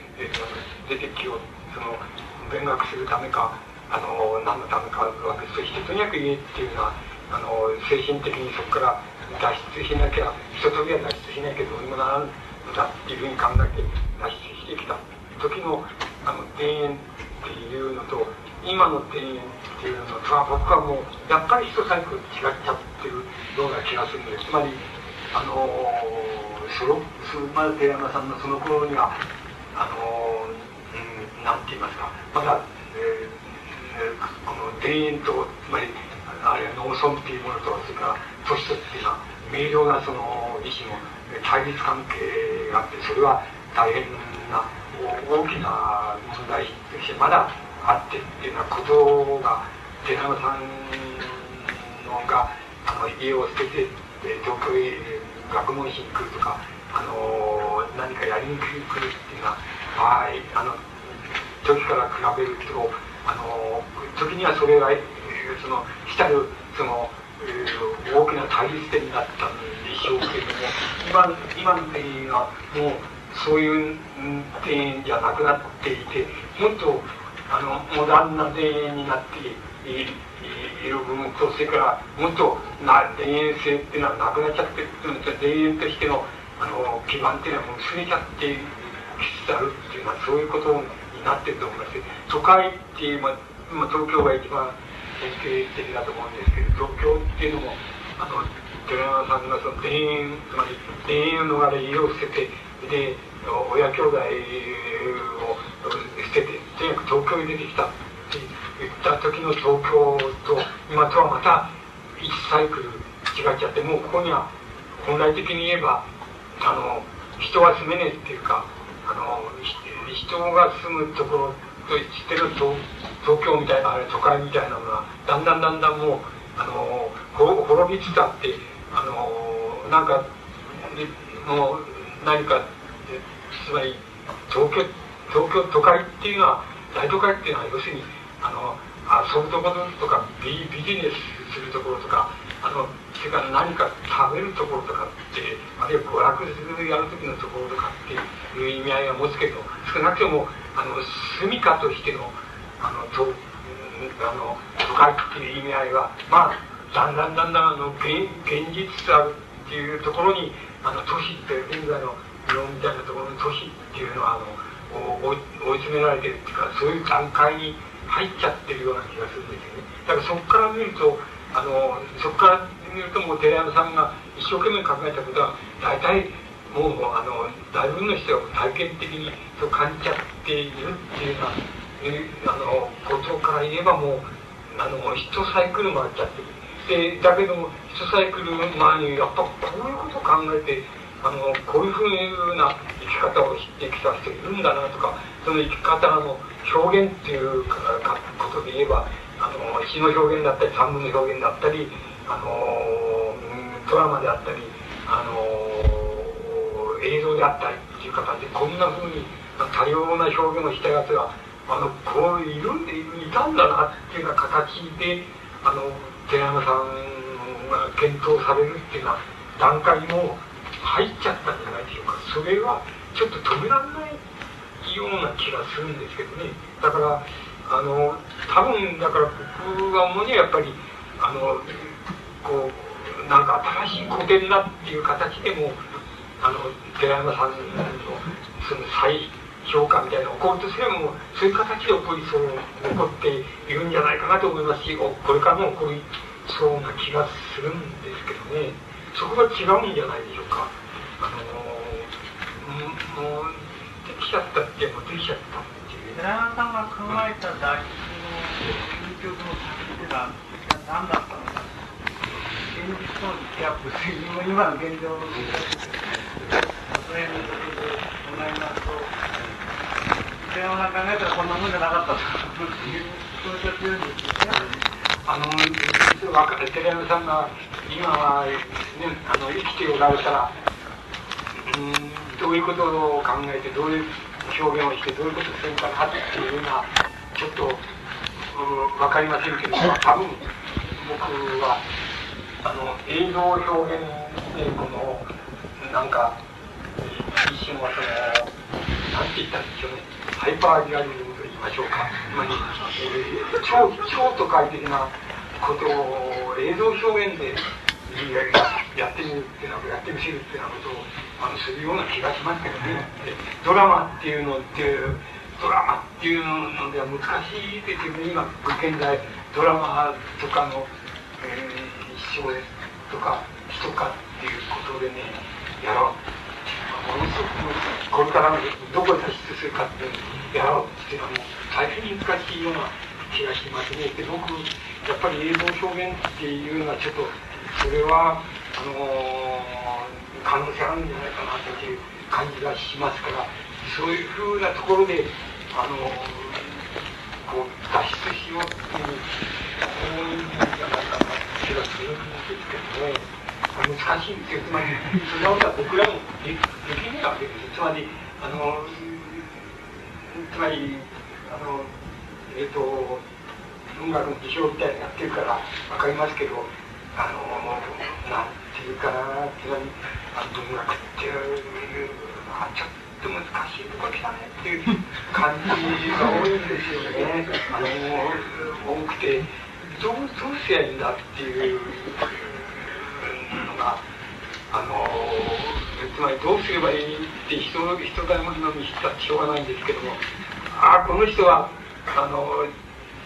[0.88, 1.40] 出てきよう
[1.74, 1.96] その
[2.50, 3.58] 勉学するためか
[3.90, 6.92] あの何のためかは別としてとにかく家っていうのは
[7.30, 7.50] あの
[7.88, 9.02] 精神的にそこから
[9.40, 13.82] 脱出しなきゃ一通りは脱出しなきゃどうにもならんのだっていうふうに考えて
[14.20, 14.96] 脱出してきた。
[15.40, 15.84] 時の
[16.24, 16.98] あの田園っ
[17.44, 18.26] ていうのと
[18.64, 23.22] 今の田園っていうのとは僕はもうやっぱり一サイクル違っちゃってる
[23.54, 24.72] ような気がするんでつまり
[25.34, 25.68] あの
[26.78, 27.00] その
[27.54, 29.12] まだ寺山さんのその頃には
[29.76, 32.10] あの、うん、なんて言いますか。
[32.34, 32.60] まだ、
[32.96, 35.88] えー、この田園とつまり
[36.44, 38.16] あるいは農村っていうものとそれから
[38.48, 39.18] 都市とっていうのは
[39.52, 40.98] 明瞭なその意思の
[41.42, 43.42] 対立関係があってそれは
[43.74, 44.04] 大変
[44.50, 44.64] な
[45.28, 47.48] 大きな問題としてまだ
[47.84, 49.62] あってっていうようなことが
[50.06, 50.62] 寺山さん
[52.06, 52.50] のが
[52.86, 53.86] あの家を捨てて
[54.42, 54.98] 東京へ
[55.52, 56.58] 学問しに来るとか
[56.94, 59.58] あの何かやりに来るっていうのは
[59.98, 60.74] 場合あの
[61.66, 62.90] 時から比べると
[63.26, 63.82] あの
[64.18, 64.90] 時にはそれが
[65.62, 66.46] その来たる
[66.76, 67.10] その、
[67.42, 72.92] えー、大きな対立点になったんでしょうけれども今今の点はもう
[73.44, 73.96] そういう
[74.64, 76.26] 点じゃなくなっていて
[76.58, 77.00] もっと
[77.50, 79.38] あのモダンな田園になって
[79.88, 80.04] い
[80.88, 84.82] る部分とそれからもっとな田園性っていうのはなくなっちゃって
[85.40, 86.24] 田園としての
[86.58, 91.90] あの基盤っていうのはもう薄れちゃってきつつあるっていうのはそういうことになってると思います
[92.28, 94.70] 都会っていう、まあ、東京が一番
[95.20, 97.72] 典型的だと思うんですけど東京っていうのも
[98.18, 98.44] あの
[98.88, 100.76] 寺山さんがその田園つまり
[101.06, 102.50] 田園の逃れ家を捨てて
[102.88, 103.16] で
[103.72, 104.20] 親兄弟を
[106.28, 107.88] 捨ててとにかく東京に出てきたっ
[108.30, 108.38] て
[108.80, 110.58] 言った時の東京と
[110.90, 111.70] 今とはまた
[112.20, 112.90] 1サイクル
[113.36, 114.50] 違っちゃってもうここには
[115.06, 116.04] 本来的に言えば
[116.60, 117.02] あの
[117.38, 118.64] 人は住めねえっていうか
[119.06, 119.44] あの
[120.12, 121.54] 人が住むところ
[121.88, 122.76] としてる東
[123.22, 126.18] 東京みたいなあれ都会みたいなのがだんだんだんだんもう
[126.58, 128.54] あの滅びつつあって
[128.94, 130.26] あのなんか
[131.46, 131.86] もう
[132.24, 132.66] 何か
[133.66, 133.94] つまり
[134.48, 134.82] 東京
[135.30, 136.64] 東京都会っていうのは
[136.94, 138.02] 大都会っていうのは要するに
[138.42, 138.76] あの
[139.06, 142.30] 遊ぶところとかビビジネスするところとか
[142.66, 149.62] あのそれから何か食べるところとかってあるいは娯楽するやる時のところとかっていう意味合いは持つけど
[149.94, 150.98] 少なくともあの
[151.38, 152.26] 住みかとしての
[152.82, 153.30] あのと
[154.18, 156.58] あの都会っていう意味合いはまあ
[156.90, 160.50] だんだんだんだんあの現現実さっていうところに
[160.82, 162.18] あの都市って現在の
[162.50, 164.66] 日本みたいなところの都市っていうのはあの
[165.22, 171.18] 追い詰められてるっていうかそういう段階に入っちゃってるような気がするんですよねだからそこから見ると
[171.54, 176.30] あのそこから見るともう寺山さんが一生懸命考えたことは大体
[176.74, 181.38] もうあの大部分の人は体験的にそう感じちゃっているっていうよ
[182.44, 184.20] うなあのことから言えばもう
[184.78, 186.56] あの一サイクル回っちゃってる
[187.16, 189.50] でだけども一サイクル前にやっぱこ
[189.84, 190.84] ういうことを考えて
[191.24, 196.38] あのこういうふうな生き方をしてきた人いるんだなとかその生き方の
[196.74, 197.74] 表現っていうこ
[198.52, 199.08] とで言えば
[199.46, 201.86] あの詩の表現だったり散文の表現だったり
[202.26, 204.58] あのドラマであったり
[205.06, 209.22] あの映像であったりっていう形でこんなふうに
[209.70, 211.30] 多様な表現をしたやつが
[211.70, 215.22] あのこういるんでいたんだなっていうような形で
[215.62, 215.94] あの
[216.26, 220.36] 寺山さんが検討されるっていうような段階も
[220.82, 222.82] 入っちゃったんじゃないでしょうかそれは
[223.14, 224.14] ちょっと止められない
[224.96, 226.50] ような気がするんですけどね
[226.82, 227.22] だから
[227.70, 228.14] あの
[228.52, 229.30] 多分だから
[229.66, 230.72] 僕が思うにはやっぱり
[231.20, 231.60] あの
[232.44, 235.72] こうなんか新しい古典だっていう形でも
[236.42, 236.58] あの
[237.00, 237.56] 寺山さんの
[238.68, 239.18] その再
[239.66, 242.46] 評価みたいな起こるとすればもうそういう形で起こりそう
[242.86, 243.28] 起こって
[243.70, 246.00] いるんじゃないかなと思いますしこれからも起こり
[246.46, 248.70] そうな気がするんですけどね
[249.18, 250.68] そこが違うんじゃないでしょうか。
[251.18, 253.44] あのもう
[254.06, 255.75] できちゃったってもうできちゃった。
[256.16, 257.92] 寺山さんが考えた大吉
[258.24, 258.40] の
[259.20, 260.32] 究極の先っていうのは
[260.88, 261.60] 何だったのか
[262.72, 263.92] 現実とのギャップ
[264.48, 265.28] 今の現状の
[267.04, 268.96] それに考えますと
[270.56, 273.12] 寺山さん考えたらこんなもんじゃなかったという
[273.44, 274.96] そういった強いんですよね。
[275.28, 277.50] あの寺山さんが
[277.92, 278.56] 今は、ね、
[279.28, 280.50] あの生きておられたら
[281.76, 281.92] うん
[282.40, 284.04] どういうことを考えてどういう
[284.54, 286.84] 表現をしてどういうことするかなっていうのは
[287.36, 290.28] ちょっと、うん、分かりませんけど多分
[291.08, 291.20] 僕
[291.62, 291.78] は
[292.64, 294.02] あの映像表現
[294.56, 295.20] でこの
[295.92, 296.40] なんか
[297.52, 298.56] 一瞬はその
[299.12, 300.02] なんて言ったんでしょうね
[300.36, 305.08] ハイパーリアリズムと言いましょうかつまり、えー、超超都会的な
[305.60, 307.54] ことを映像表現で
[308.96, 311.04] やってみるっていうのはやってみせるっていうようなことを
[311.44, 313.04] あのするような気がしますけどね
[313.64, 314.96] ドラマっていうのって
[315.60, 318.48] ドラマっていうのでは難しいですよね今
[318.80, 319.20] 現在
[319.52, 320.88] ドラマとかの、
[321.44, 322.48] えー、一生
[323.12, 325.20] とか人かっていうことでね
[325.84, 328.56] やろうものすごくこれから
[328.92, 332.88] どこへ脱出するかってやろうっていうのはもう大変難しいような
[333.36, 334.48] 気がしますねで僕
[335.04, 337.28] やっぱり映像表現っていうのはちょっと
[337.82, 339.66] それはあのー、
[340.44, 341.98] 可能性あるんじゃないかなという
[342.30, 343.46] 感じがしますから
[343.96, 345.24] そういうふうなところで
[345.76, 346.10] あのー、
[347.46, 349.18] こう脱出しようっていう
[349.76, 351.26] そういうんじゃないかな
[351.66, 353.36] 気がするんですけどね
[353.76, 354.86] 難しいんですよつまり
[355.30, 356.12] そんなことは僕らも
[356.44, 356.58] でで
[356.96, 357.76] きないわけです。
[357.76, 358.08] つまり
[358.42, 358.86] あの
[360.52, 360.96] つまり
[361.52, 361.84] あの
[362.56, 362.80] えっ、ー、と
[364.00, 366.64] 音楽の事象みたいなのやってるから分かりますけど
[367.16, 367.40] あの
[368.28, 369.88] なんていうかなつまり
[370.52, 371.32] 文学っていう
[372.44, 372.88] のはちょっ
[373.24, 373.40] と難
[373.72, 374.84] しいとこ来たねっていう
[375.32, 375.68] 感じ
[376.12, 377.88] が多いんですよねあの
[378.92, 379.40] 多くて
[380.02, 381.80] どうどうすりゃいいんだっていう
[383.64, 383.96] のが
[384.72, 385.08] あの
[386.14, 390.12] つまりどうすればいいって人人がのにしたってしょうがないんですけども
[390.76, 391.70] ああこの人は
[392.16, 392.68] あの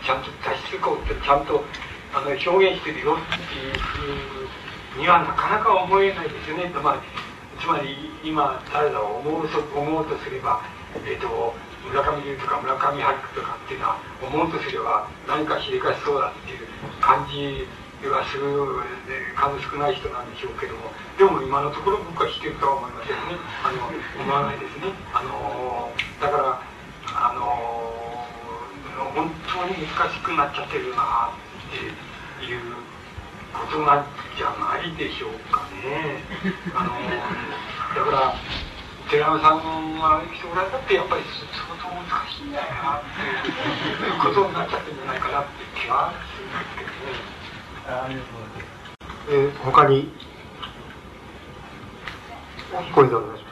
[0.04, 1.64] ちゃんと脱出行ってちゃんと
[2.12, 6.66] あの表現してるよっていうふうにはなかなか思えないですよね。
[6.82, 7.02] まあ、
[7.60, 10.60] つまり今誰だを思うと思うとすれば、
[11.06, 11.54] えーと、
[11.86, 16.66] 村上龍とか村上春樹とかっていうのは思うとすれば何かしでかしそうだっていう
[17.00, 17.62] 感じ
[18.10, 18.50] はする
[19.38, 20.90] 数少ない人なんでしょうけども。
[21.16, 23.38] でも今のところ僕はしてるとは思いませんね。
[23.62, 24.90] あの思わないですね。
[25.14, 26.58] あのだから
[27.06, 27.44] あの
[29.14, 32.60] 本当に難しくなっちゃってるなっていう
[33.52, 34.06] ことなん
[34.36, 36.22] じゃないでしょうかね
[36.74, 36.90] あの
[37.94, 38.34] だから
[39.10, 43.02] 寺山さんは将来だってやっぱり相当難しいんだよなっ
[43.42, 46.90] ていうことになっちゃってるんじゃないかなって気はするんですけど
[47.26, 47.40] ね。
[49.28, 50.08] えー、他に、
[52.72, 53.50] 大きい声でお願いします。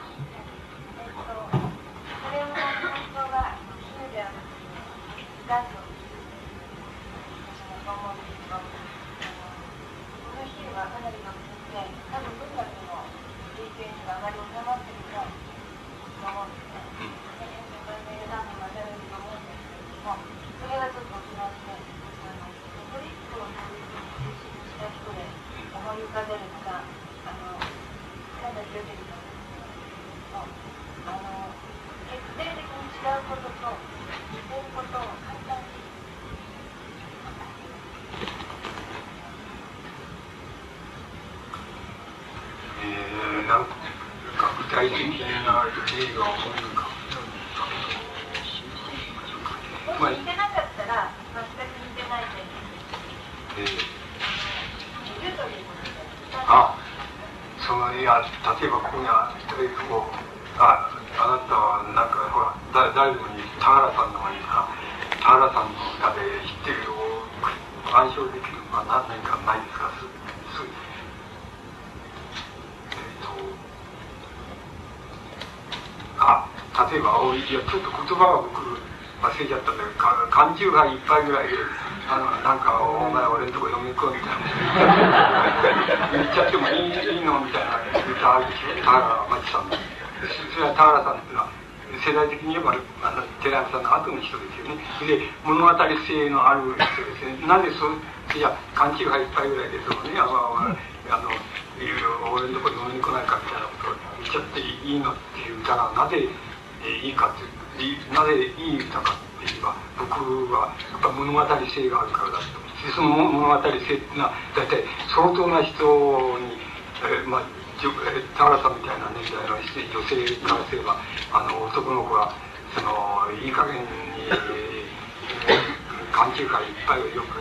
[80.59, 81.55] 中杯一杯ぐらいで、
[82.11, 86.11] あの、なんか、お前俺んとこ読み込みたいな。
[86.11, 88.43] 言っちゃってもいいいいのみたいな言った
[88.83, 89.71] 田原町さん。
[90.51, 91.47] それは田原さんっていうのは、
[92.03, 94.83] 世代的に言えば、あの、寺山さんの後の人ですよね。
[95.07, 97.47] で、物語性のある人ですね。
[97.47, 97.97] なぜそう、
[98.37, 101.33] いや、勘違い一杯ぐらいで、そのね、あの、あの、
[101.81, 106.29] いろいろ俺のとこ読みに来ないかみたいなことを言っちゃっていいのっていう歌がなぜ
[107.01, 115.75] いいかっていう、なぜいい歌かって言えば、僕はやっぱ物語性があるからだとでその物語性っていうのは大体相当な人
[116.39, 116.55] に、
[117.03, 117.43] えー、まあ
[117.79, 119.63] 田原さんみたいな年代の女
[120.07, 120.99] 性からすれば
[121.31, 122.35] あの男の子が
[122.75, 123.87] そのいい加減に、
[126.11, 126.49] 勘違いいっ
[126.87, 127.39] ぱいよく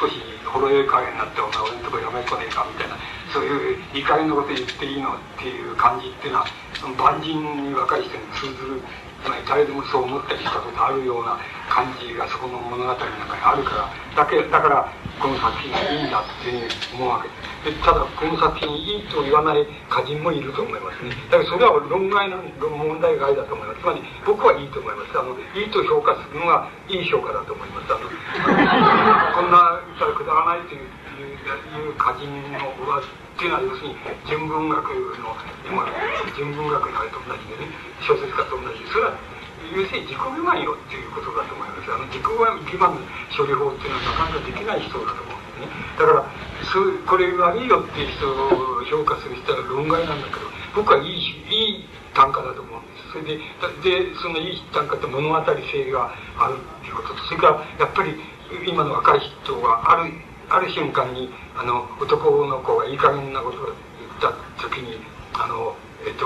[0.00, 0.14] 少し
[0.44, 2.96] ほろ酔い加減になって「お前俺のとこやめこねえか」みたいな
[3.32, 6.46] そういう怒りのこと言っていいのっていう感じっていうのは
[6.96, 8.80] 万人に若い人に通ずる
[9.24, 11.38] つまり誰でもそう思ったりしたことあるような
[11.78, 13.86] 感じがそこの物語の中にあるから
[14.18, 14.90] だけだから
[15.22, 17.30] この作品がいいんだっていうふうに思うわけ。
[17.70, 21.14] でただこの作品いいと言わない歌人もいると思いますね。
[21.30, 23.80] だからそれは論外な問題外だと思います。
[23.80, 25.14] つまり僕はいいと思います。
[25.18, 27.94] あのいいと評価するのがいい評価だと思います。
[27.94, 28.10] あの
[29.38, 30.86] こんな歌くだらないという
[31.18, 33.02] いう歌人の上っ
[33.38, 33.96] ていうのは要するに
[34.26, 34.82] 純文学
[35.18, 35.34] の
[35.66, 35.86] 今
[36.36, 37.70] 純文学のあれと同じでね
[38.02, 39.14] 小説家と同じそれは
[39.74, 41.92] 要するに自己欺瞞よっていうことだと思います。
[41.92, 42.98] あの自己欺瞞
[43.36, 45.68] 処理法っていうのはなかなかできない人だと思うんですね。
[45.98, 46.24] だから
[46.72, 51.18] そうこれ悪いよっていう人を評価する人は論外なんだけど僕はいい
[51.50, 53.12] いい短歌だと思うんです。
[53.12, 53.38] それで
[53.82, 58.14] でそのいい短歌って物語性があるっていうこととそれからやっぱり
[58.66, 60.12] 今の若い人がある
[60.50, 63.74] ある瞬間にあの男の子がいい加減なことを言っ
[64.20, 64.32] た
[64.62, 65.00] 時に
[65.34, 65.76] あの
[66.08, 66.24] えっと、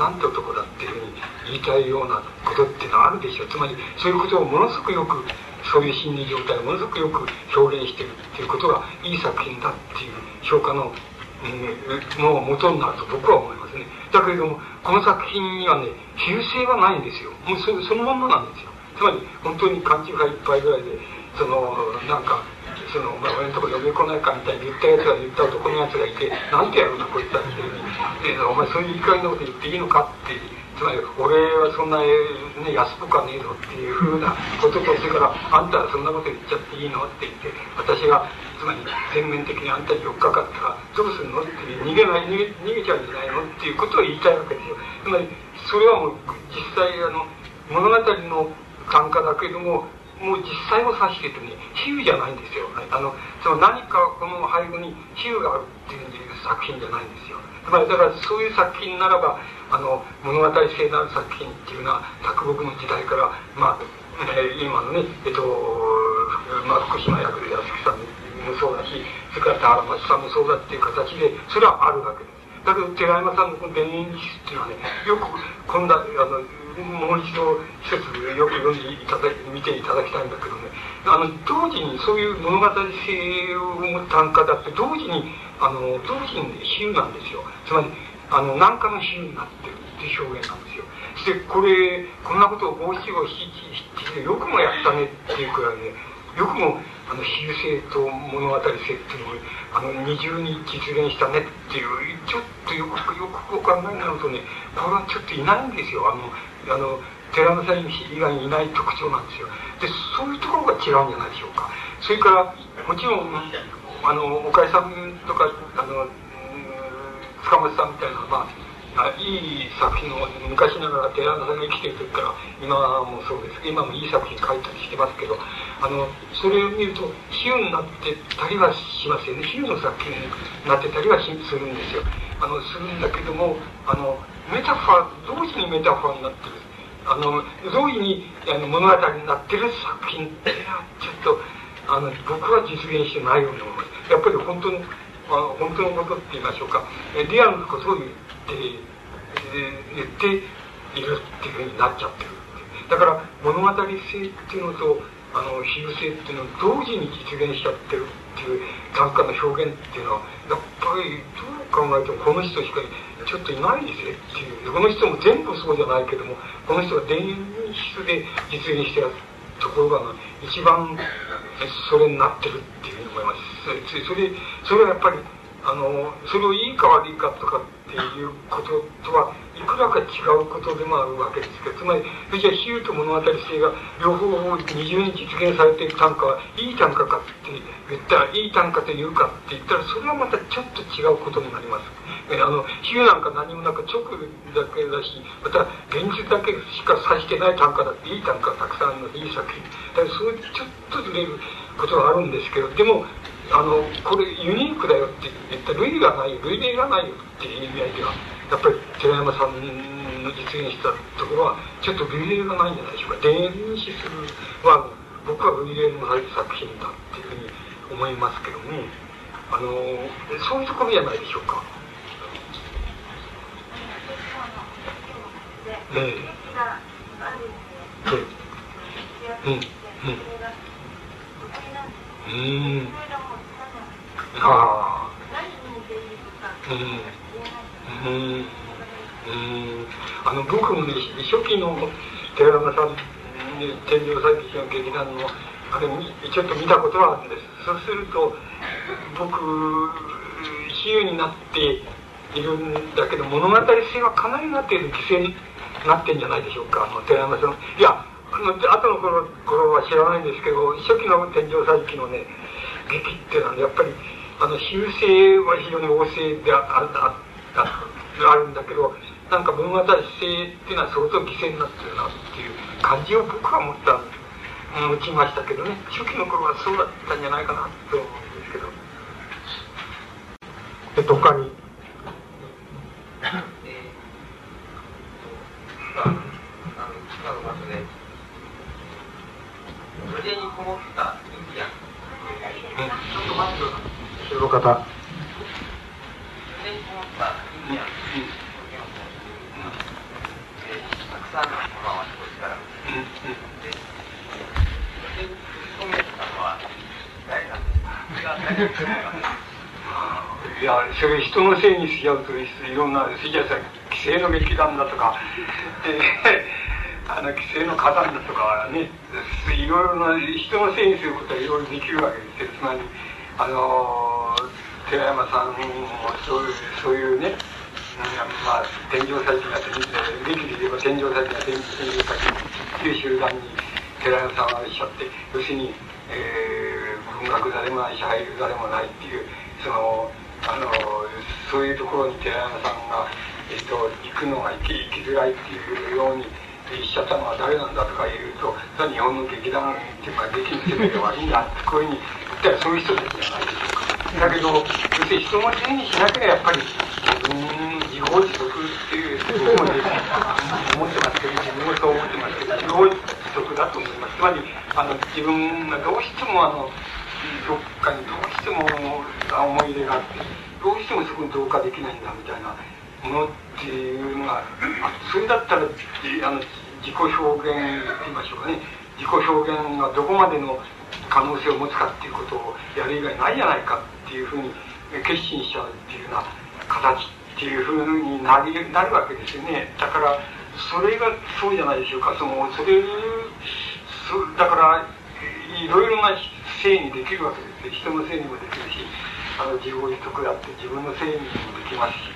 [0.00, 1.12] なんて男だっていうふうに
[1.52, 3.48] 言いたいようなことっていうのはあるでしょう。
[3.48, 5.20] つまりそういうことをものすごくよく
[5.68, 13.84] そういう心理状態をものすごくよく表現してるっていうことがいい作品だっていう評価の、うん、の元になると僕は思いますね。
[14.12, 17.36] だけれどもこの作品にはね比喩性はないんですよ。
[17.44, 18.72] もうそそのまんまなんですよ。
[18.96, 20.96] つまり本当に勘違いいっぱいぐらいで
[21.36, 21.76] その
[22.08, 22.40] なんか
[22.96, 30.32] その、まあ、俺のとこ呼び来ないかみたいに言ったやつが言った男のやつがいて、なんてやるんだこいつだっていうふうに、お前そういういい加減なこと言っていいのかって、
[30.76, 37.04] つまり俺はそんな、ね、安っぽくはねえぞっていうふうなことと、それからあんたはそんなこと言っちゃっていいの？
[37.04, 38.28] って言って、私が、
[38.60, 38.80] つまり
[39.12, 41.40] 全面的にあんたに寄っかかったらどうするの？
[41.40, 41.52] って
[41.84, 43.44] 逃げない逃げ逃げちゃうんじゃないの？
[43.44, 44.76] っていうことを言いたいわけですよ。
[45.04, 45.28] つまり
[45.68, 46.20] それはもう
[46.52, 47.24] 実際あの
[47.72, 47.96] 物語
[48.28, 48.52] の
[48.92, 49.88] 単価だけども
[50.20, 52.68] もう実際を指しててね比喩じゃないんですよ。
[52.90, 53.12] あの
[53.44, 56.08] その何かこの背後に比喩があるっていう
[56.40, 57.36] 作品じゃないんですよ。
[57.66, 59.38] つまりだからそういう作品ならば
[59.70, 63.78] あの物語性のある作品っていうのは卓木の時代からまあ、
[64.38, 65.42] えー、今のねえっと、
[66.64, 69.02] まあ、福島役で安木さんもそうだし
[69.34, 72.36] それから田原松さんもそうだっていう形でそれはあるわけです。
[72.64, 74.74] だけど寺山さんのこの田園記っていうのはね
[75.06, 75.26] よく
[75.66, 76.42] 今度あの
[76.82, 77.96] もう一度一つ
[78.36, 80.68] よく読んでいただ見ていただきたいんだけどね。
[81.06, 85.24] あの同時にそういう物語性を持った短歌だって同時に
[85.60, 87.44] あの同時に比喩なんですよ。
[87.66, 87.86] つまり
[88.30, 90.84] あの何かの比喩になってるっていう表現なんですよ。
[91.16, 93.48] そしてこれこんなことを五七五七
[93.96, 95.96] 七でよくもやったねっていうくらいで、ね、
[96.36, 96.76] よくも
[97.08, 99.38] あの比喩性と物語性っていうのを
[99.72, 104.40] あの二重に実現したねっていうちょっとよくよくお考えになるとね
[104.74, 106.10] これはちょっといないんですよ。
[106.10, 106.28] あの
[106.68, 107.00] あの
[107.34, 109.48] 寺田さん以外にいない特徴なんですよ。
[109.80, 111.70] でそういうところが違うんじゃないでしょうか。
[112.00, 112.54] それから
[112.86, 113.34] もちろん
[114.04, 114.92] あの岡井さん
[115.26, 116.08] とかあの
[117.44, 118.46] 塚本さんみたいなま
[118.96, 122.32] あいい作品を昔ながら寺田さんが生きてる時から
[122.62, 122.72] 今
[123.04, 123.60] もそうです。
[123.68, 129.44] 今もいい作品書いたりしてますけどあのそれを見ると比喩になってたりはしますよね。
[129.44, 130.16] 比喩の作品に
[130.64, 131.36] なってたりはする
[131.66, 132.02] んですよ。
[132.40, 133.56] あのするんだけども
[133.86, 134.18] あの
[134.52, 136.56] メタファー同時にメタファーになってる
[137.06, 137.42] あの
[137.72, 141.40] 同時にあの物語になってる作品っていうのはちょっと
[141.88, 144.78] あの僕は実現してないように思いますやっぱり本当の
[145.28, 146.86] あ本当のことって言いましょうか。
[147.16, 148.10] リアルなことを言っ
[148.46, 148.54] て
[149.94, 150.26] 言って
[150.94, 151.56] いるっていう。
[151.56, 152.30] ふうになっちゃってる
[152.90, 155.02] だから物語性っていうのと
[155.34, 158.60] あの比喩性っていうのを同時に実現しちゃってるっていう
[158.94, 162.80] 短歌の表現っていうのはやっぱりどう考えてもこの人しか
[163.28, 166.34] ちょっといないですよっていうこの人も全部そうじゃないけども
[166.66, 167.20] この人が電
[167.76, 169.12] 質で実現してる
[169.60, 170.96] ところが一番
[171.90, 173.46] それになってるっていうふうに思います。
[174.08, 174.30] それ
[174.64, 175.18] それはやっぱり
[175.64, 180.04] あのそれをいいか悪いかとかっていうこととはいくらか違
[180.36, 187.56] うことでもあるわけですけどつまりそれじゃあ比喩と物語性が両方二重に実現されている短歌はいい短歌かって
[187.88, 192.06] 言ったらいい短歌というかって言ったらそれはまたちょっと違うことになります。
[192.28, 195.62] えあの比喩なんか何もなく直だけだしまた
[195.94, 199.62] 現実だけしか指してない短歌だっていい短歌たくさんあるのいい作品
[199.94, 201.38] だからそういうちょっとずれる
[201.78, 203.06] ことがあるんですけどでも
[203.52, 208.12] あのこれユニークだよって言った類がないよ類例がないよっていう意味合いでは
[208.50, 209.58] やっぱり寺山さん
[210.22, 213.26] の実現したところはちょっと類例がないんじゃないでしょうか。
[213.26, 214.22] 電子する
[214.62, 214.90] は
[215.26, 217.50] 僕は類例のない作品だっていうふうに
[217.90, 218.86] 思いますけどね
[219.50, 219.70] あの
[220.48, 221.62] そういうところじゃないでしょうか。
[225.94, 226.36] ええ。
[229.46, 229.52] うん。
[229.52, 230.18] うん。
[232.28, 232.88] うん
[234.40, 235.10] ああ。
[236.70, 237.25] うん
[238.04, 238.44] うん
[239.26, 239.86] うん
[240.24, 240.92] あの僕もね
[241.30, 241.88] 初期の
[242.36, 242.96] 寺山さん
[243.58, 245.26] 天井祭劇の劇団の
[245.72, 245.88] あれ
[246.30, 247.42] ちょっと見たことはあるんです。
[247.64, 248.36] そうすると
[249.18, 249.34] 僕
[250.70, 251.82] 比喩になって
[252.38, 255.34] いるんだけど物語性はかなりなっている犠牲に
[255.86, 262.26] なってんじゃないでしょうかあの寺山さんいやあの後の頃頃は知らないんですけど初期の天井祭劇のね
[262.90, 263.90] 劇っていうのは、ね、やっぱり
[264.38, 267.25] あの修正は非常に旺盛であああ
[267.62, 268.94] あるんだけど
[269.30, 272.52] なんか文語体性っていうのは相当犠牲になってるなっていう
[272.82, 274.00] 感じを僕は持った
[274.76, 275.70] 持ちましたけどね。
[275.88, 278.68] 初期の頃はそうだったんじゃないかなと思うんですけど。
[280.96, 281.50] で他に？
[285.96, 287.80] 今の場所で
[290.20, 291.70] 腕にこもったインディアン。
[291.70, 293.82] ちょっと待ってください。
[294.34, 294.86] 後ろ方
[297.16, 297.88] 腕にこもったインディアン
[301.10, 301.48] たくさん。
[301.48, 303.72] のものを足と力をで
[305.16, 305.32] 腕に
[305.80, 306.60] 込めたのは
[307.28, 307.64] 誰なん。
[307.64, 308.68] ですか誰なん。
[308.68, 308.92] ですか
[310.60, 312.92] いやそれ人のせいにしちゃうといろん。
[312.92, 313.56] なそれじゃさ
[313.90, 315.16] 規制の劇団だとか、
[315.86, 316.66] えー
[317.08, 318.90] あの規制の火山だとかね
[319.54, 322.80] いろいろな人のせいにすることはいろいろできるわけですよつまり
[323.38, 324.34] あの
[324.90, 325.66] 寺山さんも
[326.24, 327.34] そういうそういうね
[328.46, 329.58] まあ天井祭地が
[330.22, 332.30] 劇で言えば天井祭地が天井祭地
[332.78, 333.42] っていう集団に
[333.98, 335.74] 寺山さんはおっしゃって要するに、
[336.06, 339.26] えー、文学誰もないし俳優誰もないっていう
[339.64, 340.10] その
[340.46, 340.70] あの
[341.50, 343.10] そういうところに寺山さんが、
[343.50, 346.24] えっと、行くのが行き行きづらいっていうように
[346.66, 348.54] おっしゃったのは誰なんだとか言うと
[348.90, 353.86] 日本の劇団っていうか劇の世界が悪いんだってこういうふうに言ったらそういう人たちじゃないでしょうか。
[354.16, 356.74] だけど要するに人のせいにしなければやっぱり自
[357.28, 357.36] 分
[357.86, 358.50] 自業自得っ
[358.90, 359.82] ていう僕もね
[360.74, 362.98] 思ってますけど自分もそう思ってますけど自業自
[363.34, 364.16] 得だと思います。
[364.16, 364.40] つまり
[364.74, 366.70] あの自分がどうしてもあの
[367.46, 370.06] どっかにどうしてしても思い入れがあって
[370.62, 372.54] どうしてもそこに同化できないんだみたいな
[373.02, 373.28] ものっ
[373.58, 374.44] ていうのが
[375.12, 376.40] それだったらあの
[376.80, 378.60] 自己表現と言いましょうかね。
[378.96, 380.58] 自己表現がどこまでの
[381.08, 384.50] 可能性を持つかっていうことをやる以外ないじゃないかっていうふうに
[385.04, 386.24] 決心しちゃうっていうような
[386.68, 389.68] 形っていうふうになりなるわけですよね。
[389.78, 390.18] だから
[390.56, 392.16] それがそうじゃないでしょうか。
[392.18, 392.82] そのそれ
[394.08, 394.88] そだから
[395.60, 396.16] いろいろな
[396.62, 398.86] 性にできるわけです人のせいにもできるし
[399.38, 402.15] あの自業自得だって自分のせいにもできますし。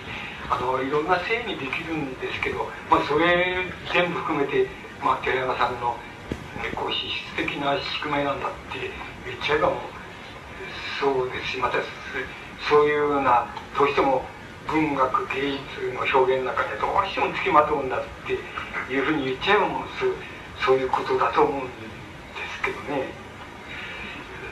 [0.51, 4.66] あのいろんなせいにできるんですけど、まあ、それ全部含めて、
[4.98, 5.94] まあ、寺山さんの、
[6.59, 8.90] ね、こう資質的な宿命なんだって
[9.31, 9.78] 言っちゃえばもう
[10.98, 11.78] そうですしまた
[12.68, 13.47] そういうような
[13.78, 14.27] どうしても
[14.66, 18.35] 文学芸術の表現の中でどうしてもつきまとうんだって
[18.93, 19.89] いうふうに言っちゃえばもう
[20.66, 21.70] そういうことだと思うんで
[22.59, 23.06] すけどね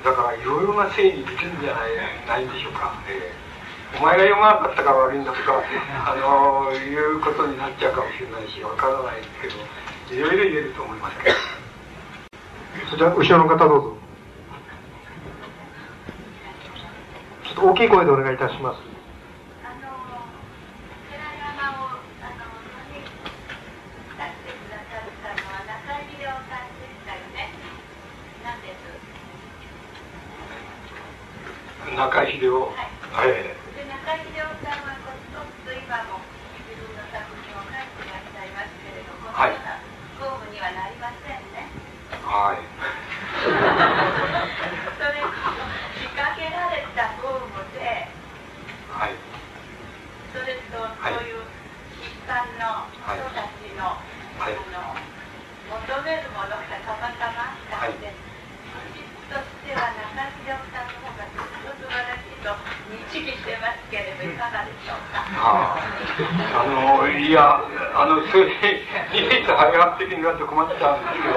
[0.06, 2.94] だからいろいろなせいにできるんじゃないないんでしょうか。
[3.10, 3.47] えー
[3.96, 5.62] お前が読まなかったから悪いんだとか、
[6.06, 9.30] あのいうことになっちゃうかもしれないし、わからないです
[10.08, 11.36] けど、いろいろ言えると思いますけど。
[12.90, 13.96] そちら、後ろの方どうぞ。
[17.44, 18.88] ちょっと大きい声でお願いいたします。
[31.96, 32.70] 中井秀夫。
[33.12, 33.30] はい
[39.38, 39.52] はい。
[40.18, 41.70] 公務にはなりませんね。
[42.38, 42.62] はい。
[43.42, 48.06] それ仕掛けられた公務で、
[48.94, 49.18] はい。
[50.30, 51.42] それと、そういう
[51.98, 53.98] 一般の人たちの、
[54.38, 54.94] はい、あの
[55.82, 58.22] 求めるものがたまたまあったので、はい、
[59.26, 62.54] としては中秀夫さんの方がずっと素晴らしいと
[62.86, 65.26] 認識してますけれどいかがでしょうか？
[66.54, 67.57] あのいや
[67.98, 68.46] あのそれ
[69.10, 71.34] 事実排発的になって困っちゃうんですけど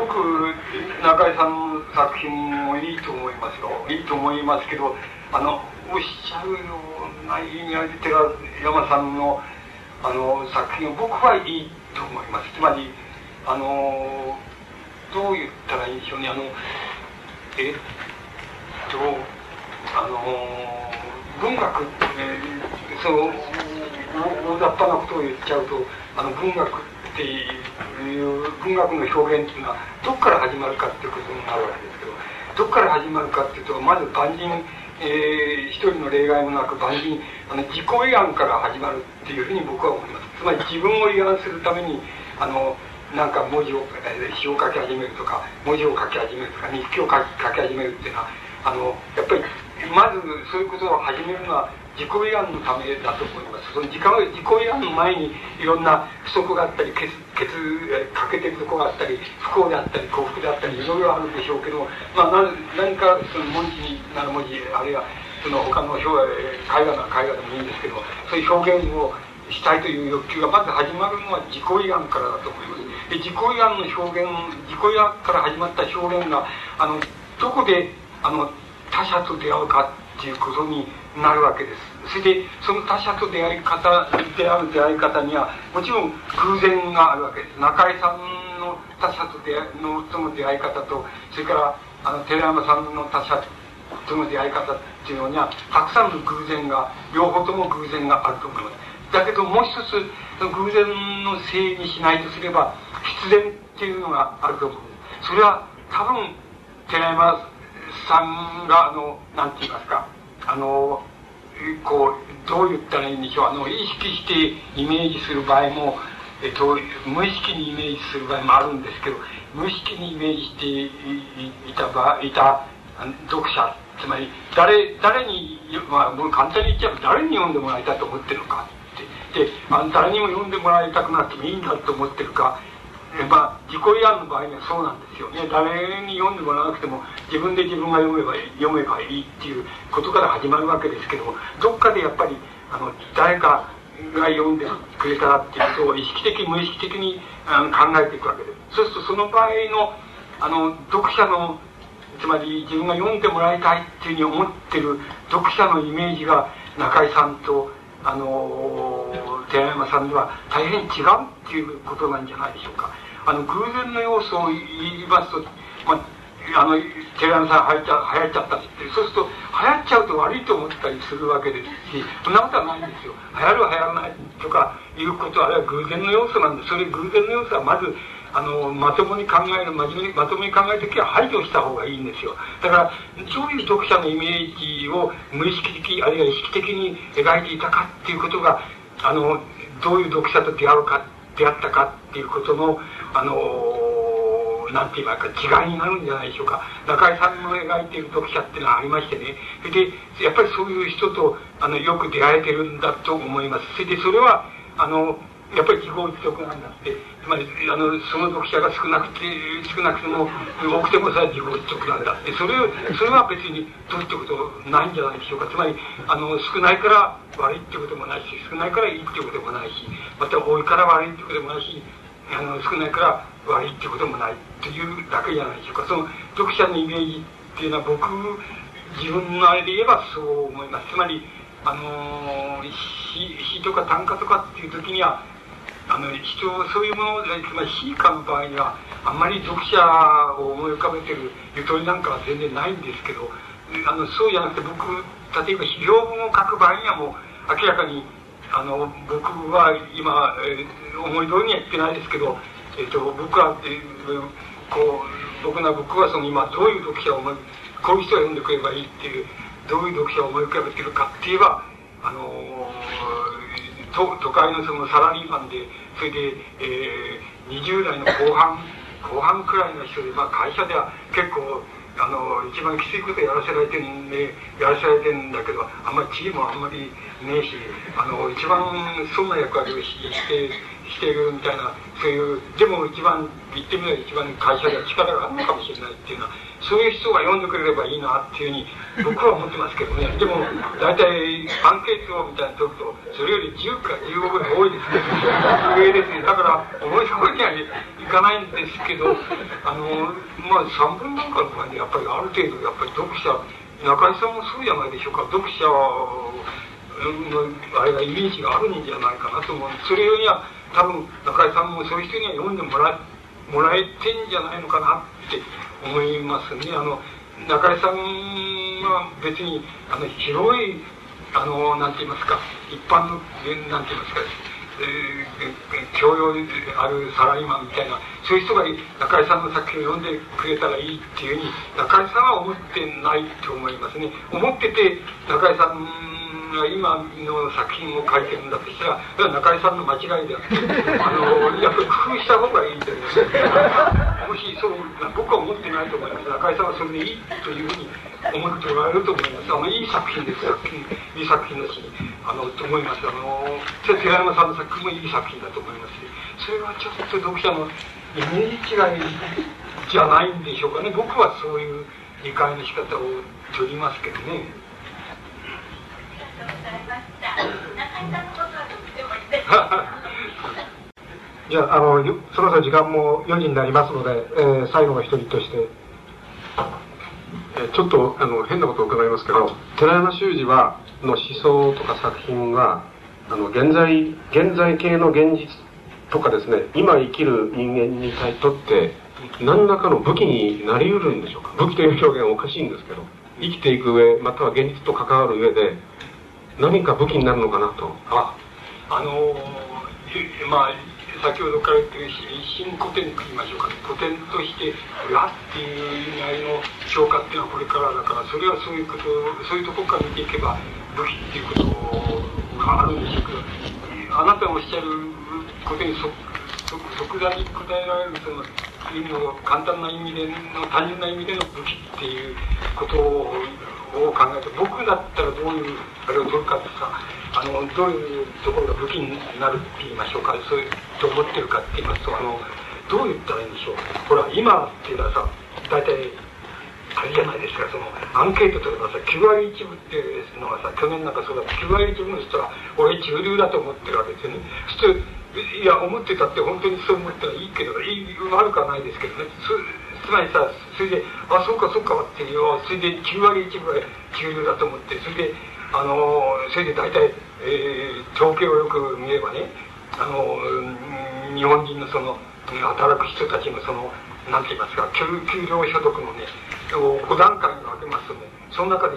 [0.00, 0.56] 僕
[1.04, 2.32] 中井さんの作品
[2.64, 3.68] もいいと思いますよ。
[3.90, 4.96] いいと思いますけど
[5.32, 5.60] あの
[5.92, 8.32] おっしゃるような意味合いで寺
[8.64, 9.42] 山さんの
[10.02, 12.48] あの作品を僕はいいと思います。
[12.56, 12.88] つまり
[13.44, 14.38] あの
[15.12, 16.28] どう言ったらいいんでしょうね。
[16.28, 16.42] あの
[17.58, 17.74] えっ
[18.88, 18.96] と
[19.92, 20.24] あの
[21.40, 22.40] 文学って、ね、
[23.02, 25.86] その大雑把なことを言っちゃうと
[26.16, 32.12] あの文学っていう文学の表現っていうのはどこから始まるかっていうことになるわけですけど
[32.56, 34.50] どこから始まるかっていうとまず万人、
[35.00, 42.00] えー、一人の例外もなく万人あの自己慰安から始まるっていうふうに僕は思いますつまり自分を慰安するために
[42.38, 42.76] あの
[43.16, 48.28] なんか文字を、えー、詩を書き始めるとか文字を書き始めるとか日記を書き書き始めるっていうのは
[48.64, 49.42] あのやっぱり
[49.88, 50.20] まず
[50.52, 53.76] そういうことを始めるのは自己慰安のためだと思います。
[53.76, 54.02] その自己
[54.32, 61.84] 自己慰安の前にいろんな不足があったり欠欠欠けてるとこがあったり不幸であったり幸福であったりいろいろあるでしょうけど、
[62.16, 65.04] まあ、何かその文字になる文字あるいは
[65.44, 66.08] その他の表絵
[66.68, 69.12] 画なら絵画でもいいんですけどそういう表現を
[69.50, 74.28] したいという欲求がまず始まるのは自己慰安からだと思いますで自己慰安の表現
[74.68, 76.46] 自己慰安から始まった表現が
[76.78, 77.00] あの
[77.40, 78.50] どこであの
[78.90, 80.86] 他者と出会うかっていうことに
[81.16, 88.18] なるわけですそれでその他者と出会い方である出会い方にはもちろん偶然があるわけです中井さん
[88.60, 93.44] の他者と出会のとの出会い方とそれからあの寺山さんの他者
[94.08, 99.98] との出会い方っていうのにはたくさんの偶然が両方とも偶然があると思いますだけどもう一つ
[100.38, 100.86] 偶然
[101.24, 102.74] のせいにしないとすれば
[103.20, 104.90] 必然っていうのがあると思うんで
[105.22, 105.28] す。
[105.28, 106.34] それは多分
[106.88, 107.50] 寺山
[108.08, 110.06] さんがあのなんて言いますか
[110.46, 111.02] あの
[111.84, 113.46] こうどう言ったらいいんでしょう。
[113.50, 115.98] あの意識してイメージする場合も、
[116.42, 119.16] えっと、無意識にイメージする場合もあるんですけど
[119.54, 120.66] 無意識にイメージして
[121.68, 122.66] いた場いた
[123.28, 125.60] 読者つまり誰誰に、
[125.90, 128.68] まあ、もう簡単に言っちゃえば誰に読んでもらいたいと思ってるのか
[129.34, 129.44] って。
[129.46, 132.60] であ誰にも読んでもらいたくなくてもいいんだと思ってるか
[133.28, 135.30] まあ自己慰安の場合にはそうなんですよ。
[135.30, 142.36] ね誰に読んでもらわなくても自分で自分が読めば読めばいいっていうことから始まるわけですけどもどっかでやっぱり
[142.70, 143.68] あの誰か
[144.14, 144.66] が読んで
[144.98, 148.76] くれたらっていうことを意識的無意識的にあの考えていくわけです。
[148.76, 149.92] そうするとその場合の
[150.40, 151.58] あの読者の
[152.20, 155.00] つまり自分が読んでもらいたいっていうふうに思ってる
[155.30, 157.70] 読者のイメージが中井さんと
[158.04, 159.12] あの
[159.50, 162.90] 寺山さんでは大変違うっていうことなんじゃないでしょうか。
[163.26, 165.42] あの偶然の要素を言いますと、
[165.84, 166.00] まあ、
[166.56, 166.80] あの
[167.20, 177.92] テレ朝さん流行っちゃ流行っちゃったってそうすると流行っちゃうと悪いと思ったりするわけですしそんなことはないんですよ流行る流行らないとかいうことはあれは偶然の要素なんでそれ偶然の要素はまず
[178.32, 182.36] あのまともに考える真面目にまともに考える時は排除した方がいいんですよ。
[182.62, 182.92] だから
[183.32, 188.60] そういう読者のイメージを無意識的あるいは意識的に描いていたかっていうことが
[189.02, 189.40] あの
[189.82, 192.78] どういう読者と出会うか出会ったかっていうことの
[193.14, 193.34] あの
[194.72, 196.62] なんて言いますか違いになるんじゃないでしょうか。
[196.86, 199.34] 中井さんの描いている読者っていうのはありましてね。
[199.62, 199.92] それで
[200.22, 203.64] やっぱりそういう人とあのよく出会えてるんだと思います。
[203.74, 204.44] それでそれは
[204.78, 205.18] あの
[205.56, 206.94] やっぱり自業自得なんだって。
[207.20, 209.28] つまりあのその読者が少なくて
[209.76, 212.32] 少なくても多くてもさ自業自得なんだって。
[212.32, 212.54] それ
[212.96, 215.46] それは別にどうってことないんじゃないでしょうか。
[215.50, 215.76] つまり
[216.08, 219.74] あの少ないから悪いってこともないし少ないからいいってこともないし
[220.18, 221.82] また多いから悪いってこともないし
[222.32, 225.86] あの少ないから悪いってこともないというだけじゃないでしょうか。
[225.86, 227.24] その読者のイメージ
[227.56, 228.06] っていうのは僕
[228.98, 230.88] 自分のあれで言えばそう思います。
[230.88, 231.22] つまり
[231.64, 232.62] あの
[233.12, 235.22] 詩詩とか短歌とかっていう時には
[235.90, 239.74] あの人そういうものつまり詩歌の場合にはあんまり読者
[240.38, 243.26] を思い浮かべてるゆとりなんかは全然ないんですけど
[243.90, 244.86] あのそうじゃなくて僕
[245.46, 247.14] 例えば批評文を書く場合にはもう
[247.50, 248.06] 明らかに
[248.54, 252.38] あの僕は今、えー、思い通りには言ってないですけど、
[252.78, 254.20] えーと、僕は、えー、
[254.70, 257.34] こう僕な僕はその今どういう読者を思い
[257.82, 259.26] こういう人が読んでくればいいっていう
[259.66, 261.62] どういう読者を思い浮かべてるかって言えば
[262.02, 262.26] あの
[263.94, 265.66] 都都会のそのサラリーマンで
[266.00, 266.32] それで、
[266.64, 268.56] えー、20代の後半
[269.04, 271.60] 後半くらいの人で、まあ、会社では結構
[272.00, 276.88] あの一番きついことやらせられてんでやらせられてんだけどあんまり地位もあんまり
[277.20, 277.52] ねえし
[278.00, 278.64] あの一番
[279.12, 280.48] そんな役割をして
[280.88, 288.54] してるみたいなそういうでも一番言ってみれば一番会社では力があるのかもしれないっていうのはそういう人が読んでくれればいいなっていうふ
[289.04, 290.08] うに僕は思ってますけどね。
[290.18, 290.44] でも
[290.80, 295.02] 大体アンケートみたいな取るとそれより10か15ぐらい多いですね。
[295.78, 296.22] 上ですね。
[296.22, 297.66] だから思いそうにはい
[298.10, 299.16] かないんですけど
[299.64, 300.12] あの
[300.48, 303.40] まあ3分なんかの場合にやっぱりある程度やっぱり読者
[303.84, 305.22] 中井さんもそうじゃないでしょうか。
[305.32, 306.34] 読者の
[307.80, 309.70] あれがイメージがあるんじゃないかなと思う。
[309.88, 313.09] それよりは多分中井さんもそういう人には読んでもらって
[313.52, 315.38] もらえてんじゃないのかなって
[315.84, 316.72] 思いますね。
[316.74, 317.00] あの
[317.48, 317.96] 中井さん
[318.84, 320.82] は別にあの広い
[321.34, 322.38] あのなんて言いますか
[322.70, 323.18] 一般の
[323.68, 324.20] なんて言いますか
[324.80, 325.26] え、
[326.00, 326.32] 教養
[326.78, 328.64] あるサラリーマンみたいなそういう人が
[328.98, 334.10] 中井さんの作品を読んでくれたらいいっていうふうに中井さんは思ってないと思いますね。
[334.32, 335.84] 思ってて中井さん
[336.50, 340.56] が今の作品を書いてるんだとしたらそれは中井さんの間違いであって
[340.98, 343.02] あのやっぱり工夫した方がいいという。
[344.30, 344.74] もしそう
[345.16, 346.28] 僕は思ってないと思います。
[346.28, 347.88] 中井さんはそれでいいというふうに
[348.32, 349.52] 思っておられると思います。
[349.52, 350.78] あのいい作品です作品
[351.16, 351.82] いい作品だし
[352.26, 353.00] あのと思います。
[353.02, 356.00] あの寺山さんの作品もいい作品だと思いますし。
[356.46, 357.68] それはちょっと読者の
[358.16, 359.02] イメージ違い
[359.90, 360.90] じゃないんでしょうかね。
[360.90, 361.84] 僕はそういう
[362.22, 363.00] 理解の仕方を
[363.56, 364.44] 取りますけどね
[371.50, 375.68] じゃあ、あの、そろそろ時間も4時になりますので、えー、最後の一人として、
[377.72, 382.84] ちょっと、あの、変なことを伺いますけど、寺山修司は、の思想とか作品は、
[383.30, 385.48] あの、現在、現在系の現実
[386.10, 388.94] とかですね、今生きる人間にとって、
[389.40, 391.52] 何らかの武器になり得るんでしょうか。
[391.58, 393.02] 武器という表現はおかしいんですけど、
[393.40, 395.76] 生きていく上、または現実と関わる上で、
[396.60, 397.96] 何か武器になるのかなと。
[398.10, 398.36] あ、
[398.90, 400.74] あのー、まあ、
[401.24, 402.10] 先ほどから言ってる
[402.44, 404.76] 新古典と言いましょうか、古典として
[405.08, 406.60] 裏っていう意味合いの
[406.92, 409.04] 評価っていうのはこれからだからそれはそういうこと
[409.48, 410.56] そういうとこから見ていけば
[410.96, 411.64] 武器っていうこと
[412.56, 415.12] があるんでしょうけどあなたがおっしゃる
[415.64, 416.12] ことに即
[416.96, 418.44] 即座に答えられるその
[418.92, 422.36] 意味の簡単な意味での単純な意味での武器っていう
[422.76, 423.32] ことを
[423.98, 426.90] を考えて僕だったらどういうあれを取るかってさ
[427.32, 432.38] あのどういうところが武器になるって言いましょうかそういうと思ってるかって言いますとあの
[432.90, 433.76] どう言ったらいいんでしょう
[434.08, 435.30] ほら今っていうのはさ
[435.70, 436.10] 大体
[436.98, 437.86] あれじゃないですかその
[438.18, 444.42] アンケート取ればさ9割1分っていうのはさ去年なんかそうだ9割1分の人は俺中流だと思ってるわけですよね。
[444.74, 445.20] そして
[445.62, 449.30] いや思ってたって本当にそう思ったらいいけどいい悪くはないですけどね
[450.02, 450.50] つまりさ
[450.80, 453.84] それであそうかそうかっていうそれで9割1分ぐらい
[454.16, 455.34] 給料だと思ってそれで
[455.76, 457.12] あのそれで大体、
[457.44, 459.52] えー、統計をよく見ればね
[460.00, 460.40] あの
[461.36, 462.16] 日本人のその
[462.48, 463.92] 働く人たちのその
[464.32, 466.24] なんて言いますか給給料所得のね
[466.72, 468.24] 5段階に分けますとね
[468.56, 468.96] その中で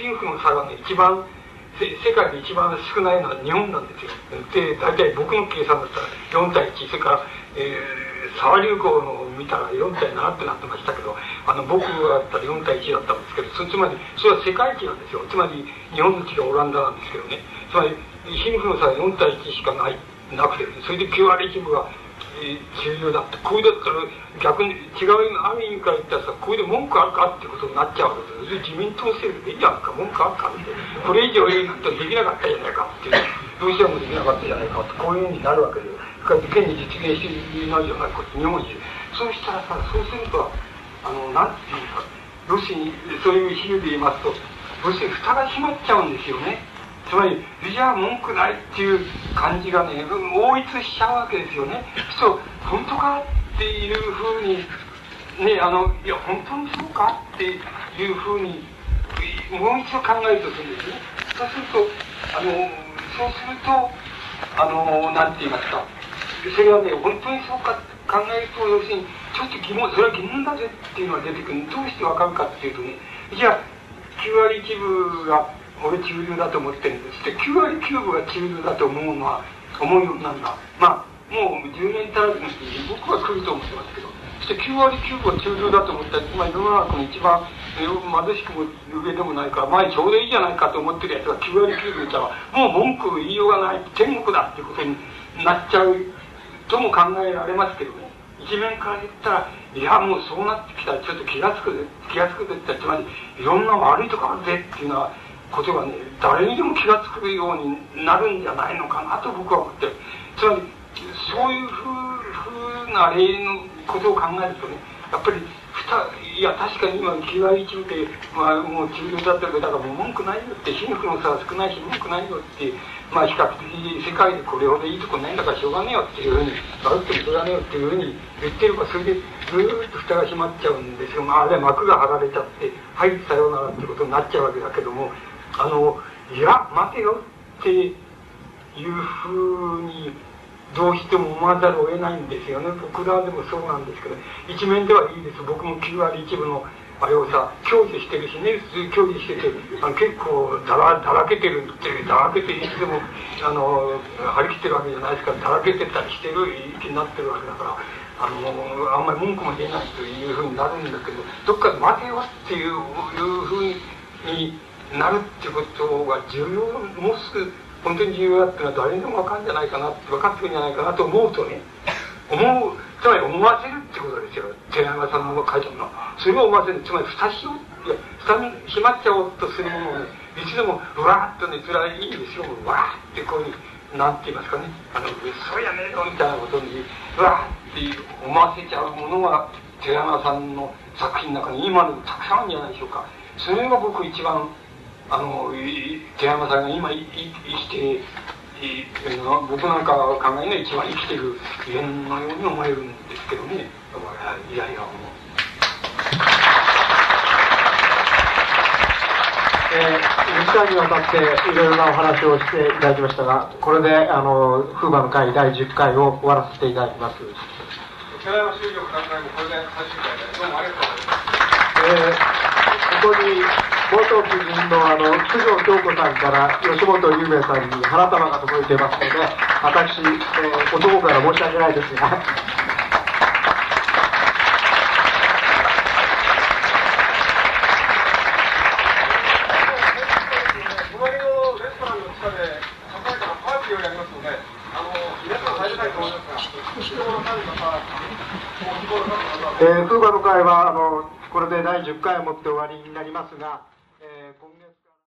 [0.00, 1.20] 貧富の差がね一番
[1.80, 4.12] 世界で一番少ないのは日本なんですよ。
[4.52, 7.24] で大体僕の計算だったら4対1それから、
[7.56, 11.16] えー、沢流行のを見たら4対7ってなってましたけど
[11.46, 15.24] あの僕だったら4対1だったんですけどそつまりそれは世界一なんですよ。
[15.30, 15.64] つまり
[15.94, 17.38] 日本の地がオランダなんですけどね。
[17.70, 17.96] つまり
[18.26, 19.98] 貧富の差は4対1しかない
[20.36, 21.90] なくてそれで9割1分が
[22.40, 25.12] 重要だってこれだったら逆に違う
[25.42, 29.92] ある意味から言ったらさこれで文句あるかってことになっちゃうわけです自民党政府でいいじゃないか。
[29.92, 30.70] 文句あるかって。
[31.06, 33.18] これ以上言うとできなかったじゃないかっていう。
[33.60, 34.94] ロシアもできなかったじゃないかって。
[34.96, 38.68] こういうふうになるわけです現に実現していないじゃないかって日本人
[39.16, 40.50] そうしたらさそうすると
[41.04, 42.04] あのなんていうか
[42.48, 42.92] ロシアに
[43.24, 44.34] そういう比喩で言いますと
[44.84, 46.58] ロシア蓋が閉まっちゃうんですよね。
[47.08, 47.42] つまり
[47.72, 49.00] じゃあ文句ないっていう
[49.34, 51.82] 感じがね応一しちゃうわけですよね。
[52.18, 53.22] そう本当か
[53.54, 54.58] っていうふうに
[55.44, 58.62] ねあのいや本当にそうかっていうふうに
[59.50, 60.94] もう一度考えるとするんですね。
[61.36, 61.78] そうすると
[62.38, 62.52] あの
[63.18, 63.90] そうすると
[64.56, 65.84] あのなんて言いますか
[66.48, 67.76] それはね本当にそうか
[68.08, 69.06] 考えると要するに
[69.36, 71.68] ちょっと疑問それは疑問だぜっていうのが出てくる。
[71.68, 72.96] どうしてわかるかっていうとね
[73.36, 73.60] じゃあ
[74.24, 75.52] 9割1分が
[75.84, 79.44] 俺中流だと思ってるんですで9割9分が中流だと思うのは
[79.80, 80.56] 思うようなんだ。
[80.80, 84.10] まあもう10年足らずに僕は来ると思ってますけど。
[84.40, 87.44] そして9割9分は中流だと思ったらまり世の中の一番
[87.76, 88.64] 貧しくも
[89.04, 94.96] 上でもないから前ちょうどいいじゃないかと思ってるやつが9割9分いたらもう文句言いようがない天国だっていうことに
[95.44, 95.94] なっちゃう
[96.70, 98.08] とも考えられますけどね。
[98.40, 101.84] 一面から言ったらいやもうそうなってきたらちょっと気が付くぜ。
[102.10, 103.04] 気が付くぜってつまり
[103.38, 105.12] いろんな悪いとこあるぜっていうのは
[105.50, 105.92] ことがね
[106.22, 109.86] 誰にでも気が付くようになるんじゃないのかなと僕は思って
[110.38, 110.62] つまり
[111.30, 114.76] そういうふうな例のことを考えるとね
[115.12, 115.42] やっぱり
[116.38, 122.72] いや確かに今9割1分で、まあ、もう中流だったけどだからもう文句ないよって貧富の差は少ないし文句ないよって
[123.12, 123.64] まあ比較的
[124.06, 126.52] 世界でこれほどいいとこないんだからしょうがねえよっていうふうに
[126.84, 135.10] 悪くてしょうがねえよっていうふうに言ってるかそれでずっと蓋が閉まっちゃうんですよ、まあ、あれ幕が張られちゃってはいさようならってことになっちゃうわけだけども
[135.58, 135.98] あの
[136.34, 137.22] いや待てよ
[137.58, 137.92] ってい
[138.86, 140.14] うふうに
[140.74, 142.70] どうしても思わざるを得ないんですよね。
[142.80, 144.14] 僕らでもそうなんですけど
[144.46, 145.42] 一面ではいいです。
[145.42, 146.64] 僕も9割1分の
[147.00, 148.60] あれをさ享受してるしね
[148.92, 149.48] 普通享受してて
[149.80, 153.00] あの結構だらだらけてるってだらけていつでも
[153.42, 153.96] あの
[154.36, 156.44] 張り切ってるわけじゃないですからだらけてたりしてる
[156.80, 157.76] 気になってるわけだから
[158.20, 158.52] あの
[158.92, 162.76] あんまり文句も出ないというふうになるんだけどどっかで待てよっていう
[163.48, 163.64] ふう
[164.36, 164.60] に
[164.92, 166.68] なるってことが重要
[167.00, 167.52] もうすぐ
[167.82, 171.62] 本当に重要だっていうのは誰にでも分かるんじゃないかな分かってるんじゃないかなと思うとね
[172.30, 180.06] 思うつまり思わせるってことですよ寺山さんの書いたものそれを思わせるつまり蓋しよういや蓋に閉まっちゃおうとするものをね
[180.38, 186.84] いつでもうわーっとねつらいいんですよわーってこういうなんて言いますかねあのそうやねえよみたいなことに
[187.18, 189.50] うわーって思わせちゃうものが
[189.82, 193.06] 寺山さんの作品の中に今でもたくさんあるんじゃないでしょうか
[193.38, 194.48] それが僕一番
[195.10, 195.50] あの
[196.18, 197.32] 寺山さんが今生き
[197.70, 198.00] て
[199.48, 201.38] 僕なんか考えが一番生きてる
[201.68, 203.70] 縁のように思えるんですけどね
[204.52, 204.90] いやいやもう。
[209.72, 210.02] えー、
[210.50, 217.18] 2回にわたっていろいろなお話をしていただきましたが、これで、あの、風馬の会第10回を終わらせていただきます。
[218.24, 221.12] 寺山修了会もこれで最終回で、どうもありがとうございま
[221.54, 221.59] す。
[221.59, 223.42] えー、ここに、
[223.90, 229.10] 元夫人のあの九条京子さんから吉本有名さんに花束が届いていますので
[229.64, 232.50] 私、えー、男から申し訳ないですが。
[249.60, 253.69] えー、風馬の会はあのこれで第10回をもって終わりになりますが。